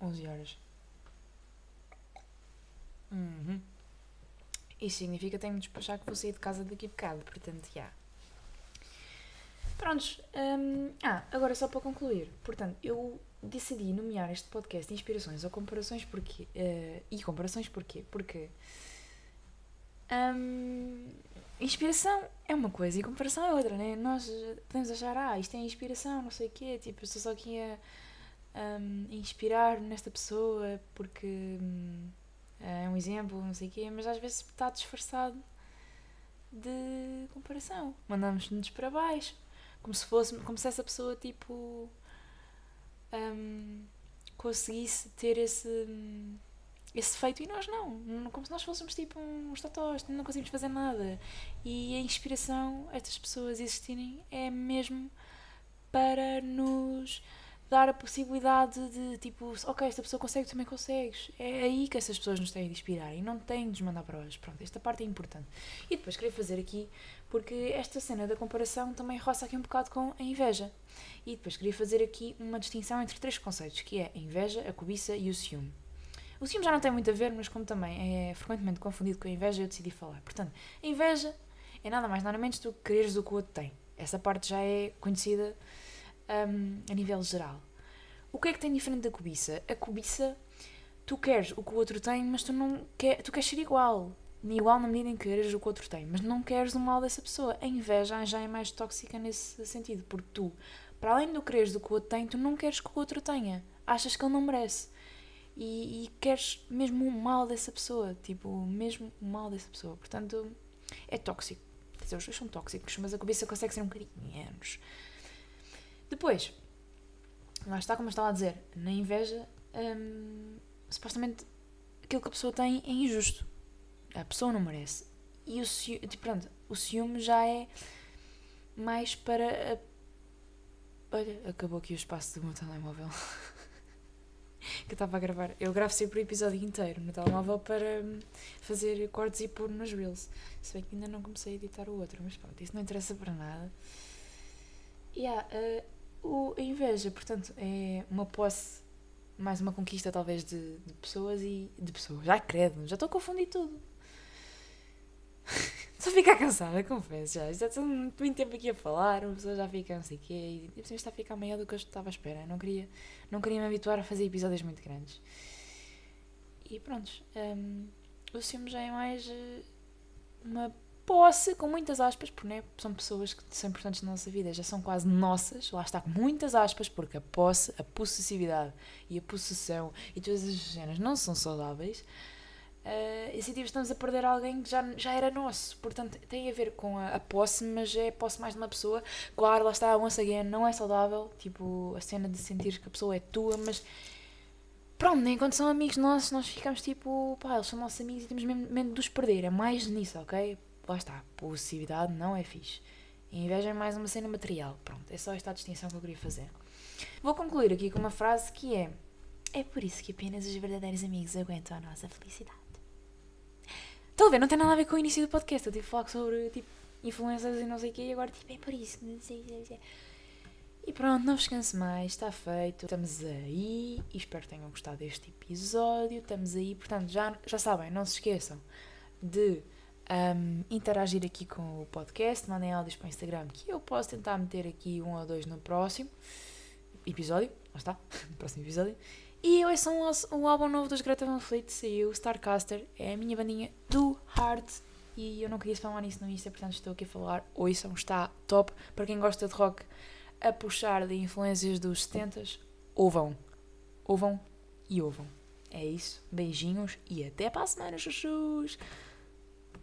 11 0.00 0.26
horas. 0.26 0.58
Uhum. 3.10 3.60
Isso 4.80 4.98
significa 4.98 5.36
que 5.36 5.38
tenho 5.38 5.54
de 5.54 5.60
despachar 5.60 5.98
que 5.98 6.06
vou 6.06 6.16
sair 6.16 6.32
de 6.32 6.40
casa 6.40 6.64
daqui 6.64 6.86
a 6.86 6.88
bocado, 6.88 7.22
portanto, 7.22 7.66
já. 7.66 7.80
Yeah. 7.80 7.94
Prontos. 9.78 10.20
Um, 10.34 10.90
ah, 11.02 11.22
agora 11.30 11.54
só 11.54 11.68
para 11.68 11.80
concluir. 11.80 12.32
Portanto, 12.42 12.76
eu 12.82 13.20
decidi 13.42 13.92
nomear 13.92 14.30
este 14.30 14.48
podcast 14.48 14.92
inspirações 14.94 15.42
ou 15.44 15.50
comparações 15.50 16.04
porque, 16.04 16.44
uh, 16.54 17.02
e 17.10 17.22
comparações 17.22 17.68
porquê? 17.68 18.04
Porque 18.10 18.48
um, 20.10 21.08
inspiração 21.60 22.22
é 22.46 22.54
uma 22.54 22.70
coisa 22.70 22.98
e 22.98 23.02
comparação 23.02 23.44
é 23.44 23.54
outra, 23.54 23.76
né? 23.76 23.96
Nós 23.96 24.30
podemos 24.68 24.90
achar, 24.90 25.16
ah, 25.16 25.38
isto 25.38 25.56
é 25.56 25.60
inspiração, 25.60 26.22
não 26.22 26.30
sei 26.30 26.48
o 26.48 26.50
quê, 26.50 26.78
tipo, 26.78 27.00
eu 27.00 27.04
estou 27.04 27.22
só 27.22 27.32
aqui 27.32 27.58
a 27.60 27.78
um, 28.80 29.06
inspirar 29.10 29.80
nesta 29.80 30.10
pessoa 30.10 30.80
porque 30.94 31.58
um, 31.60 32.08
é 32.60 32.88
um 32.88 32.96
exemplo, 32.96 33.42
não 33.42 33.54
sei 33.54 33.68
o 33.68 33.70
quê, 33.70 33.90
mas 33.90 34.06
às 34.06 34.18
vezes 34.18 34.40
está 34.40 34.70
disfarçado 34.70 35.42
de 36.52 37.28
comparação. 37.32 37.94
Mandamos-nos 38.06 38.70
para 38.70 38.90
baixo, 38.90 39.34
como 39.82 39.94
se 39.94 40.04
fosse, 40.04 40.36
como 40.38 40.58
se 40.58 40.68
essa 40.68 40.84
pessoa, 40.84 41.16
tipo, 41.16 41.88
um, 43.12 43.84
conseguisse 44.36 45.08
ter 45.10 45.38
esse, 45.38 45.86
esse 46.94 47.16
feito 47.16 47.42
e 47.42 47.46
nós 47.46 47.66
não. 47.66 48.30
Como 48.30 48.44
se 48.44 48.52
nós 48.52 48.62
fôssemos 48.62 48.94
tipo 48.94 49.18
uns 49.18 49.60
totós, 49.60 50.04
não 50.08 50.24
conseguimos 50.24 50.50
fazer 50.50 50.68
nada. 50.68 51.18
E 51.64 51.94
a 51.96 52.00
inspiração, 52.00 52.88
estas 52.92 53.18
pessoas 53.18 53.60
existirem, 53.60 54.24
é 54.30 54.50
mesmo 54.50 55.10
para 55.90 56.40
nos 56.40 57.22
dar 57.72 57.88
a 57.88 57.94
possibilidade 57.94 58.78
de, 58.90 59.16
tipo, 59.16 59.54
ok, 59.66 59.88
esta 59.88 60.02
pessoa 60.02 60.20
consegue, 60.20 60.46
também 60.46 60.66
consegues. 60.66 61.30
É 61.38 61.62
aí 61.62 61.88
que 61.88 61.96
essas 61.96 62.18
pessoas 62.18 62.38
nos 62.38 62.50
têm 62.50 62.66
de 62.66 62.72
inspirar 62.72 63.14
e 63.14 63.22
não 63.22 63.38
têm 63.38 63.64
de 63.64 63.70
nos 63.70 63.80
mandar 63.80 64.02
para 64.02 64.18
baixo. 64.18 64.38
Pronto, 64.40 64.62
esta 64.62 64.78
parte 64.78 65.02
é 65.02 65.06
importante. 65.06 65.46
E 65.90 65.96
depois 65.96 66.14
queria 66.14 66.30
fazer 66.30 66.60
aqui, 66.60 66.86
porque 67.30 67.72
esta 67.74 67.98
cena 67.98 68.26
da 68.26 68.36
comparação 68.36 68.92
também 68.92 69.16
roça 69.16 69.46
aqui 69.46 69.56
um 69.56 69.62
bocado 69.62 69.90
com 69.90 70.12
a 70.18 70.22
inveja. 70.22 70.70
E 71.24 71.30
depois 71.30 71.56
queria 71.56 71.72
fazer 71.72 72.02
aqui 72.02 72.36
uma 72.38 72.60
distinção 72.60 73.00
entre 73.00 73.18
três 73.18 73.38
conceitos, 73.38 73.80
que 73.80 74.00
é 74.00 74.12
a 74.14 74.18
inveja, 74.18 74.60
a 74.68 74.72
cobiça 74.74 75.16
e 75.16 75.30
o 75.30 75.34
ciúme. 75.34 75.72
O 76.38 76.46
ciúme 76.46 76.66
já 76.66 76.72
não 76.72 76.80
tem 76.80 76.90
muito 76.90 77.08
a 77.08 77.14
ver, 77.14 77.32
mas 77.32 77.48
como 77.48 77.64
também 77.64 78.28
é 78.28 78.34
frequentemente 78.34 78.80
confundido 78.80 79.18
com 79.18 79.28
a 79.28 79.30
inveja, 79.30 79.62
eu 79.62 79.66
decidi 79.66 79.90
falar. 79.90 80.20
Portanto, 80.20 80.52
a 80.82 80.86
inveja 80.86 81.34
é 81.82 81.88
nada 81.88 82.06
mais 82.06 82.22
nada 82.22 82.36
menos 82.36 82.58
do 82.58 82.70
que 82.70 82.80
quereres 82.92 83.16
o 83.16 83.22
que 83.22 83.32
o 83.32 83.36
outro 83.36 83.50
tem. 83.50 83.72
Essa 83.96 84.18
parte 84.18 84.50
já 84.50 84.60
é 84.60 84.92
conhecida 85.00 85.56
um, 86.48 86.82
a 86.90 86.94
nível 86.94 87.22
geral. 87.22 87.60
O 88.32 88.38
que 88.38 88.48
é 88.48 88.52
que 88.52 88.58
tem 88.58 88.72
diferente 88.72 89.02
da 89.02 89.10
cobiça? 89.10 89.62
A 89.68 89.74
cobiça, 89.74 90.36
tu 91.04 91.18
queres 91.18 91.52
o 91.56 91.62
que 91.62 91.72
o 91.72 91.76
outro 91.76 92.00
tem, 92.00 92.24
mas 92.24 92.42
tu 92.42 92.52
não 92.52 92.86
quer, 92.96 93.22
tu 93.22 93.30
queres 93.30 93.48
ser 93.48 93.58
igual. 93.58 94.12
Igual 94.44 94.80
na 94.80 94.88
medida 94.88 95.10
em 95.10 95.16
que 95.16 95.28
queres 95.28 95.54
o 95.54 95.60
que 95.60 95.66
o 95.66 95.68
outro 95.68 95.88
tem, 95.88 96.04
mas 96.04 96.20
não 96.20 96.42
queres 96.42 96.74
o 96.74 96.80
mal 96.80 97.00
dessa 97.00 97.22
pessoa. 97.22 97.56
A 97.60 97.66
inveja 97.66 98.24
já 98.24 98.40
é 98.40 98.48
mais 98.48 98.70
tóxica 98.70 99.18
nesse 99.18 99.64
sentido, 99.66 100.02
porque 100.08 100.26
tu, 100.32 100.52
para 100.98 101.12
além 101.12 101.32
do 101.32 101.42
quereres 101.42 101.72
do 101.72 101.78
que 101.78 101.90
o 101.90 101.94
outro 101.94 102.08
tem, 102.08 102.26
tu 102.26 102.36
não 102.36 102.56
queres 102.56 102.80
que 102.80 102.88
o 102.88 102.92
outro 102.98 103.20
tenha. 103.20 103.64
Achas 103.86 104.16
que 104.16 104.24
ele 104.24 104.32
não 104.32 104.40
merece. 104.40 104.88
E, 105.56 106.04
e 106.04 106.08
queres 106.20 106.64
mesmo 106.68 107.06
o 107.06 107.12
mal 107.12 107.46
dessa 107.46 107.70
pessoa, 107.70 108.16
tipo, 108.22 108.48
mesmo 108.66 109.12
o 109.20 109.24
mal 109.24 109.50
dessa 109.50 109.68
pessoa. 109.68 109.96
Portanto, 109.96 110.50
é 111.06 111.18
tóxico. 111.18 111.60
Quer 111.98 112.04
dizer, 112.04 112.16
os 112.16 112.24
dois 112.24 112.36
são 112.36 112.48
tóxicos, 112.48 112.96
mas 112.98 113.14
a 113.14 113.18
cobiça 113.18 113.46
consegue 113.46 113.74
ser 113.74 113.82
um 113.82 113.86
bocadinho 113.86 114.10
menos. 114.16 114.80
Depois, 116.12 116.52
lá 117.66 117.78
está 117.78 117.96
como 117.96 118.08
eu 118.08 118.10
estava 118.10 118.28
a 118.28 118.32
dizer, 118.32 118.54
na 118.76 118.90
inveja, 118.90 119.48
hum, 119.74 120.58
supostamente 120.90 121.46
aquilo 122.04 122.20
que 122.20 122.28
a 122.28 122.30
pessoa 122.30 122.52
tem 122.52 122.82
é 122.86 122.90
injusto. 122.90 123.46
A 124.14 124.22
pessoa 124.22 124.52
não 124.52 124.60
merece. 124.60 125.06
E 125.46 125.58
o 125.62 125.66
ciúme, 125.66 126.00
tipo, 126.00 126.22
pronto, 126.22 126.50
o 126.68 126.76
ciúme 126.76 127.18
já 127.18 127.46
é 127.46 127.66
mais 128.76 129.14
para 129.14 129.72
a... 129.72 131.16
Olha, 131.16 131.48
acabou 131.48 131.78
aqui 131.78 131.94
o 131.94 131.96
espaço 131.96 132.38
do 132.38 132.44
meu 132.44 132.54
telemóvel. 132.54 133.08
que 134.86 134.92
eu 134.92 134.94
estava 134.94 135.16
a 135.16 135.20
gravar. 135.20 135.56
Eu 135.58 135.72
gravo 135.72 135.94
sempre 135.94 136.20
o 136.20 136.22
episódio 136.22 136.62
inteiro 136.62 137.00
no 137.00 137.10
telemóvel 137.10 137.58
para 137.58 138.02
hum, 138.04 138.20
fazer 138.60 139.08
cortes 139.08 139.40
e 139.40 139.48
pôr 139.48 139.70
nos 139.70 139.90
Reels. 139.90 140.28
Se 140.60 140.74
bem 140.74 140.82
que 140.82 140.94
ainda 140.94 141.08
não 141.08 141.22
comecei 141.22 141.54
a 141.54 141.56
editar 141.56 141.88
o 141.88 141.98
outro, 141.98 142.20
mas 142.22 142.36
pronto, 142.36 142.62
isso 142.62 142.74
não 142.74 142.82
interessa 142.82 143.14
para 143.14 143.32
nada. 143.32 143.72
Yeah, 145.16 145.46
uh, 145.46 146.01
o, 146.22 146.54
a 146.56 146.60
inveja, 146.60 147.10
portanto, 147.10 147.52
é 147.56 148.04
uma 148.10 148.24
posse, 148.24 148.82
mais 149.36 149.60
uma 149.60 149.72
conquista 149.72 150.12
talvez 150.12 150.44
de, 150.44 150.78
de 150.78 150.94
pessoas 150.94 151.42
e. 151.42 151.70
de 151.78 151.92
pessoas. 151.92 152.24
Já 152.24 152.38
credo, 152.38 152.86
já 152.86 152.94
estou 152.94 153.06
a 153.06 153.10
confundir 153.10 153.48
tudo. 153.48 153.80
Só 155.98 156.10
ficar 156.10 156.36
cansada, 156.36 156.82
confesso 156.82 157.34
já. 157.34 157.52
Já 157.52 157.66
estou 157.66 157.84
muito, 157.84 158.34
tempo 158.34 158.56
aqui 158.56 158.70
a 158.70 158.74
falar, 158.74 159.24
uma 159.24 159.34
pessoa 159.34 159.54
já 159.54 159.68
fica 159.68 159.94
não 159.94 160.02
sei 160.02 160.16
o 160.16 160.20
quê, 160.20 160.70
e 160.76 160.80
está 160.80 161.10
a 161.10 161.12
ficar 161.12 161.36
maior 161.36 161.56
do 161.58 161.66
que 161.66 161.74
eu 161.74 161.76
estava 161.76 162.08
à 162.08 162.10
espera. 162.10 162.44
não 162.46 162.58
queria, 162.58 162.88
não 163.30 163.40
queria 163.40 163.60
me 163.60 163.66
habituar 163.66 163.98
a 164.00 164.02
fazer 164.02 164.24
episódios 164.24 164.62
muito 164.62 164.82
grandes. 164.82 165.20
E 166.68 166.80
pronto, 166.80 167.10
um, 167.36 167.86
o 168.34 168.40
filme 168.40 168.70
já 168.70 168.80
é 168.80 168.90
mais 168.90 169.26
uh, 169.26 169.62
uma 170.44 170.74
posse, 171.04 171.54
com 171.54 171.68
muitas 171.68 172.00
aspas, 172.00 172.30
porque 172.30 172.48
né, 172.48 172.62
são 172.78 172.92
pessoas 172.94 173.34
que 173.34 173.42
são 173.50 173.70
importantes 173.70 174.02
na 174.02 174.10
nossa 174.10 174.30
vida, 174.30 174.52
já 174.52 174.62
são 174.62 174.80
quase 174.80 175.06
nossas, 175.06 175.70
lá 175.70 175.82
está 175.82 176.00
com 176.00 176.10
muitas 176.10 176.54
aspas, 176.54 176.88
porque 176.88 177.16
a 177.16 177.20
posse, 177.20 177.74
a 177.78 177.82
possessividade 177.82 178.72
e 179.10 179.18
a 179.18 179.22
possessão 179.22 179.92
e 180.14 180.20
todas 180.20 180.44
as 180.44 180.56
cenas 180.56 180.98
não 180.98 181.16
são 181.16 181.34
saudáveis. 181.34 182.04
Uh, 182.84 183.30
e 183.32 183.40
sentimos 183.40 183.54
que 183.54 183.78
estamos 183.78 183.90
a 183.92 183.94
perder 183.94 184.24
alguém 184.24 184.60
que 184.60 184.68
já, 184.68 184.84
já 184.96 185.12
era 185.12 185.30
nosso. 185.30 185.76
Portanto, 185.76 186.18
tem 186.28 186.50
a 186.50 186.52
ver 186.52 186.72
com 186.72 186.98
a, 186.98 187.10
a 187.14 187.20
posse, 187.20 187.64
mas 187.64 187.94
é 187.94 188.10
posse 188.10 188.40
mais 188.40 188.54
de 188.54 188.60
uma 188.60 188.66
pessoa. 188.68 189.02
Claro, 189.36 189.64
lá 189.64 189.70
está, 189.70 189.96
once 189.96 190.20
again, 190.20 190.42
não 190.42 190.66
é 190.66 190.72
saudável. 190.72 191.30
Tipo, 191.38 191.94
a 191.96 192.00
cena 192.00 192.28
de 192.28 192.38
sentir 192.38 192.80
que 192.80 192.88
a 192.88 192.90
pessoa 192.90 193.14
é 193.14 193.20
tua, 193.20 193.56
mas 193.56 193.84
pronto, 194.98 195.26
enquanto 195.28 195.52
são 195.54 195.68
amigos 195.68 195.96
nossos, 195.96 196.32
nós 196.32 196.48
ficamos 196.48 196.82
tipo, 196.82 197.36
pá, 197.40 197.54
eles 197.54 197.68
são 197.68 197.78
nossos 197.78 198.00
amigos 198.00 198.24
e 198.24 198.26
temos 198.26 198.42
medo 198.44 198.94
de 198.94 199.00
os 199.00 199.08
perder. 199.08 199.44
É 199.44 199.50
mais 199.50 199.86
nisso, 199.86 200.18
ok? 200.18 200.58
Lá 200.92 200.98
está, 200.98 201.24
possessividade 201.36 202.12
não 202.12 202.36
é 202.36 202.44
fixe. 202.44 202.80
Inveja 203.32 203.70
é 203.70 203.72
mais 203.72 203.96
uma 203.96 204.06
cena 204.06 204.28
material. 204.28 204.78
Pronto, 204.84 205.10
é 205.10 205.16
só 205.16 205.32
esta 205.32 205.50
a 205.50 205.54
distinção 205.54 205.88
que 205.88 205.96
eu 205.96 206.00
queria 206.00 206.16
fazer. 206.16 206.46
Vou 207.22 207.34
concluir 207.34 207.72
aqui 207.72 207.90
com 207.90 207.98
uma 207.98 208.10
frase 208.10 208.52
que 208.52 208.74
é: 208.74 208.90
É 209.52 209.64
por 209.64 209.82
isso 209.82 210.02
que 210.02 210.12
apenas 210.12 210.46
os 210.46 210.54
verdadeiros 210.54 211.02
amigos 211.02 211.36
aguentam 211.36 211.78
a 211.78 211.80
nossa 211.80 212.08
felicidade. 212.08 212.58
Estão 214.10 214.26
a 214.26 214.30
ver? 214.30 214.38
Não 214.38 214.48
tem 214.48 214.58
nada 214.58 214.72
a 214.72 214.76
ver 214.76 214.84
com 214.84 214.96
o 214.96 214.98
início 214.98 215.22
do 215.22 215.30
podcast. 215.30 215.66
Eu 215.66 215.72
tive 215.72 215.86
a 215.86 215.88
falar 215.88 216.08
sobre 216.08 216.50
tipo, 216.50 216.68
influências 217.02 217.58
e 217.58 217.64
não 217.64 217.78
sei 217.78 217.90
o 217.90 217.92
quê, 217.92 218.02
e 218.02 218.12
agora 218.12 218.30
tipo, 218.30 218.52
é 218.52 218.58
por 218.58 218.74
isso. 218.74 218.98
Não 219.02 219.18
sei, 219.18 219.44
não 219.50 219.64
sei. 219.64 219.80
E 220.86 220.92
pronto, 220.92 221.24
não 221.24 221.36
vos 221.36 221.48
canso 221.48 221.78
mais, 221.78 222.12
está 222.12 222.30
feito. 222.30 222.84
Estamos 222.84 223.24
aí 223.24 224.02
e 224.12 224.16
espero 224.18 224.42
que 224.42 224.48
tenham 224.48 224.68
gostado 224.68 224.98
deste 224.98 225.30
episódio. 225.30 226.18
Estamos 226.18 226.54
aí, 226.54 226.74
portanto, 226.74 227.08
já, 227.08 227.34
já 227.46 227.58
sabem, 227.58 227.90
não 227.90 228.04
se 228.04 228.14
esqueçam 228.14 228.60
de 229.22 229.62
um, 230.10 230.64
interagir 230.70 231.24
aqui 231.24 231.44
com 231.44 231.82
o 231.82 231.86
podcast, 231.86 232.48
mandem 232.48 232.72
áudios 232.72 232.96
para 232.96 233.06
o 233.06 233.08
Instagram 233.08 233.48
que 233.48 233.70
eu 233.70 233.80
posso 233.80 234.10
tentar 234.10 234.38
meter 234.38 234.66
aqui 234.66 235.00
um 235.02 235.14
ou 235.14 235.26
dois 235.26 235.46
no 235.46 235.58
próximo 235.58 236.10
episódio. 237.06 237.50
Está, 237.74 237.96
no 238.28 238.36
próximo 238.36 238.64
episódio. 238.64 238.96
E 239.42 239.64
hoje 239.64 239.78
são 239.78 240.00
um 240.32 240.46
álbum 240.46 240.68
novo 240.68 240.88
dos 240.88 241.00
Greta 241.00 241.26
Van 241.26 241.40
Fleet, 241.40 241.68
saiu 241.68 242.12
Starcaster, 242.12 242.86
é 242.96 243.14
a 243.14 243.16
minha 243.16 243.36
bandinha 243.36 243.72
do 243.88 244.16
Heart. 244.38 244.70
E 245.16 245.42
eu 245.42 245.48
não 245.48 245.58
queria 245.58 245.74
spamar 245.74 246.00
nisso 246.00 246.24
no 246.24 246.30
Insta, 246.30 246.50
portanto 246.50 246.74
estou 246.74 246.92
aqui 246.92 247.04
a 247.04 247.06
falar. 247.06 247.44
Ouçam, 247.54 247.92
está 247.92 248.30
top. 248.46 248.72
Para 248.94 249.04
quem 249.04 249.18
gosta 249.18 249.46
de 249.46 249.54
rock, 249.54 249.82
a 250.40 250.52
puxar 250.52 251.06
de 251.06 251.14
influências 251.14 251.78
dos 251.78 252.06
70s, 252.06 252.58
ouvam. 252.94 253.36
Ouvam 254.04 254.40
e 254.88 255.02
ouvam. 255.02 255.26
É 255.70 255.84
isso. 255.84 256.24
Beijinhos 256.30 256.98
e 257.10 257.24
até 257.24 257.50
para 257.50 257.62
a 257.62 257.66
semana, 257.66 257.98
chuchus! 257.98 258.78